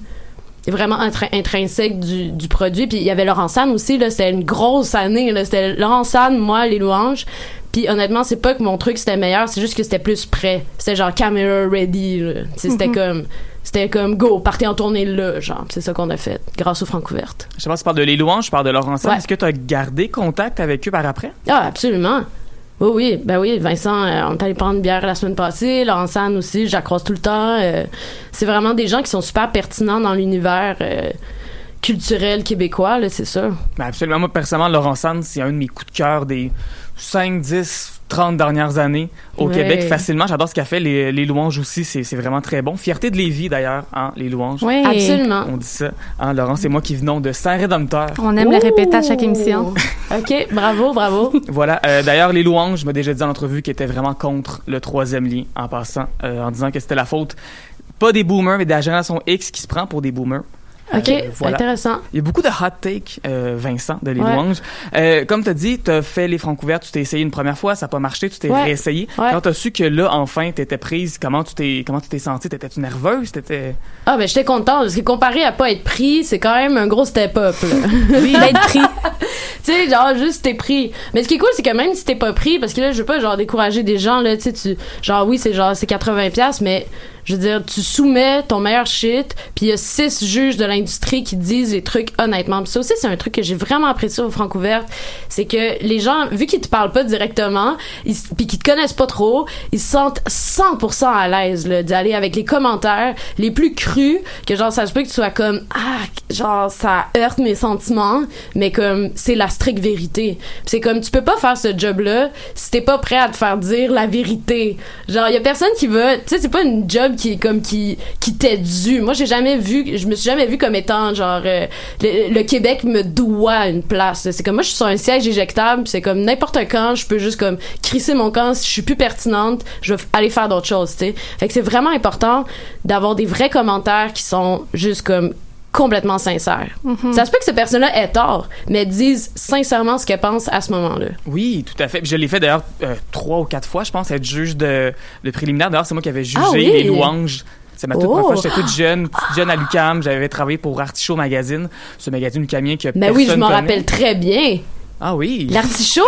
vraiment 0.66 0.98
intri- 1.00 1.28
intrinsèque 1.32 1.98
du, 1.98 2.30
du 2.30 2.48
produit. 2.48 2.86
Puis, 2.86 2.98
il 2.98 3.02
y 3.04 3.10
avait 3.10 3.24
Laurent 3.24 3.48
San 3.48 3.70
aussi, 3.70 3.96
là. 3.98 4.10
C'était 4.10 4.30
une 4.30 4.44
grosse 4.44 4.94
année, 4.94 5.32
là. 5.32 5.44
C'était 5.44 5.74
Laurent 5.74 6.04
San, 6.04 6.36
moi, 6.38 6.66
les 6.66 6.78
louanges. 6.78 7.24
Puis, 7.72 7.88
honnêtement, 7.88 8.24
c'est 8.24 8.36
pas 8.40 8.54
que 8.54 8.62
mon 8.62 8.76
truc 8.78 8.96
c'était 8.98 9.16
meilleur, 9.16 9.48
c'est 9.48 9.60
juste 9.60 9.76
que 9.76 9.82
c'était 9.82 9.98
plus 9.98 10.24
prêt. 10.26 10.64
C'était 10.78 10.96
genre 10.96 11.14
camera 11.14 11.68
ready, 11.70 12.20
là. 12.20 12.32
C'était 12.56 12.88
Mhm. 12.88 12.94
comme. 12.94 13.24
C'était 13.62 13.90
comme 13.90 14.16
go, 14.16 14.38
partez 14.40 14.66
en 14.66 14.72
tournée 14.72 15.04
là, 15.04 15.40
genre. 15.40 15.66
C'est 15.68 15.82
ça 15.82 15.92
qu'on 15.92 16.08
a 16.08 16.16
fait, 16.16 16.40
grâce 16.56 16.80
aux 16.82 16.86
Francouvertes. 16.86 17.48
Je 17.58 17.62
sais 17.62 17.68
pas 17.68 17.76
si 17.76 17.82
tu 17.82 17.84
parles 17.84 17.98
de 17.98 18.02
Les 18.02 18.16
Louanges, 18.16 18.46
je 18.46 18.50
parle 18.50 18.64
de 18.64 18.70
Laurent. 18.70 18.94
Ouais. 19.04 19.16
Est-ce 19.18 19.28
que 19.28 19.34
tu 19.34 19.44
as 19.44 19.52
gardé 19.52 20.08
contact 20.08 20.58
avec 20.60 20.88
eux 20.88 20.90
par 20.90 21.04
après? 21.04 21.32
Ah, 21.46 21.64
absolument. 21.66 22.20
Oui, 22.80 22.90
oui, 22.94 23.20
ben 23.24 23.38
oui, 23.38 23.58
Vincent, 23.58 24.04
euh, 24.04 24.22
on 24.28 24.34
est 24.36 24.42
allé 24.42 24.54
prendre 24.54 24.76
une 24.76 24.82
bière 24.82 25.04
la 25.04 25.14
semaine 25.16 25.34
passée, 25.34 25.84
Laurent 25.84 26.06
San 26.06 26.36
aussi, 26.36 26.68
je 26.68 26.72
la 26.72 26.82
croise 26.82 27.02
tout 27.02 27.12
le 27.12 27.18
temps. 27.18 27.58
euh, 27.60 27.84
c'est 28.30 28.46
vraiment 28.46 28.72
des 28.74 28.86
gens 28.86 29.02
qui 29.02 29.10
sont 29.10 29.20
super 29.20 29.50
pertinents 29.50 30.00
dans 30.00 30.14
l'univers 30.14 30.76
euh, 30.80 31.10
culturel 31.82 32.44
québécois, 32.44 32.98
là, 33.00 33.08
c'est 33.08 33.24
ça. 33.24 33.50
Ben 33.76 33.86
absolument. 33.86 34.20
Moi, 34.20 34.32
personnellement, 34.32 34.68
Laurent 34.68 34.94
Sands, 34.94 35.22
c'est 35.22 35.40
un 35.42 35.48
de 35.48 35.56
mes 35.56 35.66
coups 35.66 35.86
de 35.86 35.96
cœur 35.96 36.24
des 36.24 36.52
5, 36.96 37.40
10, 37.40 37.97
30 38.08 38.36
dernières 38.36 38.78
années 38.78 39.10
au 39.36 39.48
Ouais. 39.48 39.54
Québec. 39.54 39.82
Facilement, 39.82 40.26
j'adore 40.26 40.48
ce 40.48 40.54
qu'a 40.54 40.64
fait. 40.64 40.80
Les, 40.80 41.12
les 41.12 41.24
louanges 41.26 41.58
aussi, 41.58 41.84
c'est 41.84 42.02
c'est 42.04 42.16
vraiment 42.16 42.40
très 42.40 42.62
bon. 42.62 42.76
Fierté 42.76 43.10
de 43.10 43.16
Lévis, 43.16 43.48
d'ailleurs, 43.48 43.84
hein, 43.92 44.12
les 44.16 44.28
louanges. 44.28 44.62
Oui. 44.62 44.82
Absolument. 44.84 45.44
On 45.52 45.56
dit 45.56 45.66
ça. 45.66 45.90
Hein, 46.18 46.32
Laurent, 46.32 46.56
c'est 46.56 46.68
moi 46.68 46.80
qui 46.80 46.96
venons 46.96 47.20
de 47.20 47.32
Saint-Rédempteur. 47.32 48.08
On 48.18 48.36
aime 48.36 48.50
le 48.50 48.58
répéter 48.58 48.96
à 48.96 49.02
chaque 49.02 49.22
émission. 49.22 49.74
OK, 50.18 50.46
bravo, 50.52 50.92
bravo. 50.94 51.32
Voilà. 51.48 51.80
Euh, 51.86 52.02
D'ailleurs, 52.02 52.32
les 52.32 52.42
louanges, 52.42 52.80
je 52.80 52.86
m'ai 52.86 52.92
déjà 52.92 53.12
dit 53.14 53.22
en 53.22 53.28
entrevue 53.28 53.62
qu'ils 53.62 53.72
étaient 53.72 53.86
vraiment 53.86 54.14
contre 54.14 54.62
le 54.66 54.80
troisième 54.80 55.26
lien 55.26 55.42
en 55.54 55.68
passant, 55.68 56.06
euh, 56.24 56.42
en 56.42 56.50
disant 56.50 56.70
que 56.70 56.80
c'était 56.80 56.94
la 56.94 57.04
faute, 57.04 57.36
pas 57.98 58.12
des 58.12 58.24
boomers, 58.24 58.58
mais 58.58 58.64
de 58.64 58.70
la 58.70 58.80
génération 58.80 59.20
X 59.26 59.50
qui 59.50 59.60
se 59.60 59.66
prend 59.66 59.86
pour 59.86 60.00
des 60.02 60.12
boomers. 60.12 60.42
Ok, 60.94 61.08
Euh, 61.08 61.20
voilà. 61.38 61.56
intéressant. 61.56 61.98
Il 62.12 62.16
y 62.16 62.18
a 62.20 62.22
beaucoup 62.22 62.40
de 62.42 62.48
hot 62.48 62.70
take, 62.80 63.20
euh, 63.26 63.54
Vincent, 63.58 63.98
de 64.02 64.10
Les 64.10 64.20
Ouais. 64.20 64.32
Louanges. 64.32 64.56
Euh, 64.96 65.24
comme 65.26 65.44
tu 65.44 65.50
as 65.50 65.54
dit, 65.54 65.78
tu 65.78 65.90
as 65.90 66.02
fait 66.02 66.28
les 66.28 66.38
francs 66.38 66.58
couverts, 66.58 66.80
tu 66.80 66.90
t'es 66.90 67.00
essayé 67.00 67.22
une 67.22 67.30
première 67.30 67.58
fois, 67.58 67.74
ça 67.74 67.86
n'a 67.86 67.88
pas 67.90 67.98
marché, 67.98 68.30
tu 68.30 68.38
t'es 68.38 68.48
Ouais. 68.50 68.64
réessayé. 68.64 69.06
Ouais. 69.18 69.28
Quand 69.32 69.42
tu 69.42 69.48
as 69.48 69.52
su 69.52 69.70
que 69.70 69.84
là, 69.84 70.08
enfin, 70.12 70.50
tu 70.54 70.62
étais 70.62 70.78
prise, 70.78 71.18
comment 71.20 71.44
tu 71.44 71.54
t'es 71.54 71.84
comment 71.86 72.00
tu 72.00 72.08
t'es 72.08 72.18
sentie? 72.18 72.48
T'étais-tu 72.48 72.80
nerveuse? 72.80 73.32
T'étais... 73.32 73.74
Ah, 74.06 74.16
ben, 74.16 74.26
j'étais 74.26 74.44
contente 74.44 74.82
parce 74.84 74.94
que 74.96 75.00
comparé 75.02 75.44
à 75.44 75.52
pas 75.52 75.70
être 75.70 75.84
pris, 75.84 76.24
c'est 76.24 76.38
quand 76.38 76.54
même 76.54 76.76
un 76.76 76.86
gros 76.86 77.04
step-up. 77.04 77.54
Oui, 78.10 78.32
d'être 78.32 78.60
pris. 78.62 78.80
tu 79.64 79.72
sais, 79.72 79.88
genre, 79.90 80.14
juste 80.16 80.42
t'es 80.42 80.54
pris. 80.54 80.92
Mais 81.14 81.22
ce 81.22 81.28
qui 81.28 81.34
est 81.34 81.38
cool, 81.38 81.48
c'est 81.54 81.62
que 81.62 81.74
même 81.76 81.94
si 81.94 82.04
t'es 82.04 82.14
pas 82.14 82.32
pris, 82.32 82.58
parce 82.58 82.72
que 82.72 82.80
là, 82.80 82.92
je 82.92 82.98
veux 82.98 83.04
pas, 83.04 83.20
genre, 83.20 83.36
décourager 83.36 83.82
des 83.82 83.98
gens, 83.98 84.20
là, 84.20 84.36
tu 84.36 84.44
sais, 84.44 84.52
tu, 84.52 84.76
genre, 85.02 85.26
oui, 85.28 85.38
c'est 85.38 85.52
genre, 85.52 85.76
c'est 85.76 85.86
80$, 85.86 86.30
piastres, 86.30 86.62
mais, 86.62 86.86
je 87.28 87.34
veux 87.34 87.40
dire, 87.40 87.62
tu 87.62 87.82
soumets 87.82 88.42
ton 88.42 88.58
meilleur 88.58 88.86
shit, 88.86 89.34
puis 89.54 89.66
il 89.66 89.68
y 89.68 89.72
a 89.72 89.76
six 89.76 90.24
juges 90.24 90.56
de 90.56 90.64
l'industrie 90.64 91.24
qui 91.24 91.36
disent 91.36 91.74
les 91.74 91.82
trucs 91.82 92.08
honnêtement. 92.18 92.62
Puis 92.62 92.72
ça 92.72 92.80
aussi, 92.80 92.94
c'est 92.96 93.06
un 93.06 93.16
truc 93.16 93.34
que 93.34 93.42
j'ai 93.42 93.54
vraiment 93.54 93.88
apprécié 93.88 94.22
au 94.22 94.30
Francouverte, 94.30 94.88
c'est 95.28 95.44
que 95.44 95.82
les 95.82 96.00
gens, 96.00 96.28
vu 96.30 96.46
qu'ils 96.46 96.62
te 96.62 96.68
parlent 96.68 96.90
pas 96.90 97.04
directement, 97.04 97.76
puis 98.38 98.46
qu'ils 98.46 98.58
te 98.58 98.70
connaissent 98.70 98.94
pas 98.94 99.06
trop, 99.06 99.46
ils 99.72 99.78
se 99.78 99.90
sentent 99.90 100.22
100% 100.26 101.04
à 101.04 101.28
l'aise, 101.28 101.68
là, 101.68 101.82
d'aller 101.82 102.14
avec 102.14 102.34
les 102.34 102.46
commentaires 102.46 103.14
les 103.36 103.50
plus 103.50 103.74
crus, 103.74 104.20
que 104.46 104.56
genre, 104.56 104.72
ça 104.72 104.86
se 104.86 104.94
peut 104.94 105.02
que 105.02 105.08
tu 105.08 105.12
sois 105.12 105.28
comme, 105.28 105.60
ah, 105.74 106.06
genre, 106.30 106.70
ça 106.70 107.08
heurte 107.14 107.36
mes 107.36 107.54
sentiments, 107.54 108.22
mais 108.54 108.72
comme, 108.72 109.10
c'est 109.16 109.34
la 109.34 109.50
stricte 109.50 109.80
vérité. 109.80 110.38
C'est 110.64 110.80
comme, 110.80 111.02
tu 111.02 111.10
peux 111.10 111.24
pas 111.24 111.36
faire 111.36 111.58
ce 111.58 111.76
job-là 111.76 112.30
si 112.54 112.70
t'es 112.70 112.80
pas 112.80 112.96
prêt 112.96 113.18
à 113.18 113.28
te 113.28 113.36
faire 113.36 113.58
dire 113.58 113.92
la 113.92 114.06
vérité. 114.06 114.78
Genre, 115.10 115.28
y 115.28 115.36
a 115.36 115.40
personne 115.42 115.68
qui 115.76 115.88
va, 115.88 116.16
tu 116.16 116.22
sais, 116.26 116.38
c'est 116.38 116.48
pas 116.48 116.62
une 116.62 116.88
job 116.88 117.16
qui 117.18 117.32
est 117.32 117.36
comme, 117.36 117.60
qui, 117.60 117.98
qui 118.20 118.34
t'est 118.34 118.56
dû. 118.56 119.00
Moi, 119.00 119.12
j'ai 119.12 119.26
jamais 119.26 119.58
vu, 119.58 119.98
je 119.98 120.06
me 120.06 120.14
suis 120.14 120.24
jamais 120.24 120.46
vu 120.46 120.56
comme 120.56 120.74
étant, 120.74 121.12
genre, 121.12 121.42
euh, 121.44 121.66
le, 122.00 122.42
Québec 122.42 122.84
me 122.84 123.02
doit 123.02 123.68
une 123.68 123.82
place. 123.82 124.30
C'est 124.30 124.42
comme, 124.42 124.54
moi, 124.54 124.62
je 124.62 124.68
suis 124.68 124.76
sur 124.76 124.86
un 124.86 124.96
siège 124.96 125.26
éjectable, 125.26 125.86
c'est 125.86 126.00
comme, 126.00 126.20
n'importe 126.20 126.58
quand, 126.70 126.94
je 126.94 127.06
peux 127.06 127.18
juste 127.18 127.38
comme, 127.38 127.58
crisser 127.82 128.14
mon 128.14 128.30
camp, 128.30 128.54
si 128.54 128.66
je 128.66 128.72
suis 128.72 128.82
plus 128.82 128.96
pertinente, 128.96 129.64
je 129.82 129.94
vais 129.94 130.02
aller 130.12 130.30
faire 130.30 130.48
d'autres 130.48 130.66
choses, 130.66 130.92
tu 130.92 130.98
sais. 130.98 131.14
Fait 131.38 131.48
que 131.48 131.54
c'est 131.54 131.60
vraiment 131.60 131.90
important 131.90 132.44
d'avoir 132.84 133.14
des 133.14 133.26
vrais 133.26 133.50
commentaires 133.50 134.12
qui 134.14 134.22
sont 134.22 134.64
juste 134.72 135.02
comme, 135.02 135.34
complètement 135.72 136.18
sincères. 136.18 136.70
Ça 137.12 137.24
se 137.24 137.30
peut 137.30 137.38
que 137.38 137.44
cette 137.44 137.54
personne-là 137.54 137.96
ait 138.02 138.08
tort, 138.10 138.48
mais 138.68 138.86
disent 138.86 139.30
sincèrement 139.34 139.98
ce 139.98 140.06
qu'elle 140.06 140.20
pense 140.20 140.48
à 140.48 140.60
ce 140.60 140.72
moment-là. 140.72 141.08
Oui, 141.26 141.64
tout 141.66 141.80
à 141.82 141.88
fait. 141.88 142.00
Puis 142.00 142.10
je 142.10 142.16
l'ai 142.16 142.28
fait 142.28 142.40
d'ailleurs 142.40 142.62
euh, 142.82 142.94
trois 143.12 143.40
ou 143.40 143.44
quatre 143.44 143.68
fois, 143.68 143.84
je 143.84 143.90
pense, 143.92 144.10
être 144.10 144.24
juge 144.24 144.56
de, 144.56 144.92
de 145.24 145.30
préliminaire. 145.30 145.70
D'ailleurs, 145.70 145.86
c'est 145.86 145.94
moi 145.94 146.02
qui 146.02 146.08
avais 146.08 146.24
jugé 146.24 146.38
Ah 146.42 146.50
oui? 146.52 146.64
les 146.64 146.84
louanges. 146.84 147.44
C'est 147.76 147.86
ma 147.86 147.94
toute 147.94 148.04
Oh. 148.06 148.08
première 148.08 148.26
fois. 148.26 148.36
J'étais 148.36 148.54
toute 148.54 148.70
jeune, 148.70 149.08
petite 149.08 149.36
jeune 149.36 149.50
à 149.50 149.56
l'UCAM. 149.56 150.02
J'avais 150.02 150.28
travaillé 150.28 150.58
pour 150.58 150.80
Artichaut 150.80 151.14
Magazine, 151.16 151.68
ce 151.98 152.10
magazine 152.10 152.40
lucamien 152.40 152.76
que 152.76 152.88
Mais 152.96 153.08
Ben 153.10 153.12
oui, 153.14 153.26
je 153.30 153.34
m'en 153.36 153.46
connaît. 153.46 153.60
rappelle 153.60 153.84
très 153.84 154.14
bien. 154.16 154.58
Ah 155.00 155.14
oui. 155.14 155.46
L'artichaut, 155.50 156.02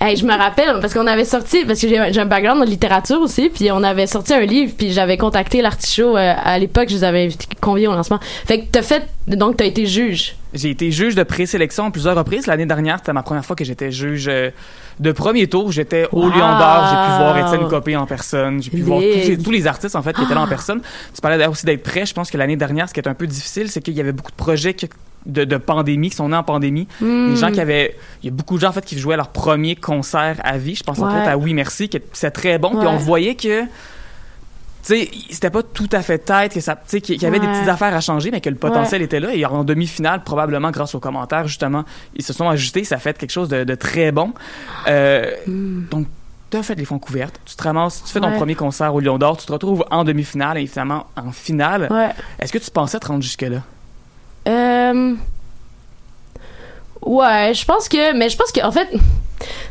hey, 0.00 0.16
je 0.16 0.24
me 0.24 0.32
rappelle 0.34 0.78
parce 0.80 0.94
qu'on 0.94 1.06
avait 1.06 1.26
sorti 1.26 1.64
parce 1.66 1.80
que 1.80 1.86
j'ai 1.88 1.98
un 1.98 2.24
background 2.26 2.62
en 2.62 2.64
littérature 2.64 3.20
aussi, 3.20 3.50
puis 3.50 3.70
on 3.70 3.82
avait 3.82 4.06
sorti 4.06 4.32
un 4.32 4.40
livre, 4.40 4.72
puis 4.76 4.90
j'avais 4.90 5.18
contacté 5.18 5.60
l'artichaut 5.60 6.16
euh, 6.16 6.34
à 6.42 6.58
l'époque, 6.58 6.88
je 6.88 6.94
les 6.94 7.04
avais 7.04 7.28
conviés 7.60 7.88
au 7.88 7.92
lancement. 7.92 8.18
Fait 8.46 8.60
que 8.60 8.64
t'as 8.72 8.80
fait, 8.82 9.06
donc 9.26 9.58
t'as 9.58 9.66
été 9.66 9.84
juge. 9.84 10.36
J'ai 10.54 10.70
été 10.70 10.90
juge 10.90 11.14
de 11.14 11.22
présélection 11.22 11.86
à 11.86 11.90
plusieurs 11.90 12.16
reprises. 12.16 12.46
L'année 12.46 12.66
dernière, 12.66 12.98
c'était 12.98 13.12
ma 13.12 13.22
première 13.22 13.44
fois 13.44 13.54
que 13.56 13.64
j'étais 13.64 13.90
juge 13.90 14.28
euh, 14.28 14.50
de 15.00 15.12
premier 15.12 15.46
tour. 15.46 15.70
J'étais 15.72 16.06
au. 16.12 16.22
Lion 16.28 16.58
d'Or. 16.58 16.86
J'ai 16.90 16.96
pu 16.96 17.18
voir 17.18 17.38
Étienne 17.38 17.68
Copé 17.68 17.96
en 17.96 18.06
personne. 18.06 18.62
J'ai 18.62 18.70
pu 18.70 18.80
voir 18.82 19.00
tous, 19.00 19.06
Big. 19.06 19.24
ces- 19.24 19.38
tous 19.38 19.50
les 19.50 19.66
artistes, 19.66 19.96
en 19.96 20.02
fait, 20.02 20.14
qui 20.14 20.22
étaient 20.22 20.34
là 20.34 20.42
en 20.42 20.46
personne. 20.48 20.80
Tu 21.14 21.20
parlais 21.22 21.46
aussi 21.46 21.64
d'être 21.66 21.82
prêt. 21.82 22.04
Je 22.04 22.12
pense 22.12 22.30
que 22.30 22.36
l'année 22.38 22.56
dernière, 22.56 22.88
ce 22.88 22.94
qui 22.94 23.00
est 23.00 23.08
un 23.08 23.14
peu 23.14 23.26
difficile, 23.26 23.70
c'est 23.70 23.80
qu'il 23.80 23.94
y 23.94 24.00
avait 24.00 24.12
beaucoup 24.12 24.30
de 24.30 24.36
projets 24.36 24.74
que- 24.74 24.86
de, 25.26 25.44
de 25.44 25.56
pandémie 25.56 26.10
qui 26.10 26.16
sont 26.16 26.28
nés 26.28 26.36
en 26.36 26.42
pandémie. 26.42 26.88
Hmm. 27.00 27.30
Les 27.30 27.36
gens 27.36 27.50
qui 27.52 27.60
avaient... 27.60 27.96
Il 28.22 28.26
y 28.26 28.28
a 28.28 28.32
beaucoup 28.34 28.56
de 28.56 28.60
gens, 28.60 28.68
en 28.68 28.72
fait, 28.72 28.84
qui 28.84 28.98
jouaient 28.98 29.16
leur 29.16 29.28
premier 29.28 29.76
concert 29.76 30.36
à 30.44 30.58
vie. 30.58 30.74
Je 30.74 30.82
pense 30.82 30.98
entre 30.98 31.12
Ouais. 31.14 31.20
autres 31.20 31.28
à 31.30 31.36
Oui 31.36 31.54
Merci, 31.54 31.88
qui 31.88 32.00
c'est 32.12 32.30
très 32.30 32.58
bon. 32.58 32.70
Puis 32.76 32.86
on 32.86 32.96
voyait 32.96 33.34
que... 33.34 33.62
Tu 34.84 34.96
sais, 34.96 35.10
c'était 35.30 35.50
pas 35.50 35.62
tout 35.62 35.88
à 35.92 36.02
fait 36.02 36.18
tête, 36.18 36.54
que 36.54 36.60
ça, 36.60 36.74
qu'il 36.74 37.22
y 37.22 37.24
avait 37.24 37.38
des 37.38 37.46
petites 37.46 37.68
affaires 37.68 37.94
à 37.94 38.00
changer, 38.00 38.32
mais 38.32 38.40
que 38.40 38.50
le 38.50 38.56
potentiel 38.56 39.00
était 39.00 39.20
là. 39.20 39.32
Et 39.32 39.44
en 39.46 39.62
demi-finale, 39.62 40.24
probablement 40.24 40.72
grâce 40.72 40.96
aux 40.96 40.98
commentaires, 40.98 41.46
justement, 41.46 41.84
ils 42.16 42.24
se 42.24 42.32
sont 42.32 42.48
ajustés. 42.48 42.82
Ça 42.82 42.96
a 42.96 42.98
fait 42.98 43.16
quelque 43.16 43.30
chose 43.30 43.48
de, 43.48 43.62
de 43.62 43.74
très 43.76 44.10
bon. 44.10 44.32
Euh, 44.88 45.30
Donc, 45.46 46.08
tu 46.50 46.56
as 46.56 46.64
fait 46.64 46.74
les 46.74 46.84
fonds 46.84 46.98
couvertes. 46.98 47.38
Tu 47.44 47.54
te 47.54 47.62
ramasses, 47.62 48.02
tu 48.04 48.12
fais 48.12 48.18
ton 48.18 48.26
Hmm. 48.26 48.32
Ouais. 48.32 48.36
premier 48.38 48.54
concert 48.56 48.92
au 48.92 48.98
Lion 48.98 49.18
d'Or. 49.18 49.36
Tu 49.36 49.46
te 49.46 49.52
retrouves 49.52 49.84
en 49.92 50.02
demi-finale 50.02 50.58
et 50.58 50.66
finalement 50.66 51.06
en 51.16 51.30
finale. 51.30 51.86
Ouais. 51.88 52.10
Est-ce 52.40 52.52
que 52.52 52.58
tu 52.58 52.70
pensais 52.72 52.98
te 52.98 53.06
rendre 53.06 53.22
jusque-là? 53.22 53.62
Euh... 54.48 55.14
Ouais, 57.00 57.52
je 57.54 57.64
pense 57.64 57.88
que, 57.88 58.12
mais 58.14 58.28
je 58.28 58.36
pense 58.36 58.52
que, 58.52 58.64
en 58.64 58.70
fait, 58.70 58.88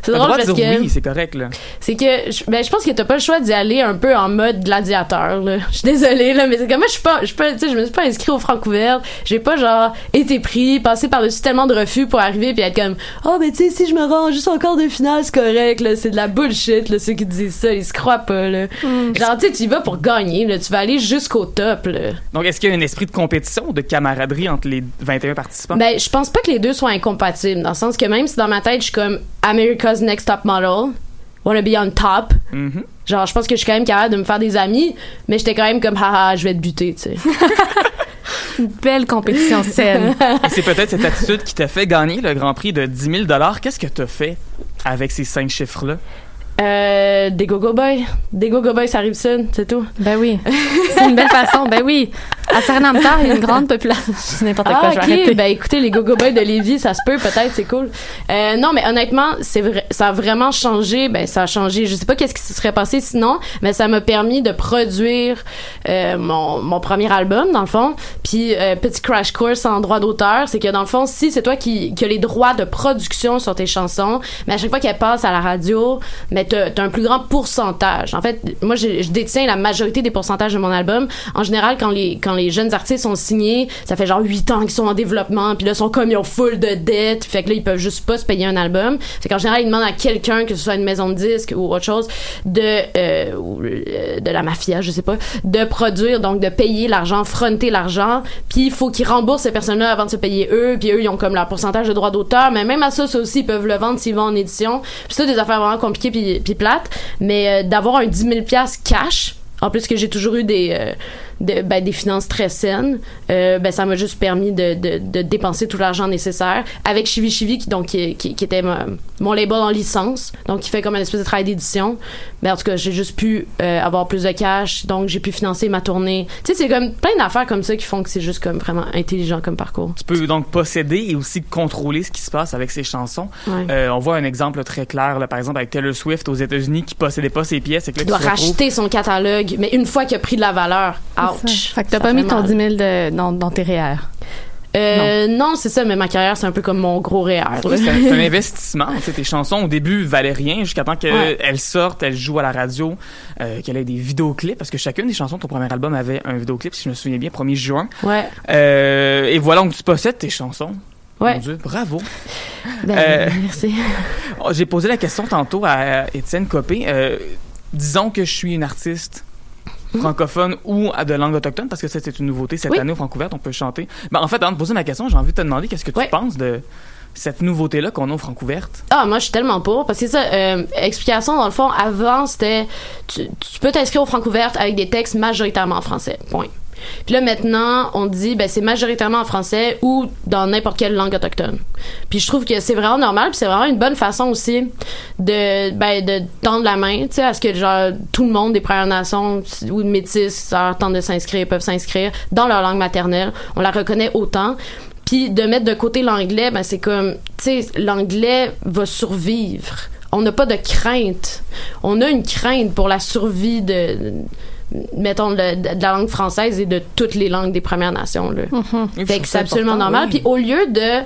c'est 0.02 0.12
drôle 0.12 0.26
droit 0.26 0.38
de 0.38 0.44
parce 0.44 0.54
dire 0.54 0.76
que 0.76 0.80
oui, 0.80 0.88
c'est 0.88 1.02
correct, 1.02 1.34
là. 1.34 1.48
c'est 1.80 1.94
que, 1.94 2.30
je, 2.30 2.44
ben, 2.48 2.64
je 2.64 2.70
pense 2.70 2.84
que 2.84 2.90
t'as 2.90 3.04
pas 3.04 3.14
le 3.14 3.20
choix 3.20 3.40
d'y 3.40 3.52
aller 3.52 3.80
un 3.80 3.94
peu 3.94 4.14
en 4.16 4.28
mode 4.28 4.64
gladiateur, 4.64 5.40
là. 5.40 5.58
Je 5.70 5.78
suis 5.78 5.84
désolée, 5.84 6.34
là, 6.34 6.46
mais 6.46 6.58
c'est 6.58 6.68
comme 6.68 6.78
moi, 6.78 6.86
je 6.86 6.92
suis 6.92 7.02
pas, 7.02 7.20
je 7.20 7.26
suis 7.26 7.36
pas, 7.36 7.52
tu 7.52 7.58
sais, 7.58 7.68
je 7.70 7.76
me 7.76 7.84
suis 7.84 7.92
pas 7.92 8.04
inscrit 8.04 8.30
au 8.30 8.38
Francouvert. 8.38 9.00
J'ai 9.24 9.38
pas, 9.38 9.56
genre, 9.56 9.92
été 10.12 10.40
pris, 10.40 10.80
passé 10.80 11.08
par-dessus 11.08 11.40
tellement 11.40 11.66
de 11.66 11.74
refus 11.74 12.06
pour 12.06 12.20
arriver 12.20 12.54
puis 12.54 12.62
être 12.62 12.76
comme, 12.76 12.96
oh, 13.24 13.36
ben, 13.38 13.50
tu 13.50 13.68
sais, 13.68 13.70
si 13.70 13.88
je 13.88 13.94
me 13.94 14.04
rends 14.04 14.30
juste 14.30 14.48
encore 14.48 14.76
de 14.76 14.88
finale, 14.88 15.24
c'est 15.24 15.34
correct, 15.34 15.80
là. 15.80 15.96
C'est 15.96 16.10
de 16.10 16.16
la 16.16 16.28
bullshit, 16.28 16.88
là, 16.88 16.98
ceux 16.98 17.14
qui 17.14 17.26
disent 17.26 17.54
ça. 17.54 17.72
Ils 17.72 17.84
se 17.84 17.92
croient 17.92 18.18
pas, 18.18 18.48
là. 18.48 18.66
Genre, 18.82 19.36
tu 19.38 19.46
sais, 19.46 19.52
tu 19.52 19.62
y 19.64 19.66
vas 19.66 19.80
pour 19.80 20.00
gagner, 20.00 20.46
là. 20.46 20.58
Tu 20.58 20.70
vas 20.72 20.80
aller 20.80 20.98
jusqu'au 20.98 21.46
top, 21.46 21.86
là. 21.86 22.12
Donc, 22.32 22.44
est-ce 22.44 22.60
qu'il 22.60 22.70
y 22.70 22.72
a 22.72 22.76
un 22.76 22.80
esprit 22.80 23.06
de 23.06 23.10
compétition 23.10 23.64
ou 23.68 23.72
de 23.72 23.80
camaraderie 23.80 24.48
entre 24.48 24.68
les 24.68 24.82
21 25.00 25.34
participants? 25.34 25.76
Ben, 25.76 25.98
je 25.98 26.08
pense 26.08 26.30
pas 26.30 26.40
que 26.40 26.50
les 26.50 26.58
deux 26.58 26.72
soient 26.72 26.90
incompatibles, 26.90 27.62
dans 27.62 27.70
le 27.70 27.74
sens 27.74 27.96
que 27.96 28.06
même 28.06 28.26
si 28.26 28.36
dans 28.36 28.48
ma 28.48 28.60
tête, 28.60 28.80
je 28.80 28.84
suis 28.84 28.92
comme 28.92 29.20
America's 29.62 30.00
Next 30.00 30.26
Top 30.26 30.44
Model, 30.44 30.92
wanna 31.44 31.62
be 31.62 31.74
on 31.76 31.90
top, 31.90 32.34
Mhm. 32.52 32.84
genre, 33.06 33.26
je 33.26 33.32
pense 33.34 33.46
que 33.46 33.54
je 33.54 33.58
suis 33.58 33.66
quand 33.66 33.74
même 33.74 33.84
capable 33.84 34.12
de 34.14 34.18
me 34.18 34.24
faire 34.24 34.38
des 34.38 34.56
amis, 34.56 34.94
mais 35.28 35.38
j'étais 35.38 35.54
quand 35.54 35.64
même 35.64 35.80
comme, 35.80 35.96
haha, 35.96 36.36
je 36.36 36.44
vais 36.44 36.54
te 36.54 36.60
buter, 36.60 36.94
tu 36.94 37.02
sais. 37.02 37.16
Une 38.58 38.66
belle 38.82 39.06
compétition 39.06 39.62
saine. 39.62 40.14
Et 40.44 40.48
c'est 40.48 40.62
peut-être 40.62 40.90
cette 40.90 41.04
attitude 41.04 41.42
qui 41.42 41.54
t'a 41.54 41.68
fait 41.68 41.86
gagner 41.86 42.20
le 42.20 42.34
Grand 42.34 42.54
Prix 42.54 42.72
de 42.72 42.86
10 42.86 43.26
000 43.26 43.40
Qu'est-ce 43.60 43.78
que 43.78 43.86
t'as 43.86 44.06
fait 44.06 44.36
avec 44.84 45.10
ces 45.10 45.24
cinq 45.24 45.48
chiffres-là? 45.50 45.98
Euh, 46.60 47.30
des 47.30 47.46
Go-Go 47.46 47.72
Boys. 47.72 48.04
Des 48.32 48.50
Go-Go 48.50 48.72
Boys, 48.74 48.86
ça 48.86 48.98
arrive 48.98 49.14
ça, 49.14 49.30
c'est 49.52 49.66
tout. 49.66 49.84
Ben 49.98 50.16
oui. 50.18 50.38
C'est 50.94 51.04
une 51.08 51.16
belle 51.16 51.28
façon. 51.28 51.64
Ben 51.66 51.82
oui. 51.84 52.10
À 52.54 52.60
Saint-Namtar, 52.60 53.18
il 53.22 53.28
y 53.28 53.30
a 53.30 53.34
une 53.36 53.40
grande 53.40 53.66
population. 53.66 54.12
C'est 54.18 54.44
n'importe 54.44 54.68
quoi, 54.68 54.80
Ah, 54.82 54.90
je 54.90 54.96
vais 54.98 55.04
ok. 55.04 55.10
arrêter. 55.12 55.34
Ben, 55.34 55.44
écoutez, 55.46 55.80
les 55.80 55.90
Go-Go 55.90 56.16
Boys 56.16 56.32
de 56.32 56.40
Lévis, 56.40 56.80
ça 56.80 56.92
se 56.92 57.00
peut, 57.06 57.16
peut-être, 57.16 57.52
c'est 57.54 57.64
cool. 57.64 57.88
Euh, 58.30 58.56
non, 58.56 58.72
mais 58.74 58.86
honnêtement, 58.86 59.30
c'est 59.40 59.62
vrai, 59.62 59.86
ça 59.90 60.08
a 60.08 60.12
vraiment 60.12 60.50
changé. 60.50 61.08
Ben, 61.08 61.26
ça 61.26 61.42
a 61.42 61.46
changé. 61.46 61.86
Je 61.86 61.94
sais 61.94 62.04
pas 62.04 62.14
qu'est-ce 62.14 62.34
qui 62.34 62.42
se 62.42 62.52
serait 62.52 62.72
passé 62.72 63.00
sinon, 63.00 63.38
mais 63.62 63.72
ça 63.72 63.88
m'a 63.88 64.00
permis 64.02 64.42
de 64.42 64.52
produire 64.52 65.38
euh, 65.88 66.18
mon, 66.18 66.60
mon 66.60 66.80
premier 66.80 67.10
album, 67.10 67.52
dans 67.52 67.60
le 67.60 67.66
fond. 67.66 67.94
Puis, 68.22 68.54
euh, 68.54 68.76
petit 68.76 69.00
crash 69.00 69.32
course 69.32 69.64
en 69.64 69.80
droit 69.80 70.00
d'auteur, 70.00 70.46
c'est 70.48 70.58
que 70.58 70.68
dans 70.68 70.80
le 70.80 70.86
fond, 70.86 71.06
si 71.06 71.30
c'est 71.32 71.42
toi 71.42 71.56
qui, 71.56 71.94
qui 71.94 72.04
as 72.04 72.08
les 72.08 72.18
droits 72.18 72.52
de 72.54 72.64
production 72.64 73.38
sur 73.38 73.54
tes 73.54 73.66
chansons, 73.66 74.20
mais 74.46 74.54
à 74.54 74.58
chaque 74.58 74.70
fois 74.70 74.80
qu'elles 74.80 74.98
passent 74.98 75.24
à 75.24 75.30
la 75.32 75.40
radio, 75.40 76.00
mais 76.42 76.72
t'as 76.72 76.82
as 76.82 76.84
un 76.84 76.88
plus 76.88 77.02
grand 77.02 77.20
pourcentage. 77.20 78.14
En 78.14 78.22
fait, 78.22 78.40
moi, 78.62 78.76
je, 78.76 79.02
je 79.02 79.10
détiens 79.10 79.46
la 79.46 79.56
majorité 79.56 80.02
des 80.02 80.10
pourcentages 80.10 80.52
de 80.52 80.58
mon 80.58 80.70
album. 80.70 81.08
En 81.34 81.42
général, 81.42 81.76
quand 81.78 81.90
les, 81.90 82.18
quand 82.22 82.34
les 82.34 82.50
jeunes 82.50 82.74
artistes 82.74 83.04
sont 83.04 83.14
signés, 83.14 83.68
ça 83.84 83.96
fait 83.96 84.06
genre 84.06 84.20
8 84.22 84.50
ans 84.50 84.60
qu'ils 84.60 84.70
sont 84.70 84.86
en 84.86 84.94
développement, 84.94 85.54
puis 85.54 85.66
là, 85.66 85.72
ils 85.72 85.76
sont 85.76 85.88
comme, 85.88 86.10
ils 86.10 86.16
ont 86.16 86.24
full 86.24 86.58
de 86.58 86.74
dettes, 86.74 87.24
fait 87.24 87.42
que 87.42 87.50
là, 87.50 87.54
ils 87.54 87.62
peuvent 87.62 87.78
juste 87.78 88.04
pas 88.06 88.18
se 88.18 88.24
payer 88.24 88.46
un 88.46 88.56
album. 88.56 88.98
Fait 89.20 89.28
qu'en 89.28 89.38
général, 89.38 89.62
ils 89.62 89.66
demandent 89.66 89.84
à 89.84 89.92
quelqu'un, 89.92 90.44
que 90.44 90.54
ce 90.54 90.64
soit 90.64 90.74
une 90.74 90.84
maison 90.84 91.08
de 91.08 91.14
disques 91.14 91.54
ou 91.56 91.72
autre 91.72 91.84
chose, 91.84 92.08
de, 92.44 92.60
euh, 92.60 93.34
euh, 93.36 94.20
de 94.20 94.30
la 94.30 94.42
mafia, 94.42 94.80
je 94.80 94.90
sais 94.90 95.02
pas, 95.02 95.16
de 95.44 95.64
produire, 95.64 96.20
donc 96.20 96.40
de 96.40 96.48
payer 96.48 96.88
l'argent, 96.88 97.24
fronter 97.24 97.70
l'argent, 97.70 98.22
puis 98.48 98.66
il 98.66 98.72
faut 98.72 98.90
qu'ils 98.90 99.06
remboursent 99.06 99.42
ces 99.42 99.52
personnes-là 99.52 99.90
avant 99.90 100.06
de 100.06 100.10
se 100.10 100.16
payer 100.16 100.48
eux, 100.52 100.76
puis 100.78 100.90
eux, 100.92 101.02
ils 101.02 101.08
ont 101.08 101.16
comme 101.16 101.34
leur 101.34 101.48
pourcentage 101.48 101.88
de 101.88 101.92
droits 101.92 102.10
d'auteur, 102.10 102.50
mais 102.50 102.64
même 102.64 102.82
à 102.82 102.90
ça, 102.90 103.06
ça 103.06 103.18
aussi, 103.18 103.40
ils 103.40 103.46
peuvent 103.46 103.66
le 103.66 103.74
vendre 103.74 103.98
s'ils 103.98 104.14
vont 104.14 104.22
en 104.22 104.34
édition. 104.34 104.80
Puis 105.06 105.14
ça, 105.14 105.26
des 105.26 105.38
affaires 105.38 105.60
vraiment 105.60 105.78
compliquées 105.78 106.10
puis, 106.10 106.31
puis 106.40 106.54
plates, 106.54 106.90
mais 107.20 107.48
euh, 107.48 107.68
d'avoir 107.68 107.96
un 107.96 108.06
10 108.06 108.28
000 108.28 108.40
cash, 108.84 109.34
en 109.62 109.70
plus 109.70 109.86
que 109.86 109.96
j'ai 109.96 110.10
toujours 110.10 110.34
eu 110.34 110.44
des, 110.44 110.76
euh, 110.78 110.92
de- 111.40 111.62
ben, 111.62 111.82
des 111.82 111.92
finances 111.92 112.28
très 112.28 112.50
saines, 112.50 112.98
euh, 113.30 113.58
ben, 113.58 113.72
ça 113.72 113.86
m'a 113.86 113.96
juste 113.96 114.18
permis 114.18 114.52
de, 114.52 114.74
de, 114.74 114.98
de 114.98 115.22
dépenser 115.22 115.66
tout 115.66 115.78
l'argent 115.78 116.06
nécessaire. 116.08 116.64
Avec 116.84 117.06
Chivi 117.06 117.30
Chivi, 117.30 117.56
qui, 117.58 117.68
donc, 117.70 117.86
qui, 117.86 118.14
qui, 118.16 118.34
qui 118.34 118.44
était 118.44 118.60
ma- 118.62 118.86
mon 119.20 119.32
label 119.32 119.58
en 119.58 119.70
licence, 119.70 120.32
donc 120.46 120.60
qui 120.60 120.68
fait 120.70 120.82
comme 120.82 120.96
un 120.96 121.00
espèce 121.00 121.20
de 121.20 121.24
travail 121.24 121.44
d'édition. 121.44 121.96
Mais 122.42 122.50
en 122.50 122.56
tout 122.56 122.64
cas, 122.64 122.76
j'ai 122.76 122.92
juste 122.92 123.16
pu 123.16 123.46
euh, 123.62 123.80
avoir 123.80 124.06
plus 124.08 124.24
de 124.24 124.32
cash, 124.32 124.84
donc 124.86 125.08
j'ai 125.08 125.20
pu 125.20 125.32
financer 125.32 125.68
ma 125.68 125.80
tournée. 125.80 126.26
Tu 126.44 126.52
sais, 126.52 126.58
c'est 126.58 126.68
comme 126.68 126.92
plein 126.92 127.16
d'affaires 127.18 127.46
comme 127.46 127.62
ça 127.62 127.76
qui 127.76 127.84
font 127.84 128.02
que 128.02 128.10
c'est 128.10 128.20
juste 128.20 128.42
comme 128.42 128.58
vraiment 128.58 128.84
intelligent 128.92 129.40
comme 129.40 129.56
parcours. 129.56 129.92
Tu 129.96 130.04
peux 130.04 130.26
donc 130.26 130.48
posséder 130.50 131.06
et 131.08 131.14
aussi 131.14 131.40
contrôler 131.42 132.02
ce 132.02 132.10
qui 132.10 132.20
se 132.20 132.30
passe 132.30 132.52
avec 132.52 132.70
ses 132.72 132.82
chansons. 132.82 133.28
Ouais. 133.46 133.88
On 133.88 133.98
voit 134.00 134.16
un 134.16 134.24
exemple 134.24 134.62
très 134.64 134.86
clair, 134.86 135.18
là, 135.20 135.28
par 135.28 135.38
exemple, 135.38 135.58
avec 135.58 135.70
Taylor 135.70 135.94
Swift 135.94 136.28
aux 136.28 136.34
États-Unis 136.34 136.82
qui 136.82 136.94
possédait 136.96 137.30
pas 137.30 137.44
ses 137.44 137.60
pièces. 137.60 137.86
Et 137.88 137.92
que 137.92 137.98
là, 137.98 138.04
Il 138.04 138.08
doit 138.08 138.18
racheter 138.18 138.70
son 138.70 138.88
catalogue 138.88 139.51
Mais 139.58 139.68
une 139.72 139.86
fois 139.86 140.04
qu'il 140.04 140.16
a 140.16 140.20
pris 140.20 140.36
de 140.36 140.40
la 140.40 140.52
valeur, 140.52 141.00
ouch. 141.18 141.72
Fait 141.74 141.84
que 141.84 141.90
t'as 141.90 142.00
pas 142.00 142.12
mis 142.12 142.24
ton 142.26 142.36
mal. 142.40 142.44
10 142.46 142.48
000 142.56 142.68
de- 142.74 143.10
dans, 143.10 143.32
dans 143.32 143.50
tes 143.50 143.62
REER. 143.62 143.96
Euh, 144.74 145.26
non, 145.28 145.54
c'est 145.54 145.68
ça, 145.68 145.84
mais 145.84 145.96
ma 145.96 146.08
carrière, 146.08 146.34
c'est 146.34 146.46
un 146.46 146.50
peu 146.52 146.62
comme 146.62 146.78
mon 146.78 146.98
gros 147.02 147.22
REER. 147.22 147.40
là. 147.40 147.60
C'est 147.62 147.88
un, 147.90 148.18
investissement. 148.26 148.86
Tes 149.14 149.22
chansons, 149.24 149.64
au 149.64 149.68
début, 149.68 150.04
valaient 150.04 150.32
rien 150.32 150.60
jusqu'à 150.60 150.82
temps 150.82 150.96
qu'elles 150.96 151.12
Ouais. 151.12 151.56
sortent, 151.56 152.02
elles 152.02 152.16
jouent 152.16 152.38
à 152.38 152.42
la 152.42 152.52
radio, 152.52 152.96
euh, 153.42 153.60
qu'elle 153.60 153.76
ait 153.76 153.84
des 153.84 153.96
vidéoclips, 153.96 154.56
parce 154.56 154.70
que 154.70 154.78
chacune 154.78 155.06
des 155.06 155.12
chansons 155.12 155.36
de 155.36 155.42
ton 155.42 155.48
premier 155.48 155.70
album 155.70 155.92
avait 155.92 156.22
un 156.24 156.38
vidéoclip, 156.38 156.74
si 156.74 156.84
je 156.84 156.88
me 156.88 156.94
souviens 156.94 157.18
bien, 157.18 157.28
1er 157.28 157.54
juin. 157.54 157.88
Ouais. 158.02 158.24
Euh, 158.48 159.24
et 159.26 159.38
voilà, 159.38 159.60
donc 159.60 159.74
tu 159.74 159.82
possèdes 159.82 160.16
tes 160.16 160.30
chansons. 160.30 160.72
Ouais. 161.20 161.34
Mon 161.34 161.40
Dieu, 161.40 161.58
bravo. 161.62 162.00
Ben, 162.84 162.96
Euh, 162.98 163.28
merci. 163.42 163.74
Oh, 164.42 164.48
J'ai 164.52 164.64
posé 164.66 164.88
la 164.88 164.96
question 164.96 165.24
tantôt 165.26 165.64
à 165.66 166.06
Étienne 166.14 166.46
Copé. 166.46 166.84
Euh, 166.86 167.18
disons 167.74 168.08
que 168.08 168.24
je 168.24 168.34
suis 168.34 168.54
une 168.54 168.62
artiste 168.64 169.22
francophone 169.98 170.56
ou 170.64 170.90
à 170.94 171.04
de 171.04 171.14
langue 171.14 171.34
autochtone, 171.34 171.68
parce 171.68 171.80
que 171.82 171.88
ça, 171.88 171.98
c'est 172.02 172.18
une 172.18 172.26
nouveauté 172.26 172.56
cette 172.56 172.72
Oui. 172.72 172.78
année 172.78 172.92
au 172.92 172.96
Francouverte, 172.96 173.32
on 173.34 173.38
peut 173.38 173.52
chanter. 173.52 173.88
Ben, 174.10 174.20
en 174.20 174.28
fait, 174.28 174.42
avant 174.42 174.52
de 174.52 174.56
poser 174.56 174.74
ma 174.74 174.84
question, 174.84 175.08
j'ai 175.08 175.16
envie 175.16 175.32
de 175.32 175.36
te 175.36 175.42
demander 175.42 175.68
qu'est-ce 175.68 175.84
que 175.84 175.90
tu 175.90 176.08
penses 176.08 176.36
de 176.36 176.60
cette 177.14 177.42
nouveauté-là 177.42 177.90
qu'on 177.90 178.10
a 178.10 178.14
au 178.14 178.18
Francouverte? 178.18 178.84
Ah, 178.90 179.04
moi, 179.04 179.18
je 179.18 179.24
suis 179.24 179.32
tellement 179.32 179.60
pour. 179.60 179.84
Parce 179.86 179.98
que 180.00 180.06
ça, 180.06 180.22
euh, 180.32 180.64
explication, 180.76 181.36
dans 181.36 181.44
le 181.44 181.50
fond, 181.50 181.68
avant, 181.68 182.26
c'était. 182.26 182.66
Tu, 183.06 183.28
tu 183.38 183.60
peux 183.60 183.70
t'inscrire 183.70 184.02
au 184.02 184.06
Francouverte 184.06 184.56
avec 184.56 184.76
des 184.76 184.88
textes 184.88 185.14
majoritairement 185.14 185.76
en 185.76 185.82
français. 185.82 186.18
Point. 186.30 186.46
Puis 187.06 187.14
là, 187.14 187.20
maintenant, 187.20 187.90
on 187.94 188.06
dit, 188.06 188.34
ben, 188.34 188.48
c'est 188.48 188.60
majoritairement 188.60 189.20
en 189.20 189.24
français 189.24 189.78
ou 189.82 190.06
dans 190.26 190.46
n'importe 190.46 190.78
quelle 190.78 190.94
langue 190.94 191.14
autochtone. 191.14 191.58
Puis 192.10 192.20
je 192.20 192.26
trouve 192.26 192.44
que 192.44 192.60
c'est 192.60 192.74
vraiment 192.74 192.98
normal, 192.98 193.30
puis 193.30 193.38
c'est 193.38 193.46
vraiment 193.46 193.64
une 193.64 193.78
bonne 193.78 193.96
façon 193.96 194.26
aussi 194.26 194.68
de, 195.18 195.70
ben, 195.70 196.04
de 196.04 196.22
tendre 196.40 196.64
la 196.64 196.76
main, 196.76 197.02
tu 197.02 197.14
sais, 197.14 197.22
à 197.22 197.34
ce 197.34 197.40
que, 197.40 197.52
genre, 197.54 197.92
tout 198.12 198.24
le 198.24 198.32
monde 198.32 198.52
des 198.52 198.60
Premières 198.60 198.86
Nations 198.86 199.42
ou 199.70 199.82
métis, 199.82 200.34
ça 200.34 200.76
tente 200.78 200.94
de 200.94 201.00
s'inscrire, 201.00 201.46
peuvent 201.46 201.60
s'inscrire 201.60 202.12
dans 202.30 202.46
leur 202.46 202.62
langue 202.62 202.78
maternelle. 202.78 203.32
On 203.56 203.60
la 203.60 203.70
reconnaît 203.70 204.10
autant. 204.14 204.56
Puis 205.04 205.30
de 205.30 205.42
mettre 205.42 205.64
de 205.64 205.74
côté 205.74 206.02
l'anglais, 206.02 206.50
ben 206.50 206.62
c'est 206.62 206.78
comme, 206.78 207.16
tu 207.36 207.62
sais, 207.62 207.66
l'anglais 207.76 208.52
va 208.64 208.86
survivre. 208.86 209.76
On 210.12 210.22
n'a 210.22 210.32
pas 210.32 210.46
de 210.46 210.56
crainte. 210.56 211.42
On 211.82 212.00
a 212.00 212.08
une 212.08 212.22
crainte 212.22 212.74
pour 212.74 212.88
la 212.88 212.98
survie 212.98 213.62
de, 213.62 214.12
mettons, 214.96 215.30
de, 215.30 215.74
de 215.74 215.82
la 215.82 215.92
langue 215.92 216.08
française 216.08 216.60
et 216.60 216.66
de 216.66 216.80
toutes 216.96 217.14
les 217.14 217.28
langues 217.28 217.52
des 217.52 217.60
Premières 217.60 217.92
Nations. 217.92 218.30
Là. 218.30 218.42
Je 218.96 219.04
Fait 219.04 219.20
que 219.20 219.28
c'est 219.28 219.38
absolument 219.38 219.76
normal. 219.76 220.04
oui. 220.04 220.20
Puis 220.20 220.22
au 220.24 220.36
lieu 220.36 220.66
de 220.68 221.00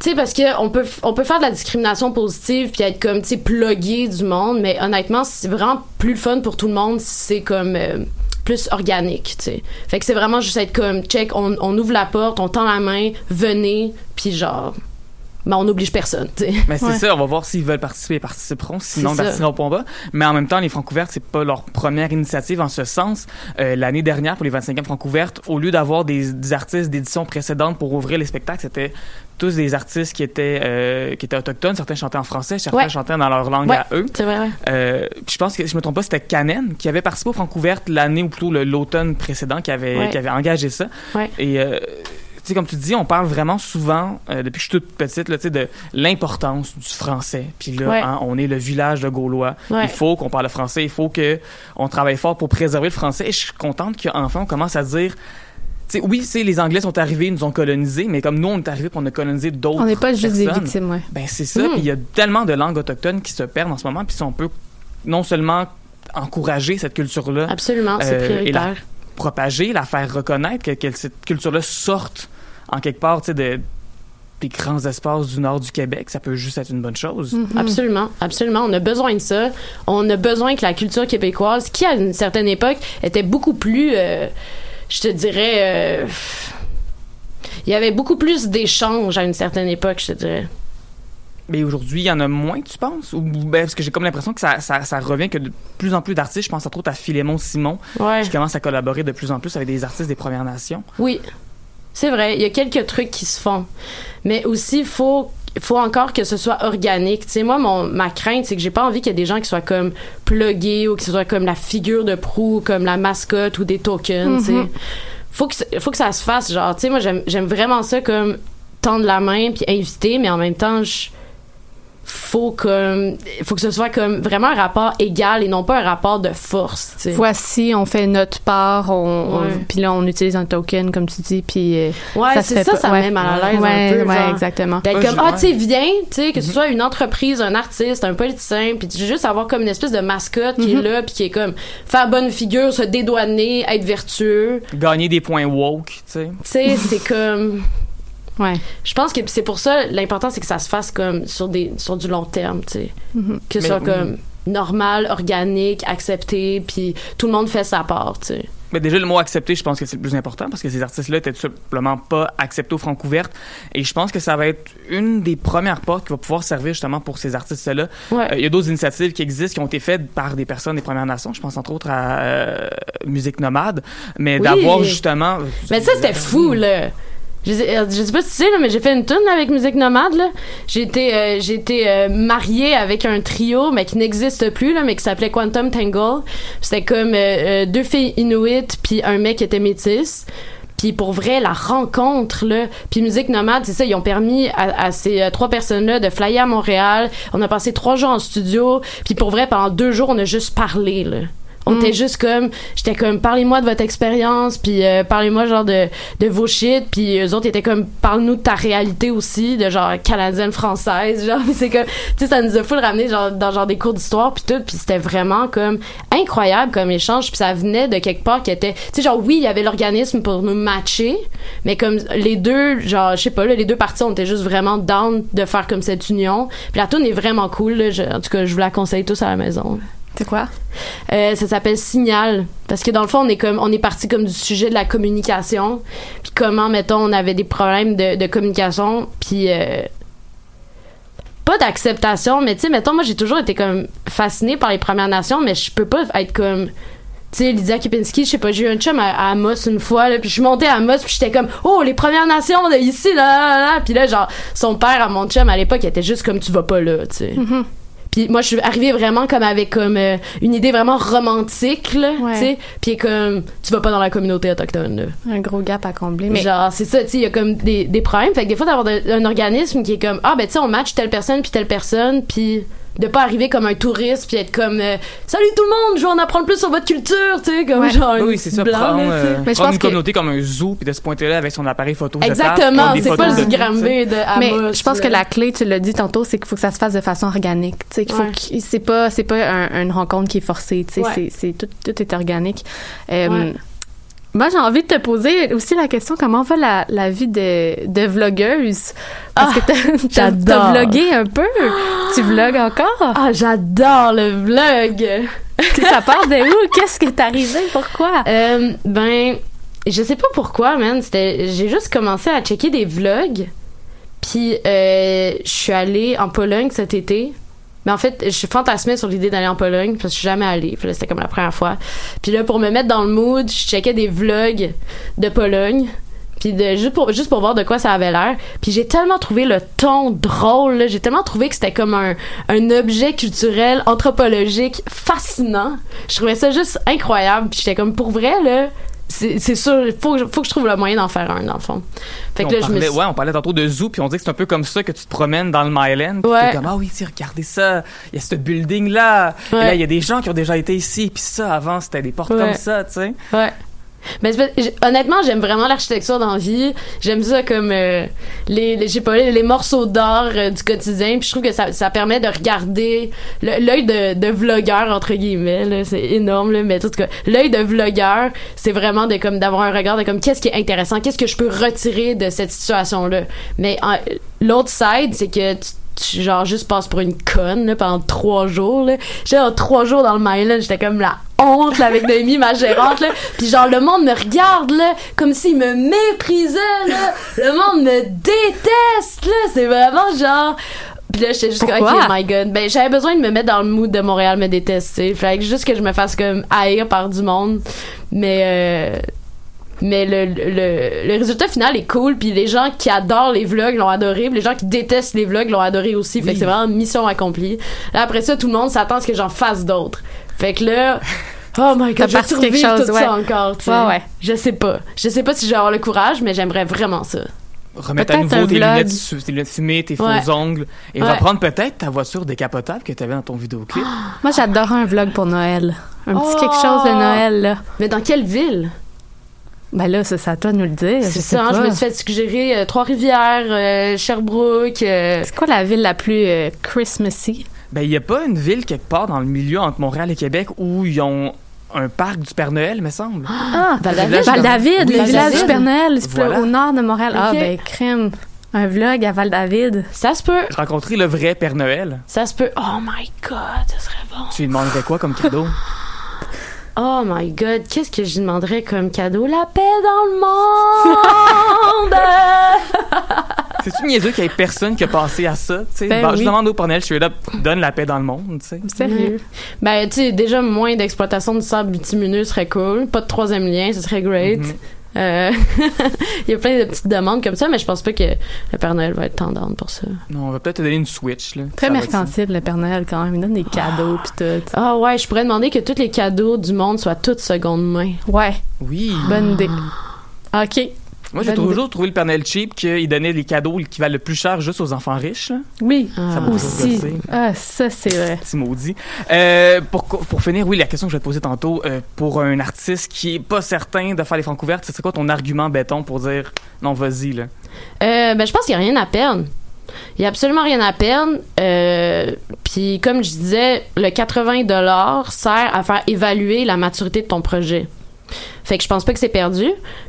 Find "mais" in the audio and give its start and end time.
4.60-4.78, 16.68-16.78, 20.12-20.24, 58.08-58.20, 91.50-91.64, 104.24-104.44, 120.18-120.30, 158.70-158.80, 174.18-174.36, 175.70-175.80, 178.60-178.68, 183.70-183.84, 184.84-184.96, 221.66-221.76, 242.42-242.56, 245.40-245.54, 266.30-266.40, 279.46-279.54, 284.40-284.74, 317.88-317.94, 354.22-354.32, 366.62-366.76, 373.58-373.76, 398.12-398.42, 399.80-400.04, 416.22-416.32, 427.78-427.88, 477.48-477.58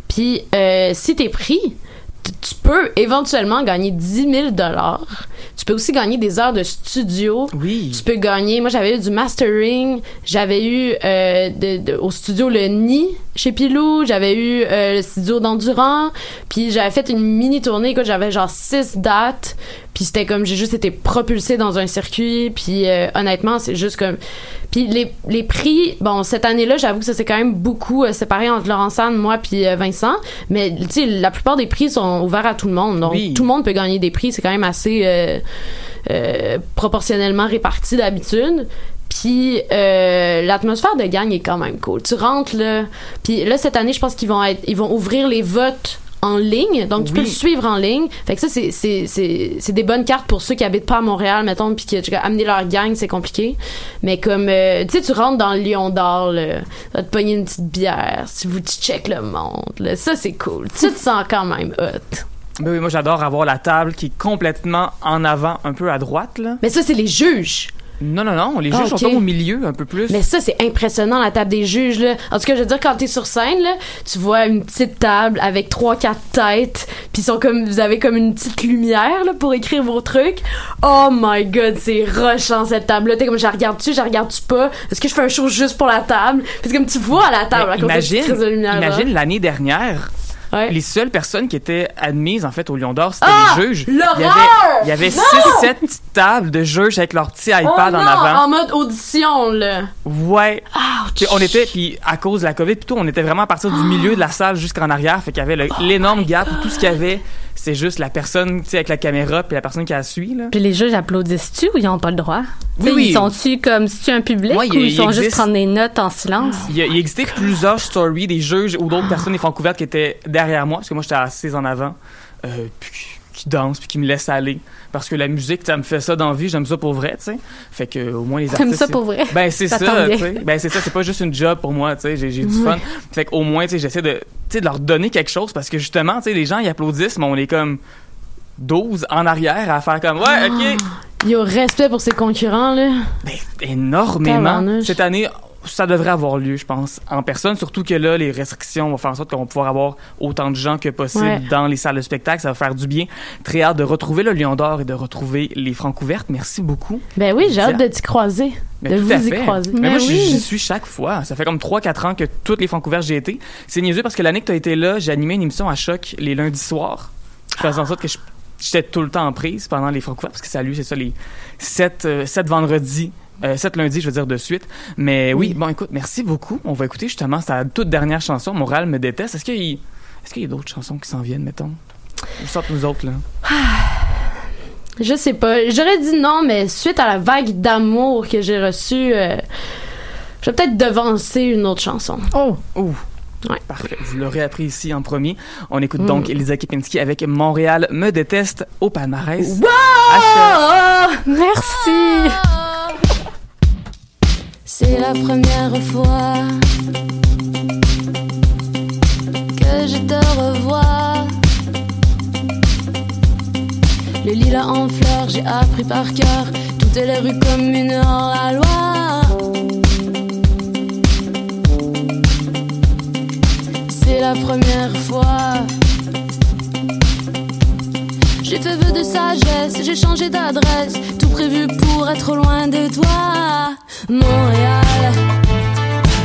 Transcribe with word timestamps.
Puis, 0.09 0.41
euh, 0.53 0.91
si 0.93 1.15
t'es 1.15 1.29
pris, 1.29 1.59
tu 2.41 2.55
peux 2.61 2.91
éventuellement 2.97 3.63
gagner 3.63 3.91
10 3.91 4.29
000 4.31 4.47
Tu 5.57 5.65
peux 5.65 5.73
aussi 5.73 5.91
gagner 5.93 6.17
des 6.17 6.39
heures 6.39 6.51
de 6.53 6.61
studio. 6.63 7.47
Oui. 7.59 7.91
Tu 7.95 8.03
peux 8.03 8.15
gagner. 8.17 8.59
Moi, 8.61 8.69
j'avais 8.69 8.95
eu 8.95 8.99
du 8.99 9.09
mastering. 9.09 10.01
J'avais 10.25 10.63
eu 10.65 10.93
euh, 11.03 11.49
de- 11.49 11.77
de- 11.77 11.97
au 11.97 12.11
studio 12.11 12.49
le 12.49 12.67
Nid 12.67 13.07
chez 13.35 13.51
Pilou. 13.53 14.03
J'avais 14.05 14.35
eu 14.35 14.63
euh, 14.69 14.97
le 14.97 15.01
studio 15.01 15.39
d'Endurant. 15.39 16.09
Puis 16.49 16.71
j'avais 16.71 16.91
fait 16.91 17.09
une 17.09 17.19
mini 17.21 17.61
tournée. 17.61 17.91
Écoute, 17.91 18.05
j'avais 18.05 18.29
genre 18.31 18.49
six 18.49 18.97
dates. 18.97 19.55
Puis 19.99 20.05
c'était 20.05 20.25
comme 20.25 20.45
j'ai 20.45 20.55
juste 20.55 20.73
été 20.73 20.91
propulsée 20.91 21.57
dans 21.57 21.77
un 21.77 21.85
circuit. 21.85 22.53
Puis 22.55 22.87
euh, 22.87 23.09
honnêtement, 23.15 23.59
c'est 23.59 23.75
juste 23.75 23.97
comme. 23.97 24.15
Puis 24.71 24.87
les, 24.87 25.11
les 25.27 25.43
prix, 25.43 25.97
bon, 25.99 26.23
cette 26.23 26.45
année-là, 26.45 26.77
j'avoue 26.77 26.99
que 26.99 27.05
ça 27.05 27.13
s'est 27.13 27.25
quand 27.25 27.35
même 27.35 27.53
beaucoup 27.53 28.05
euh, 28.05 28.13
séparé 28.13 28.49
entre 28.49 28.69
Laurent 28.69 28.89
Sand, 28.89 29.17
moi, 29.17 29.39
puis 29.39 29.67
euh, 29.67 29.75
Vincent. 29.75 30.13
Mais, 30.49 30.73
tu 30.73 30.85
sais, 30.89 31.05
la 31.05 31.31
plupart 31.31 31.57
des 31.57 31.65
prix 31.65 31.89
sont 31.89 32.21
ouverts 32.21 32.45
à 32.45 32.53
tout 32.53 32.67
le 32.67 32.73
monde. 32.73 33.01
Donc, 33.01 33.11
Oui. 33.11 33.33
tout 33.33 33.43
le 33.43 33.49
monde 33.49 33.65
peut 33.65 33.73
gagner 33.73 33.99
des 33.99 34.09
prix. 34.09 34.31
C'est 34.31 34.41
quand 34.41 34.51
même 34.51 34.63
assez 34.63 35.03
proportionnellement 36.75 37.45
réparti 37.47 37.97
d'habitude. 37.97 38.67
Puis 39.09 39.59
euh, 39.69 40.43
l'atmosphère 40.43 40.95
de 40.95 41.03
gang 41.03 41.29
est 41.33 41.41
quand 41.41 41.57
même 41.57 41.77
cool. 41.79 42.01
Tu 42.01 42.13
rentres 42.13 42.55
là, 42.55 42.85
puis 43.23 43.43
là 43.43 43.57
cette 43.57 43.75
année, 43.75 43.91
je 43.91 43.99
pense 43.99 44.15
qu'ils 44.15 44.29
vont 44.29 44.41
être, 44.43 44.61
ils 44.65 44.77
vont 44.77 44.93
ouvrir 44.93 45.27
les 45.27 45.41
votes 45.41 45.99
en 46.21 46.37
ligne, 46.37 46.87
donc 46.87 47.05
tu 47.05 47.13
peux 47.13 47.21
le 47.21 47.27
suivre 47.27 47.65
en 47.65 47.77
ligne. 47.77 48.07
Fait 48.25 48.35
que 48.35 48.41
ça 48.41 48.47
c'est 48.49 48.71
c'est 48.71 49.05
c'est 49.07 49.55
c'est 49.59 49.73
des 49.73 49.83
bonnes 49.83 50.05
cartes 50.05 50.27
pour 50.27 50.41
ceux 50.41 50.55
qui 50.55 50.63
habitent 50.63 50.85
pas 50.85 50.97
à 50.97 51.01
Montréal, 51.01 51.45
mettons, 51.45 51.73
puis 51.73 51.85
qui 51.85 52.01
tu 52.01 52.15
amener 52.15 52.43
leur 52.43 52.65
gang, 52.67 52.93
c'est 52.95 53.07
compliqué. 53.07 53.57
Mais 54.03 54.19
comme 54.19 54.47
euh, 54.49 54.83
tu 54.85 54.97
sais, 54.97 55.01
tu 55.01 55.11
rentres 55.11 55.37
dans 55.37 55.53
le 55.53 55.61
Lion 55.61 55.89
d'or, 55.89 56.31
là, 56.31 56.59
tu 56.59 56.65
vas 56.93 57.03
te 57.03 57.09
pogner 57.09 57.33
une 57.33 57.45
petite 57.45 57.67
bière, 57.67 58.23
si 58.27 58.47
vous 58.47 58.59
tu 58.59 58.77
check 58.79 59.07
le 59.07 59.21
monde, 59.21 59.73
là, 59.79 59.95
ça 59.95 60.15
c'est 60.15 60.33
cool. 60.33 60.67
Tu 60.77 60.91
te 60.91 60.99
sens 60.99 61.25
quand 61.29 61.45
même 61.45 61.73
hot. 61.79 62.25
Ben 62.59 62.71
oui, 62.71 62.79
moi, 62.79 62.89
j'adore 62.89 63.23
avoir 63.23 63.45
la 63.45 63.57
table 63.57 63.93
qui 63.93 64.07
est 64.07 64.17
complètement 64.17 64.89
en 65.01 65.23
avant, 65.23 65.59
un 65.63 65.73
peu 65.73 65.89
à 65.91 65.97
droite, 65.97 66.37
là. 66.37 66.57
Mais 66.61 66.69
ça 66.69 66.81
c'est 66.81 66.93
les 66.93 67.07
juges. 67.07 67.69
Non, 68.01 68.23
non, 68.23 68.33
non, 68.33 68.59
les 68.59 68.71
Ah, 68.73 68.77
juges 68.77 68.93
ok. 68.93 68.99
sont 68.99 69.05
comme 69.09 69.17
au 69.17 69.21
milieu, 69.21 69.59
un 69.65 69.73
peu 69.73 69.83
plus. 69.85 70.09
Mais 70.09 70.21
ça, 70.21 70.39
c'est 70.39 70.55
impressionnant, 70.61 71.19
la 71.19 71.31
table 71.31 71.49
des 71.51 71.65
juges, 71.65 71.99
là. 71.99 72.15
En 72.31 72.39
tout 72.39 72.45
cas, 72.45 72.55
je 72.55 72.61
veux 72.61 72.65
dire, 72.65 72.79
quand 72.81 72.95
t'es 72.95 73.07
sur 73.07 73.25
scène, 73.25 73.61
là, 73.61 73.73
tu 74.09 74.19
vois 74.19 74.45
une 74.45 74.63
petite 74.63 74.99
table 74.99 75.39
avec 75.43 75.67
trois, 75.69 75.95
quatre 75.97 76.21
têtes, 76.31 76.87
puis 77.11 77.21
ils 77.21 77.25
sont 77.25 77.39
comme, 77.39 77.65
vous 77.65 77.79
avez 77.81 77.99
comme 77.99 78.15
une 78.15 78.33
petite 78.33 78.63
lumière, 78.63 79.23
là, 79.25 79.33
pour 79.37 79.53
écrire 79.53 79.83
vos 79.83 79.99
trucs. 80.01 80.39
Oh 80.81 81.09
my 81.11 81.45
god, 81.45 81.75
c'est 81.77 82.05
rushant, 82.05 82.65
cette 82.65 82.87
table-là. 82.87 83.17
T'es 83.17 83.25
comme, 83.25 83.37
je 83.37 83.47
regarde-tu, 83.47 83.93
je 83.93 84.01
regarde-tu 84.01 84.41
pas? 84.43 84.71
Est-ce 84.91 85.01
que 85.01 85.07
je 85.09 85.13
fais 85.13 85.23
un 85.23 85.27
show 85.27 85.47
juste 85.49 85.77
pour 85.77 85.87
la 85.87 85.99
table? 85.99 86.43
Parce 86.61 86.71
que 86.71 86.77
comme 86.77 86.87
tu 86.87 86.99
vois 86.99 87.27
à 87.27 87.31
la 87.31 87.45
table, 87.47 87.71
Mais 87.85 87.93
à 87.93 87.97
cause 87.97 88.09
de 88.09 88.15
cette 88.21 88.39
de 88.39 88.45
lumière 88.45 88.77
imagine 88.77 89.13
l'année 89.13 89.39
dernière, 89.39 90.11
Ouais. 90.51 90.71
les 90.71 90.81
seules 90.81 91.09
personnes 91.11 91.47
qui 91.47 91.55
étaient 91.55 91.87
admises 91.97 92.43
en 92.45 92.51
fait 92.51 92.69
au 92.69 92.75
Lion 92.75 92.93
d'Or, 92.93 93.13
c'était 93.13 93.27
Ah! 93.29 93.55
les 93.57 93.61
juges. 93.67 93.85
L'horreur! 93.87 94.15
Il 94.17 94.21
y 94.21 94.25
avait, 94.25 94.41
il 94.83 94.87
y 94.89 94.91
avait 94.91 95.09
Non! 95.09 95.61
6-7 95.61 95.73
petites 95.75 96.13
tables 96.13 96.51
de 96.51 96.63
juges 96.63 96.97
avec 96.97 97.13
leur 97.13 97.31
petit 97.31 97.51
Oh 97.53 97.59
iPad 97.61 97.93
en 97.95 97.99
avant. 97.99 98.43
en 98.45 98.47
mode 98.49 98.71
audition, 98.71 99.51
là. 99.51 99.81
Ouais. 100.05 100.63
Puis 101.15 101.25
on 101.31 101.37
était, 101.39 101.65
puis 101.65 101.97
à 102.05 102.17
cause 102.17 102.41
de 102.41 102.45
la 102.47 102.53
COVID, 102.53 102.75
plutôt, 102.77 102.95
on 102.97 103.07
était 103.07 103.21
vraiment 103.21 103.43
à 103.43 103.47
partir 103.47 103.69
du 103.71 103.83
milieu 103.83 104.15
de 104.15 104.19
la 104.19 104.29
salle 104.29 104.55
jusqu'en 104.55 104.89
arrière. 104.89 105.21
Fait 105.23 105.31
qu'il 105.31 105.39
y 105.41 105.43
avait 105.43 105.55
le- 105.55 105.69
l'énorme 105.81 106.23
gap 106.25 106.47
où 106.51 106.55
tout 106.63 106.69
ce 106.69 106.79
qu'il 106.79 106.89
y 106.89 106.91
avait, 106.91 107.21
c'est 107.61 107.75
juste 107.75 107.99
la 107.99 108.09
personne, 108.09 108.61
tu 108.61 108.69
sais, 108.69 108.77
avec 108.77 108.87
la 108.87 108.95
caméra, 108.97 109.43
puis 109.43 109.53
la 109.55 109.61
personne 109.61 109.83
qui 109.83 109.91
la 109.91 110.03
suit, 110.03 110.33
là. 110.33 110.45
Puis 110.51 110.61
les 110.61 110.73
juges 110.73 110.93
applaudissent-tu 110.93 111.67
ou 111.73 111.77
ils 111.77 111.83
n'ont 111.83 111.99
pas 111.99 112.09
le 112.09 112.15
droit? 112.15 112.41
Oui, 112.79 112.85
T'sais, 112.85 112.91
oui. 112.93 113.07
Ils 113.09 113.13
sont-tu 113.13 113.59
comme 113.59 113.87
si 113.89 114.01
tu 114.03 114.11
un 114.11 114.21
public 114.21 114.57
Ouais, 114.57 114.67
il- 114.67 114.73
ou 114.77 114.79
ils 114.79 114.85
il 114.91 114.95
sont 114.95 115.11
juste 115.11 115.31
prendre 115.31 115.51
des 115.53 115.65
notes 115.65 115.99
en 115.99 116.09
silence? 116.09 116.55
Il, 116.69 116.79
existait 116.79 117.25
plusieurs 117.25 117.79
stories 117.79 118.27
des 118.27 118.39
juges 118.39 118.77
ou 118.79 118.87
d'autres 118.87 119.09
personnes 119.09 119.33
des 119.33 119.39
Francouvertes 119.39 119.77
qui 119.77 119.83
étaient 119.83 120.19
derrière 120.25 120.65
moi, 120.65 120.77
parce 120.77 120.87
que 120.89 120.93
moi 120.93 121.03
j'étais 121.03 121.15
assise 121.15 121.53
en 121.53 121.65
avant, 121.65 121.95
euh, 122.45 122.67
puis 122.79 123.18
qui- 123.43 123.49
dansent, 123.49 123.79
puis 123.79 123.87
qui 123.87 123.99
me 123.99 124.05
laissent 124.05 124.29
aller. 124.29 124.59
Parce 124.91 125.07
que 125.09 125.15
la 125.15 125.27
musique, 125.27 125.61
ça 125.65 125.77
me 125.77 125.83
fait 125.83 125.99
ça 126.01 126.15
dans 126.15 126.29
la 126.29 126.35
vie, 126.35 126.49
j'aime 126.49 126.65
ça 126.65 126.77
pour 126.77 126.93
vrai, 126.93 127.15
tu 127.17 127.25
sais. 127.25 127.37
Fait 127.71 127.87
que 127.87 128.11
au 128.13 128.23
moins 128.23 128.41
les 128.41 128.49
artistes. 128.53 128.75
Ça 128.75 128.87
pour 128.87 129.03
vrai? 129.05 129.23
Ben 129.33 129.49
c'est 129.51 129.67
Ça 129.67 129.77
ça. 129.77 130.07
Ben 130.43 130.59
c'est 130.59 130.69
ça, 130.69 130.79
c'est 130.81 130.93
pas 130.93 131.03
juste 131.03 131.21
une 131.21 131.33
job 131.33 131.59
pour 131.59 131.71
moi, 131.71 131.95
tu 131.95 132.03
sais. 132.03 132.17
J'ai 132.17 132.31
j'ai 132.31 132.45
du 132.45 132.63
fun. 132.63 132.77
Fait 133.11 133.25
qu'au 133.25 133.41
moins, 133.43 133.65
tu 133.65 133.71
sais, 133.71 133.79
j'essaie 133.79 134.01
de, 134.01 134.13
tu 134.13 134.19
sais, 134.49 134.59
de 134.59 134.65
leur 134.65 134.79
donner 134.79 135.09
quelque 135.09 135.29
chose 135.31 135.53
parce 135.53 135.69
que 135.69 135.77
justement, 135.77 136.17
tu 136.17 136.23
sais, 136.23 136.33
les 136.33 136.45
gens 136.45 136.57
ils 136.59 136.67
applaudissent, 136.69 137.17
mais 137.17 137.25
on 137.25 137.35
est 137.35 137.47
comme 137.47 137.77
12 138.57 139.05
en 139.09 139.25
arrière 139.25 139.71
à 139.73 139.81
faire 139.81 139.99
comme 140.01 140.17
ouais, 140.19 140.49
ok. 140.49 140.77
Il 141.25 141.31
y 141.31 141.35
a 141.35 141.43
respect 141.43 141.89
pour 141.89 141.99
ses 142.01 142.11
concurrents, 142.11 142.73
là. 142.73 142.91
Ben, 143.25 143.33
énormément. 143.61 144.81
Cette 144.81 145.01
année, 145.01 145.27
ça 145.65 145.85
devrait 145.87 146.09
avoir 146.11 146.37
lieu, 146.37 146.55
je 146.55 146.65
pense, 146.65 146.99
en 147.09 147.21
personne. 147.23 147.55
Surtout 147.55 147.83
que 147.83 147.93
là, 147.93 148.17
les 148.17 148.31
restrictions 148.31 148.89
vont 148.89 148.97
faire 148.97 149.11
en 149.11 149.15
sorte 149.15 149.29
qu'on 149.31 149.39
va 149.39 149.45
pouvoir 149.45 149.67
avoir 149.67 149.97
autant 150.19 150.49
de 150.51 150.55
gens 150.55 150.77
que 150.77 150.89
possible 150.89 151.23
Ouais. 151.25 151.41
dans 151.49 151.67
les 151.67 151.75
salles 151.75 151.95
de 151.97 152.01
spectacle. 152.01 152.41
Ça 152.41 152.49
va 152.49 152.53
faire 152.55 152.75
du 152.75 152.87
bien. 152.87 153.05
Très 153.43 153.61
hâte 153.61 153.77
de 153.77 153.83
retrouver 153.83 154.23
le 154.23 154.33
Lion 154.33 154.55
d'Or 154.55 154.81
et 154.81 154.85
de 154.85 154.93
retrouver 154.93 155.49
les 155.55 155.73
francs 155.73 155.93
couvertes. 155.95 156.27
Merci 156.29 156.61
beaucoup. 156.61 157.01
Ben 157.17 157.35
oui, 157.35 157.47
j'ai 157.51 157.61
hâte 157.61 157.77
de 157.79 157.87
t'y 157.87 158.01
croiser. 158.01 158.53
Mais 158.81 158.91
de 158.91 159.01
vous 159.01 159.27
y 159.27 159.31
croiser. 159.31 159.71
Mais 159.73 159.79
Mais 159.81 159.89
moi, 159.89 159.99
oui. 159.99 160.27
j'y 160.29 160.39
suis 160.39 160.59
chaque 160.59 160.85
fois. 160.85 161.23
Ça 161.25 161.35
fait 161.35 161.43
comme 161.43 161.57
3-4 161.59 162.05
ans 162.05 162.15
que 162.15 162.23
toutes 162.43 162.61
les 162.61 162.67
francs 162.67 162.83
couvertes 162.83 163.03
j'ai 163.03 163.17
été. 163.17 163.39
C'est 163.67 163.81
niaiseux 163.81 164.01
parce 164.03 164.15
que 164.15 164.21
l'année 164.23 164.39
que 164.41 164.45
tu 164.45 164.51
as 164.53 164.55
été 164.55 164.75
là, 164.75 164.99
j'ai 164.99 165.11
animé 165.11 165.33
une 165.35 165.41
émission 165.41 165.67
à 165.67 165.75
Choc 165.75 166.15
les 166.17 166.35
lundis 166.35 166.57
soirs. 166.59 167.11
Faisait 167.57 167.79
en 167.79 167.85
sorte 167.85 167.99
que 168.01 168.07
je- 168.07 168.17
j'étais 168.57 168.83
tout 168.83 169.01
le 169.01 169.09
temps 169.09 169.27
en 169.27 169.33
prise 169.33 169.67
pendant 169.67 169.89
les 169.89 169.99
francs 169.99 170.17
parce 170.21 170.41
que 170.41 170.47
ça 170.47 170.59
a 170.59 170.63
lieu, 170.63 170.73
c'est 170.73 170.83
ça, 170.83 170.95
les 170.95 171.11
7, 171.57 172.07
vendredis. 172.47 173.11
Euh, 173.43 173.55
7 173.57 173.75
lundis, 173.77 174.01
je 174.01 174.05
veux 174.07 174.11
dire, 174.11 174.27
de 174.27 174.37
suite. 174.37 174.67
Mais 174.97 175.33
oui, 175.33 175.53
bon, 175.53 175.69
écoute, 175.69 175.89
merci 175.91 176.23
beaucoup. 176.23 176.59
On 176.65 176.73
va 176.73 176.85
écouter 176.85 177.07
justement 177.07 177.39
sa 177.41 177.63
toute 177.65 177.89
dernière 177.89 178.21
chanson, 178.21 178.53
Montréal 178.53 178.85
me 178.85 178.99
déteste. 178.99 179.35
Est-ce 179.35 179.45
qu'il 179.45 179.61
y, 179.61 179.73
est-ce 180.25 180.33
qu'il 180.33 180.41
y 180.43 180.45
a 180.45 180.49
d'autres 180.49 180.67
chansons 180.67 180.97
qui 180.97 181.07
s'en 181.09 181.19
viennent, 181.21 181.43
mettons? 181.43 181.71
Ou 182.43 182.47
sortent 182.47 182.69
nous 182.69 182.83
autres, 182.85 183.05
là. 183.05 183.13
Je 184.99 185.15
sais 185.15 185.33
pas. 185.33 185.69
J'aurais 185.69 185.97
dit 185.99 186.19
non, 186.19 186.41
mais 186.45 186.67
suite 186.67 186.99
à 186.99 187.07
la 187.07 187.17
vague 187.17 187.61
d'amour 187.61 188.27
que 188.27 188.41
j'ai 188.41 188.61
reçue, 188.61 189.13
euh, 189.13 189.37
je 190.41 190.49
vais 190.51 190.55
peut-être 190.55 190.75
devancer 190.77 191.41
une 191.43 191.65
autre 191.65 191.81
chanson. 191.81 192.19
Oh! 192.35 192.57
Ouh. 192.75 192.93
Ouais. 193.49 193.59
Parfait. 193.69 193.97
Vous 194.01 194.17
l'aurez 194.17 194.41
appris 194.41 194.65
ici 194.65 194.93
en 194.93 195.01
premier. 195.01 195.37
On 195.69 195.81
écoute 195.81 196.01
Mm. 196.01 196.05
donc 196.07 196.29
Elisa 196.29 196.57
Kipinski 196.57 196.99
avec 196.99 197.23
Montréal 197.25 197.87
me 197.91 198.09
déteste 198.11 198.65
au 198.81 198.89
palmarès. 198.89 199.47
Wow! 199.61 201.15
Merci! 201.25 202.35
C'est 204.81 204.97
la 204.97 205.11
première 205.11 205.75
fois 205.91 206.35
que 209.57 209.87
je 209.91 209.97
te 210.07 210.19
revois. 210.39 211.27
Le 214.25 214.31
lilas 214.31 214.67
en 214.67 214.87
fleurs, 214.87 215.27
j'ai 215.27 215.45
appris 215.45 215.83
par 215.83 216.13
cœur 216.13 216.45
toutes 216.79 216.95
les 216.95 217.17
rues 217.17 217.37
communes 217.39 217.91
hors 217.91 218.33
la 218.33 218.53
loi. 218.53 219.21
C'est 223.89 224.21
la 224.21 224.33
première 224.33 224.95
fois. 224.95 225.78
J'ai 228.49 228.59
fait 228.59 228.77
vœu 228.77 228.91
de 228.91 229.03
sagesse, 229.03 229.75
j'ai 229.83 229.95
changé 229.95 230.27
d'adresse, 230.27 230.95
tout 231.19 231.29
prévu 231.29 231.67
pour 231.67 232.09
être 232.09 232.35
loin 232.35 232.67
de 232.67 232.91
toi. 232.91 233.75
Montréal, 234.09 235.13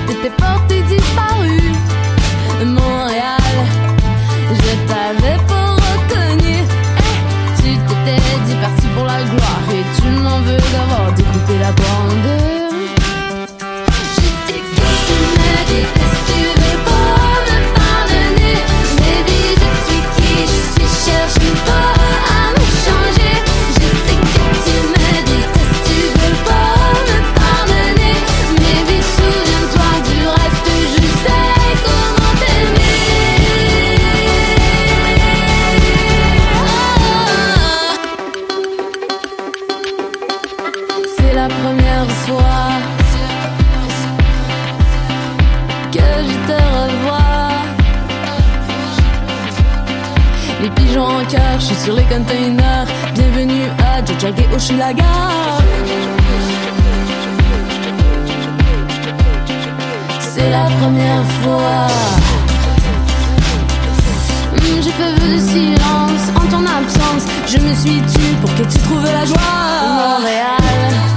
t'étais 0.06 0.30
porté 0.30 0.80
disparu. 0.84 1.60
Montréal, 2.64 3.54
je 4.52 4.72
t'avais 4.88 5.36
pas 5.46 5.72
reconnu. 5.74 6.64
Eh, 6.96 7.62
tu 7.62 7.76
t'étais 7.76 8.20
dit 8.46 8.56
parti 8.58 8.86
pour 8.96 9.04
la 9.04 9.22
gloire 9.24 9.64
et 9.70 10.00
tu 10.00 10.08
m'en 10.08 10.40
veux 10.40 10.56
d'avoir 10.56 11.12
découpé 11.12 11.58
la 11.60 11.72
bande. 11.72 12.03
la 41.48 41.54
première 41.62 42.10
fois 42.24 42.70
que 45.92 46.06
je 46.28 46.36
te 46.48 46.58
revois. 46.76 47.50
Les 50.62 50.70
pigeons 50.70 51.04
en 51.18 51.24
cœur, 51.26 51.54
je 51.58 51.64
suis 51.66 51.76
sur 51.84 51.94
les 51.94 52.04
containers. 52.04 52.86
Bienvenue 53.14 53.66
à 53.78 54.02
Jojag 54.06 54.36
Oshilaga. 54.54 55.04
C'est 60.20 60.50
la 60.50 60.66
première 60.80 61.26
fois. 61.40 61.86
J'ai 64.82 64.94
fait 64.98 65.12
vœu 65.18 65.34
de 65.34 65.40
silence 65.40 66.24
en 66.40 66.46
ton 66.52 66.64
absence. 66.80 67.24
Je 67.46 67.58
me 67.58 67.74
suis 67.74 68.00
tue 68.12 68.34
pour 68.40 68.54
que 68.54 68.62
tu 68.62 68.78
trouves 68.84 69.04
la 69.04 69.24
joie. 69.26 70.18
Montréal. 70.18 71.13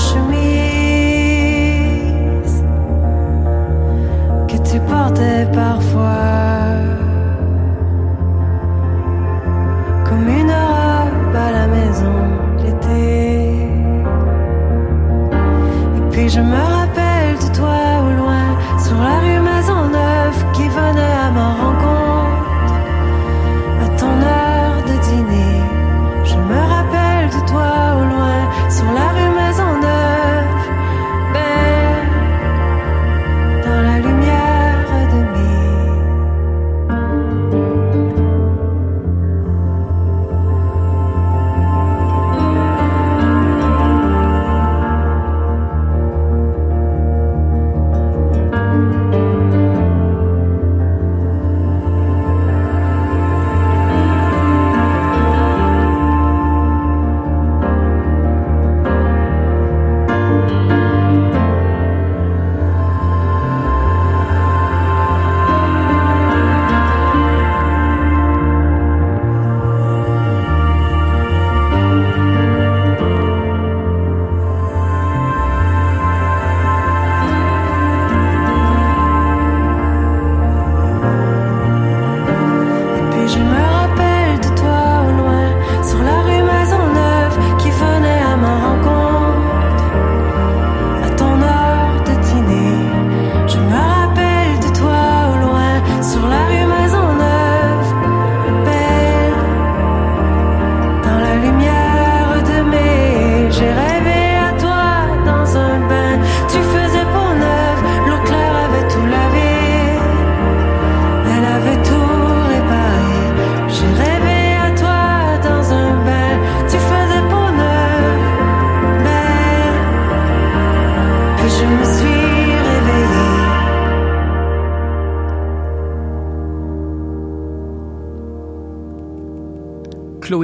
should 0.00 0.29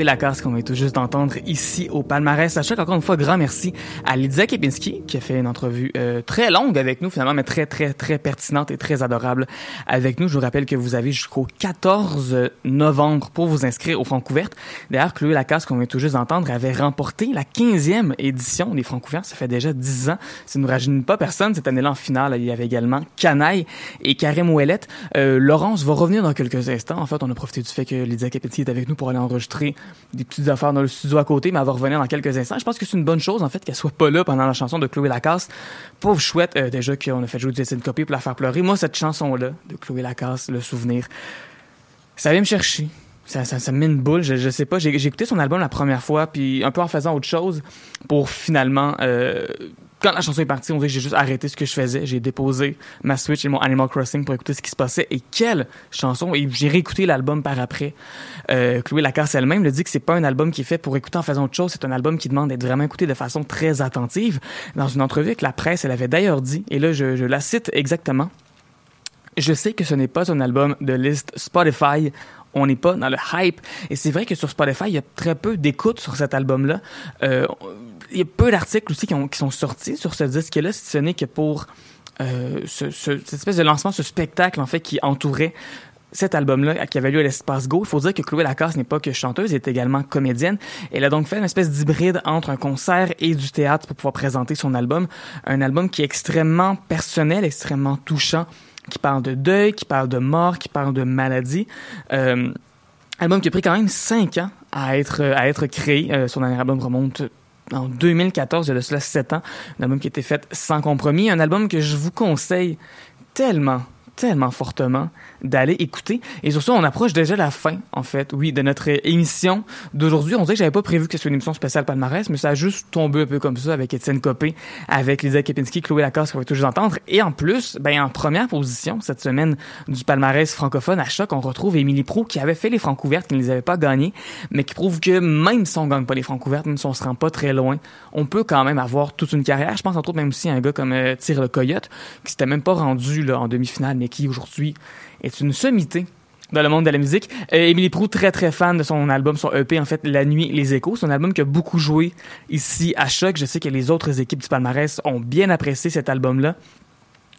Lacasse 0.06 0.40
qu'on 0.40 0.52
vient 0.52 0.62
tout 0.62 0.74
juste 0.74 0.94
d'entendre 0.94 1.34
ici 1.46 1.88
au 1.90 2.02
palmarès. 2.02 2.52
Sachez 2.52 2.76
qu'encore 2.76 2.94
une 2.94 3.02
fois, 3.02 3.16
grand 3.16 3.36
merci 3.36 3.74
à 4.04 4.16
Lydia 4.16 4.46
Kepinski 4.46 5.02
qui 5.06 5.16
a 5.16 5.20
fait 5.20 5.38
une 5.38 5.46
entrevue 5.46 5.90
euh, 5.96 6.22
très 6.22 6.50
longue 6.50 6.78
avec 6.78 7.02
nous 7.02 7.10
finalement, 7.10 7.34
mais 7.34 7.42
très 7.42 7.66
très 7.66 7.92
très 7.92 8.18
pertinente 8.18 8.70
et 8.70 8.78
très 8.78 9.02
adorable 9.02 9.46
avec 9.86 10.20
nous. 10.20 10.28
Je 10.28 10.34
vous 10.34 10.40
rappelle 10.40 10.64
que 10.64 10.76
vous 10.76 10.94
avez 10.94 11.12
jusqu'au 11.12 11.46
14 11.58 12.50
novembre 12.64 13.30
pour 13.30 13.46
vous 13.46 13.66
inscrire 13.66 14.00
aux 14.00 14.04
Francouvertes. 14.04 14.54
D'ailleurs, 14.90 15.12
Chloé 15.12 15.34
Lacasse 15.34 15.66
qu'on 15.66 15.76
vient 15.76 15.86
tout 15.86 15.98
juste 15.98 16.14
d'entendre 16.14 16.50
avait 16.50 16.72
remporté 16.72 17.32
la 17.32 17.42
15e 17.42 18.14
édition 18.18 18.74
des 18.74 18.82
Francouvertes. 18.82 19.26
Ça 19.26 19.36
fait 19.36 19.48
déjà 19.48 19.72
10 19.72 20.10
ans. 20.10 20.18
Ça 20.46 20.58
ne 20.58 20.66
rajeunit 20.66 21.02
pas 21.02 21.16
personne. 21.16 21.54
Cette 21.54 21.68
année-là, 21.68 21.90
en 21.90 21.94
finale, 21.94 22.34
il 22.36 22.44
y 22.44 22.50
avait 22.50 22.66
également 22.66 23.00
Canaille 23.16 23.66
et 24.02 24.14
Karim 24.14 24.50
Ouellette. 24.50 24.88
Euh, 25.16 25.38
Laurence 25.38 25.82
va 25.82 25.94
revenir 25.94 26.22
dans 26.22 26.32
quelques 26.32 26.68
instants. 26.68 26.98
En 26.98 27.06
fait, 27.06 27.22
on 27.22 27.30
a 27.30 27.34
profité 27.34 27.62
du 27.62 27.68
fait 27.68 27.84
que 27.84 27.94
Lydia 27.94 28.30
Kepinski 28.30 28.62
est 28.62 28.68
avec 28.68 28.88
nous 28.88 28.94
pour 28.94 29.08
aller 29.10 29.18
enregistrer 29.18 29.74
des 30.12 30.24
petites 30.24 30.48
affaires 30.48 30.72
dans 30.72 30.82
le 30.82 30.88
studio 30.88 31.18
à 31.18 31.24
côté, 31.24 31.52
mais 31.52 31.58
elle 31.58 31.66
va 31.66 31.72
revenir 31.72 31.98
dans 31.98 32.06
quelques 32.06 32.36
instants. 32.38 32.58
Je 32.58 32.64
pense 32.64 32.78
que 32.78 32.86
c'est 32.86 32.96
une 32.96 33.04
bonne 33.04 33.20
chose, 33.20 33.42
en 33.42 33.48
fait, 33.48 33.64
qu'elle 33.64 33.74
soit 33.74 33.90
pas 33.90 34.10
là 34.10 34.24
pendant 34.24 34.46
la 34.46 34.52
chanson 34.52 34.78
de 34.78 34.86
Chloé 34.86 35.08
Lacasse. 35.08 35.48
Pauvre 36.00 36.20
chouette, 36.20 36.52
euh, 36.56 36.70
déjà 36.70 36.96
qu'on 36.96 37.22
a 37.22 37.26
fait 37.26 37.38
jouer 37.38 37.52
Jessica 37.54 37.80
Copy 37.80 38.04
pour 38.04 38.12
la 38.12 38.20
faire 38.20 38.34
pleurer. 38.34 38.62
Moi, 38.62 38.76
cette 38.76 38.96
chanson-là, 38.96 39.50
de 39.68 39.76
Chloé 39.76 40.02
Lacasse, 40.02 40.48
le 40.48 40.60
souvenir, 40.60 41.06
ça 42.16 42.30
vient 42.30 42.40
me 42.40 42.46
chercher. 42.46 42.88
Ça, 43.24 43.44
ça, 43.44 43.58
ça 43.58 43.72
me 43.72 43.78
met 43.78 43.86
une 43.86 44.00
boule, 44.00 44.22
je, 44.22 44.36
je 44.36 44.50
sais 44.50 44.66
pas. 44.66 44.78
J'ai 44.78 44.96
j'ai 44.98 45.08
écouté 45.08 45.26
son 45.26 45.38
album 45.38 45.58
la 45.58 45.68
première 45.68 46.02
fois, 46.02 46.28
puis 46.28 46.62
un 46.62 46.70
peu 46.70 46.80
en 46.80 46.88
faisant 46.88 47.14
autre 47.14 47.28
chose, 47.28 47.62
pour 48.08 48.30
finalement... 48.30 48.94
Euh, 49.00 49.46
quand 49.98 50.12
la 50.12 50.20
chanson 50.20 50.42
est 50.42 50.46
partie, 50.46 50.72
on 50.72 50.76
dirait 50.76 50.88
que 50.88 50.92
j'ai 50.92 51.00
juste 51.00 51.14
arrêté 51.14 51.48
ce 51.48 51.56
que 51.56 51.64
je 51.64 51.72
faisais. 51.72 52.04
J'ai 52.04 52.20
déposé 52.20 52.76
ma 53.02 53.16
Switch 53.16 53.44
et 53.46 53.48
mon 53.48 53.58
Animal 53.58 53.88
Crossing 53.88 54.26
pour 54.26 54.34
écouter 54.34 54.52
ce 54.52 54.60
qui 54.60 54.70
se 54.70 54.76
passait. 54.76 55.06
Et 55.10 55.20
quelle 55.20 55.66
chanson! 55.90 56.34
Et 56.34 56.46
j'ai 56.50 56.68
réécouté 56.68 57.06
l'album 57.06 57.42
par 57.42 57.58
après. 57.58 57.94
Euh, 58.50 58.80
Chloé 58.82 59.02
Lacasse 59.02 59.34
elle-même 59.34 59.64
le 59.64 59.70
dit 59.72 59.82
que 59.84 59.90
c'est 59.90 59.98
pas 59.98 60.14
un 60.14 60.24
album 60.24 60.50
qui 60.52 60.60
est 60.60 60.64
fait 60.64 60.78
pour 60.78 60.96
écouter 60.96 61.18
en 61.18 61.22
faisant 61.22 61.44
autre 61.44 61.54
chose. 61.54 61.72
C'est 61.72 61.84
un 61.84 61.92
album 61.92 62.16
qui 62.18 62.28
demande 62.28 62.48
d'être 62.50 62.62
vraiment 62.64 62.84
écouté 62.84 63.06
de 63.06 63.14
façon 63.14 63.42
très 63.44 63.82
attentive. 63.82 64.38
Dans 64.76 64.88
une 64.88 65.02
entrevue 65.02 65.28
avec 65.28 65.42
la 65.42 65.52
presse, 65.52 65.84
elle 65.84 65.90
avait 65.90 66.08
d'ailleurs 66.08 66.40
dit, 66.42 66.64
et 66.70 66.78
là 66.78 66.92
je, 66.92 67.24
la 67.24 67.40
cite 67.40 67.70
exactement, 67.72 68.30
je 69.36 69.52
sais 69.52 69.72
que 69.72 69.84
ce 69.84 69.94
n'est 69.94 70.08
pas 70.08 70.30
un 70.30 70.40
album 70.40 70.76
de 70.80 70.92
liste 70.92 71.32
Spotify. 71.36 72.12
On 72.54 72.66
n'est 72.66 72.76
pas 72.76 72.94
dans 72.94 73.10
le 73.10 73.18
hype. 73.34 73.60
Et 73.90 73.96
c'est 73.96 74.10
vrai 74.10 74.24
que 74.24 74.34
sur 74.34 74.48
Spotify, 74.48 74.84
il 74.86 74.94
y 74.94 74.98
a 74.98 75.02
très 75.14 75.34
peu 75.34 75.58
d'écoute 75.58 76.00
sur 76.00 76.16
cet 76.16 76.32
album-là. 76.32 76.80
Euh, 77.22 77.46
il 78.10 78.18
y 78.18 78.22
a 78.22 78.24
peu 78.24 78.50
d'articles 78.50 78.90
aussi 78.92 79.06
qui, 79.06 79.12
ont, 79.12 79.28
qui 79.28 79.36
sont 79.36 79.50
sortis 79.50 79.98
sur 79.98 80.14
ce 80.14 80.24
disque-là, 80.24 80.72
si 80.72 80.86
ce 80.86 80.96
n'est 80.96 81.12
que 81.12 81.26
pour 81.26 81.66
euh, 82.22 82.60
ce, 82.64 82.90
ce- 82.90 83.18
cette 83.18 83.34
espèce 83.34 83.56
de 83.58 83.62
lancement, 83.62 83.92
ce 83.92 84.02
spectacle, 84.02 84.58
en 84.62 84.66
fait, 84.66 84.80
qui 84.80 84.98
entourait 85.02 85.52
cet 86.16 86.34
album-là 86.34 86.86
qui 86.86 86.98
avait 86.98 87.10
lieu 87.10 87.20
à 87.20 87.22
l'Espace 87.22 87.68
Go. 87.68 87.82
Il 87.84 87.88
faut 87.88 88.00
dire 88.00 88.14
que 88.14 88.22
Chloé 88.22 88.42
Lacasse 88.42 88.76
n'est 88.76 88.84
pas 88.84 89.00
que 89.00 89.12
chanteuse, 89.12 89.50
elle 89.50 89.56
est 89.56 89.68
également 89.68 90.02
comédienne. 90.02 90.58
Elle 90.92 91.04
a 91.04 91.10
donc 91.10 91.26
fait 91.26 91.38
une 91.38 91.44
espèce 91.44 91.70
d'hybride 91.70 92.20
entre 92.24 92.50
un 92.50 92.56
concert 92.56 93.12
et 93.18 93.34
du 93.34 93.50
théâtre 93.50 93.86
pour 93.86 93.96
pouvoir 93.96 94.14
présenter 94.14 94.54
son 94.54 94.74
album. 94.74 95.06
Un 95.44 95.60
album 95.60 95.90
qui 95.90 96.02
est 96.02 96.04
extrêmement 96.04 96.76
personnel, 96.76 97.44
extrêmement 97.44 97.96
touchant, 97.96 98.46
qui 98.90 98.98
parle 98.98 99.22
de 99.22 99.34
deuil, 99.34 99.72
qui 99.72 99.84
parle 99.84 100.08
de 100.08 100.18
mort, 100.18 100.58
qui 100.58 100.68
parle 100.68 100.94
de 100.94 101.02
maladie. 101.02 101.66
Euh, 102.12 102.52
album 103.18 103.40
qui 103.40 103.48
a 103.48 103.50
pris 103.50 103.62
quand 103.62 103.76
même 103.76 103.88
cinq 103.88 104.38
ans 104.38 104.50
à 104.72 104.98
être, 104.98 105.22
à 105.22 105.48
être 105.48 105.66
créé. 105.66 106.12
Euh, 106.12 106.28
son 106.28 106.40
dernier 106.40 106.58
album 106.58 106.80
remonte 106.80 107.22
en 107.72 107.88
2014, 107.88 108.66
il 108.66 108.70
y 108.70 108.72
a 108.72 108.74
de 108.76 108.80
cela 108.80 109.00
sept 109.00 109.32
ans. 109.32 109.42
Un 109.78 109.82
album 109.84 109.98
qui 109.98 110.06
a 110.06 110.10
été 110.10 110.22
fait 110.22 110.46
sans 110.52 110.80
compromis. 110.80 111.30
Un 111.30 111.40
album 111.40 111.68
que 111.68 111.80
je 111.80 111.96
vous 111.96 112.10
conseille 112.12 112.78
tellement, 113.34 113.82
tellement 114.16 114.50
fortement 114.50 115.10
d'aller 115.42 115.74
écouter. 115.74 116.20
Et 116.42 116.50
sur 116.50 116.62
ça, 116.62 116.72
on 116.72 116.82
approche 116.82 117.12
déjà 117.12 117.36
la 117.36 117.50
fin, 117.50 117.78
en 117.92 118.02
fait, 118.02 118.32
oui, 118.32 118.52
de 118.52 118.62
notre 118.62 118.88
émission 119.06 119.62
d'aujourd'hui. 119.94 120.34
On 120.34 120.42
dirait 120.42 120.54
que 120.54 120.58
j'avais 120.58 120.70
pas 120.70 120.82
prévu 120.82 121.06
que 121.06 121.12
ce 121.12 121.18
soit 121.22 121.28
une 121.28 121.34
émission 121.34 121.54
spéciale 121.54 121.84
palmarès, 121.84 122.28
mais 122.30 122.36
ça 122.38 122.50
a 122.50 122.54
juste 122.54 122.88
tombé 122.90 123.22
un 123.22 123.26
peu 123.26 123.38
comme 123.38 123.56
ça 123.56 123.72
avec 123.72 123.92
Étienne 123.94 124.20
Copé, 124.20 124.54
avec 124.88 125.22
Lisa 125.22 125.42
Kepinski, 125.42 125.82
Chloé 125.82 126.02
Lacasse 126.02 126.32
qu'on 126.32 126.38
va 126.38 126.44
toujours 126.44 126.68
entendre. 126.68 126.98
Et 127.06 127.22
en 127.22 127.30
plus, 127.30 127.76
ben, 127.80 128.00
en 128.00 128.08
première 128.08 128.48
position, 128.48 129.00
cette 129.00 129.20
semaine 129.20 129.56
du 129.86 130.02
palmarès 130.04 130.52
francophone 130.52 130.98
à 130.98 131.04
choc, 131.04 131.32
on 131.32 131.40
retrouve 131.40 131.76
Émilie 131.76 132.04
Pro 132.04 132.24
qui 132.24 132.40
avait 132.40 132.54
fait 132.54 132.70
les 132.70 132.78
Francouvertes, 132.78 133.28
qui 133.28 133.34
ne 133.34 133.40
les 133.40 133.50
avait 133.50 133.62
pas 133.62 133.76
gagnées, 133.76 134.12
mais 134.50 134.64
qui 134.64 134.74
prouve 134.74 135.00
que 135.00 135.18
même 135.18 135.66
si 135.66 135.78
on 135.78 135.86
gagne 135.86 136.06
pas 136.06 136.14
les 136.14 136.22
Francouvertes, 136.22 136.66
même 136.66 136.78
si 136.78 136.86
on 136.86 136.94
se 136.94 137.04
rend 137.04 137.14
pas 137.14 137.30
très 137.30 137.52
loin, 137.52 137.78
on 138.12 138.24
peut 138.24 138.44
quand 138.44 138.64
même 138.64 138.78
avoir 138.78 139.12
toute 139.12 139.32
une 139.32 139.44
carrière. 139.44 139.76
Je 139.76 139.82
pense 139.82 139.96
entre 139.96 140.08
autres 140.08 140.16
même 140.16 140.28
aussi 140.28 140.48
un 140.48 140.60
gars 140.60 140.72
comme 140.72 140.92
euh, 140.92 141.14
Tire 141.16 141.40
le 141.40 141.48
Coyote, 141.48 141.90
qui 142.24 142.30
s'était 142.32 142.46
même 142.46 142.62
pas 142.62 142.72
rendu 142.72 143.22
là, 143.22 143.38
en 143.38 143.48
demi-finale, 143.48 143.96
mais 144.06 144.08
qui 144.08 144.28
aujourd'hui 144.28 144.74
est 145.24 145.40
une 145.40 145.52
sommité 145.52 146.06
dans 146.52 146.62
le 146.62 146.68
monde 146.68 146.84
de 146.84 146.90
la 146.90 146.98
musique. 146.98 147.28
Euh, 147.52 147.56
Émilie 147.56 147.90
Proux, 147.90 148.06
très 148.06 148.30
très 148.30 148.52
fan 148.52 148.78
de 148.78 148.84
son 148.84 149.08
album, 149.08 149.36
son 149.36 149.50
EP 149.50 149.80
en 149.80 149.84
fait, 149.84 150.00
La 150.04 150.24
Nuit, 150.24 150.48
les 150.52 150.74
Échos. 150.74 150.94
C'est 150.94 151.06
un 151.06 151.10
album 151.10 151.32
qui 151.32 151.40
a 151.40 151.44
beaucoup 151.44 151.80
joué 151.80 152.12
ici 152.48 152.94
à 152.96 153.08
Choc. 153.08 153.36
Je 153.36 153.44
sais 153.46 153.58
que 153.58 153.68
les 153.68 153.90
autres 153.90 154.20
équipes 154.20 154.42
du 154.42 154.48
palmarès 154.48 155.00
ont 155.04 155.18
bien 155.18 155.50
apprécié 155.50 155.90
cet 155.90 156.08
album-là. 156.08 156.54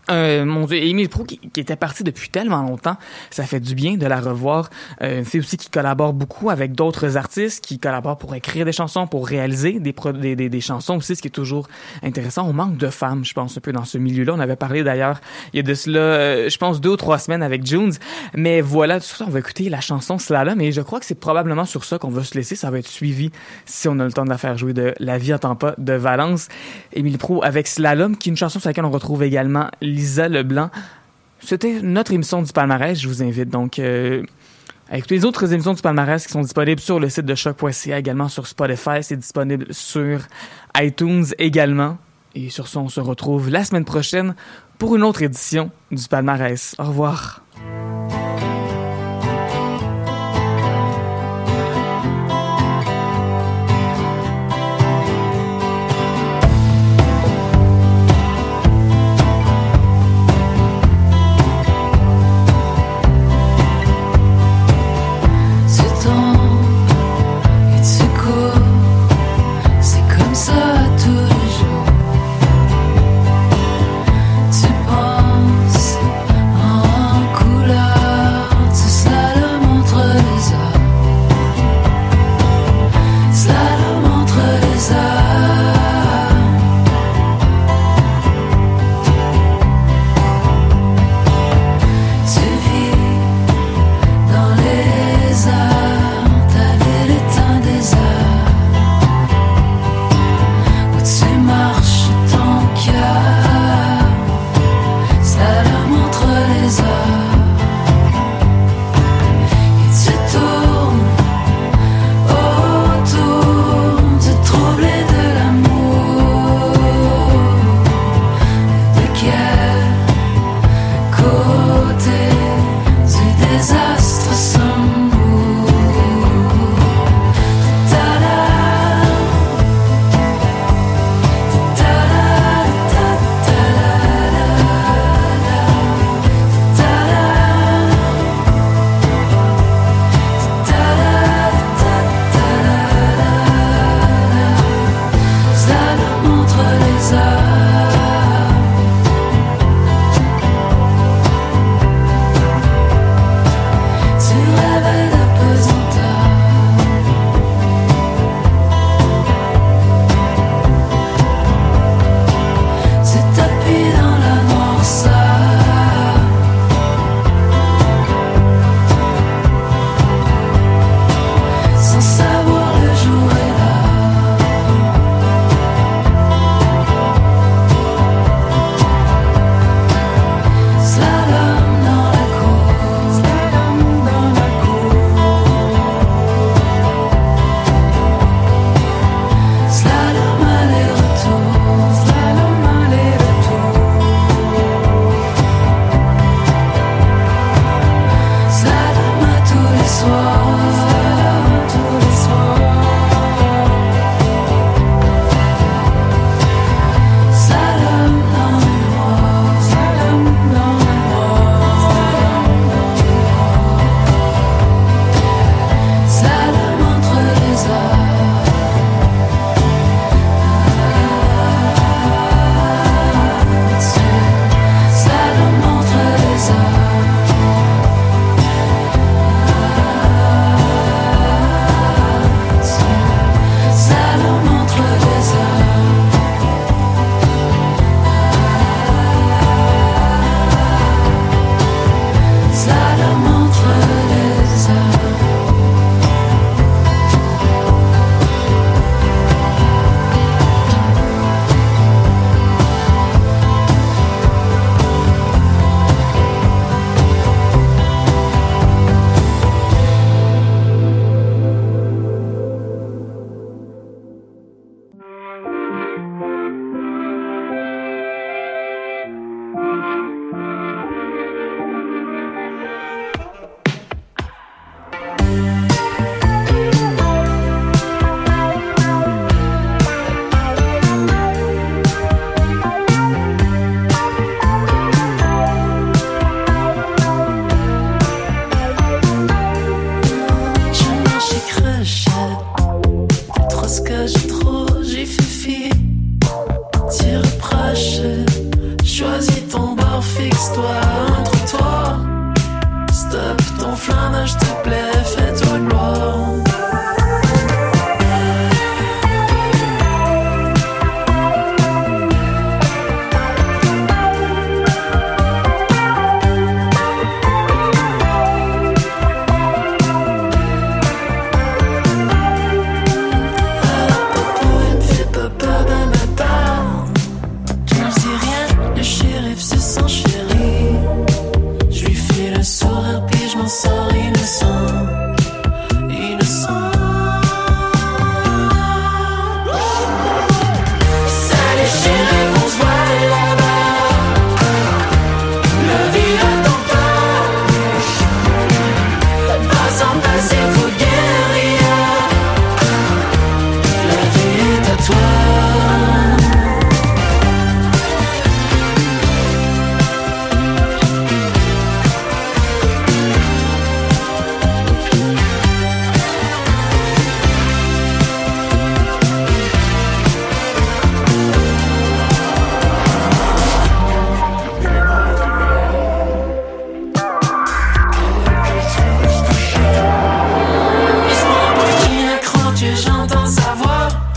Euh, 0.10 0.46
mon 0.46 0.66
Dieu, 0.66 0.78
Émile 0.78 1.10
Proux 1.10 1.24
qui, 1.26 1.38
qui 1.38 1.60
était 1.60 1.76
partie 1.76 2.04
depuis 2.04 2.30
tellement 2.30 2.62
longtemps, 2.62 2.98
ça 3.30 3.44
fait 3.44 3.60
du 3.60 3.76
bien 3.76 3.98
de 3.98 4.06
la 4.06 4.20
revoir. 4.22 4.70
Euh, 5.02 5.24
c'est 5.26 5.40
aussi 5.40 5.58
qui 5.58 5.70
collabore 5.70 6.14
beaucoup 6.14 6.50
avec 6.50 6.74
d'autres 6.74 7.18
artistes, 7.18 7.64
qui 7.64 7.80
collaborent 7.80 8.18
pour 8.18 8.34
écrire 8.36 8.66
des 8.66 8.72
chansons, 8.72 9.08
pour 9.08 9.28
réaliser 9.28 9.80
des, 9.80 9.94
pro- 9.94 10.14
des, 10.14 10.36
des, 10.36 10.62
chansons 10.62 10.98
aussi, 10.98 11.16
ce 11.16 11.22
qui 11.22 11.28
est 11.28 11.32
toujours 11.32 11.68
intéressant. 12.04 12.48
On 12.48 12.54
manque 12.54 12.78
de 12.78 12.88
femmes, 12.88 13.26
je 13.26 13.34
pense, 13.34 13.58
un 13.58 13.62
peu 13.62 13.72
dans 13.72 13.86
ce 13.86 13.98
milieu-là. 13.98 14.34
On 14.36 14.40
avait 14.40 14.56
parlé 14.56 14.84
d'ailleurs 14.84 15.20
il 15.54 15.58
y 15.58 15.60
a 15.60 15.64
de 15.64 15.74
cela, 15.74 16.00
euh, 16.00 16.50
je 16.50 16.58
pense, 16.58 16.80
deux 16.82 16.92
ou 16.92 16.98
trois 16.98 17.20
semaines 17.20 17.44
avec 17.44 17.66
Junes. 17.66 17.94
Mais 18.34 18.62
voilà, 18.62 19.00
sur 19.00 19.18
ça, 19.18 19.26
on 19.28 19.32
va 19.32 19.40
écouter 19.40 19.70
la 19.70 19.82
chanson 19.82 20.18
Slalom 20.18 20.62
et 20.62 20.72
je 20.72 20.82
crois 20.82 21.00
que 21.00 21.06
c'est 21.06 21.20
probablement 21.20 21.66
sur 21.66 21.84
ça 21.84 21.98
qu'on 21.98 22.10
va 22.10 22.24
se 22.24 22.36
laisser. 22.36 22.56
Ça 22.56 22.72
va 22.72 22.80
être 22.80 22.88
suivi 22.88 23.32
si 23.66 23.88
on 23.88 24.00
a 24.00 24.06
le 24.06 24.12
temps 24.12 24.26
de 24.26 24.30
la 24.30 24.38
faire 24.38 24.58
jouer 24.58 24.74
de 24.74 24.94
La 25.00 25.18
vie 25.18 25.34
attend 25.34 25.56
pas 25.56 25.76
de 25.78 25.94
Valence. 25.94 26.48
Émile 26.94 27.18
Pro 27.18 27.44
avec 27.44 27.68
Slalom, 27.68 28.16
qui 28.18 28.30
est 28.30 28.32
une 28.32 28.38
chanson 28.38 28.60
sur 28.60 28.70
laquelle 28.70 28.86
on 28.86 28.92
retrouve 28.92 29.24
également 29.24 29.68
Lisa 29.98 30.30
Leblanc. 30.30 30.70
C'était 31.40 31.82
notre 31.82 32.14
émission 32.14 32.42
du 32.44 32.54
palmarès. 32.54 33.00
Je 33.00 33.08
vous 33.08 33.24
invite 33.24 33.50
donc 33.50 33.80
euh, 33.80 34.24
à 34.90 34.98
écouter 34.98 35.16
les 35.16 35.26
autres 35.26 35.52
émissions 35.52 35.74
du 35.74 35.82
palmarès 35.82 36.26
qui 36.26 36.32
sont 36.32 36.42
disponibles 36.42 36.80
sur 36.80 37.00
le 37.00 37.10
site 37.10 37.26
de 37.26 37.34
choc.ca, 37.34 37.98
également 37.98 38.30
sur 38.30 38.46
Spotify. 38.46 39.02
C'est 39.02 39.18
disponible 39.18 39.66
sur 39.72 40.20
iTunes 40.80 41.26
également. 41.40 41.98
Et 42.36 42.50
sur 42.50 42.68
ça, 42.68 42.80
on 42.80 42.90
se 42.90 43.00
retrouve 43.00 43.50
la 43.50 43.64
semaine 43.64 43.86
prochaine 43.86 44.36
pour 44.78 44.96
une 44.96 45.04
autre 45.04 45.24
édition 45.24 45.72
du 45.92 46.08
palmarès. 46.08 46.76
Au 46.78 46.84
revoir. 46.84 47.47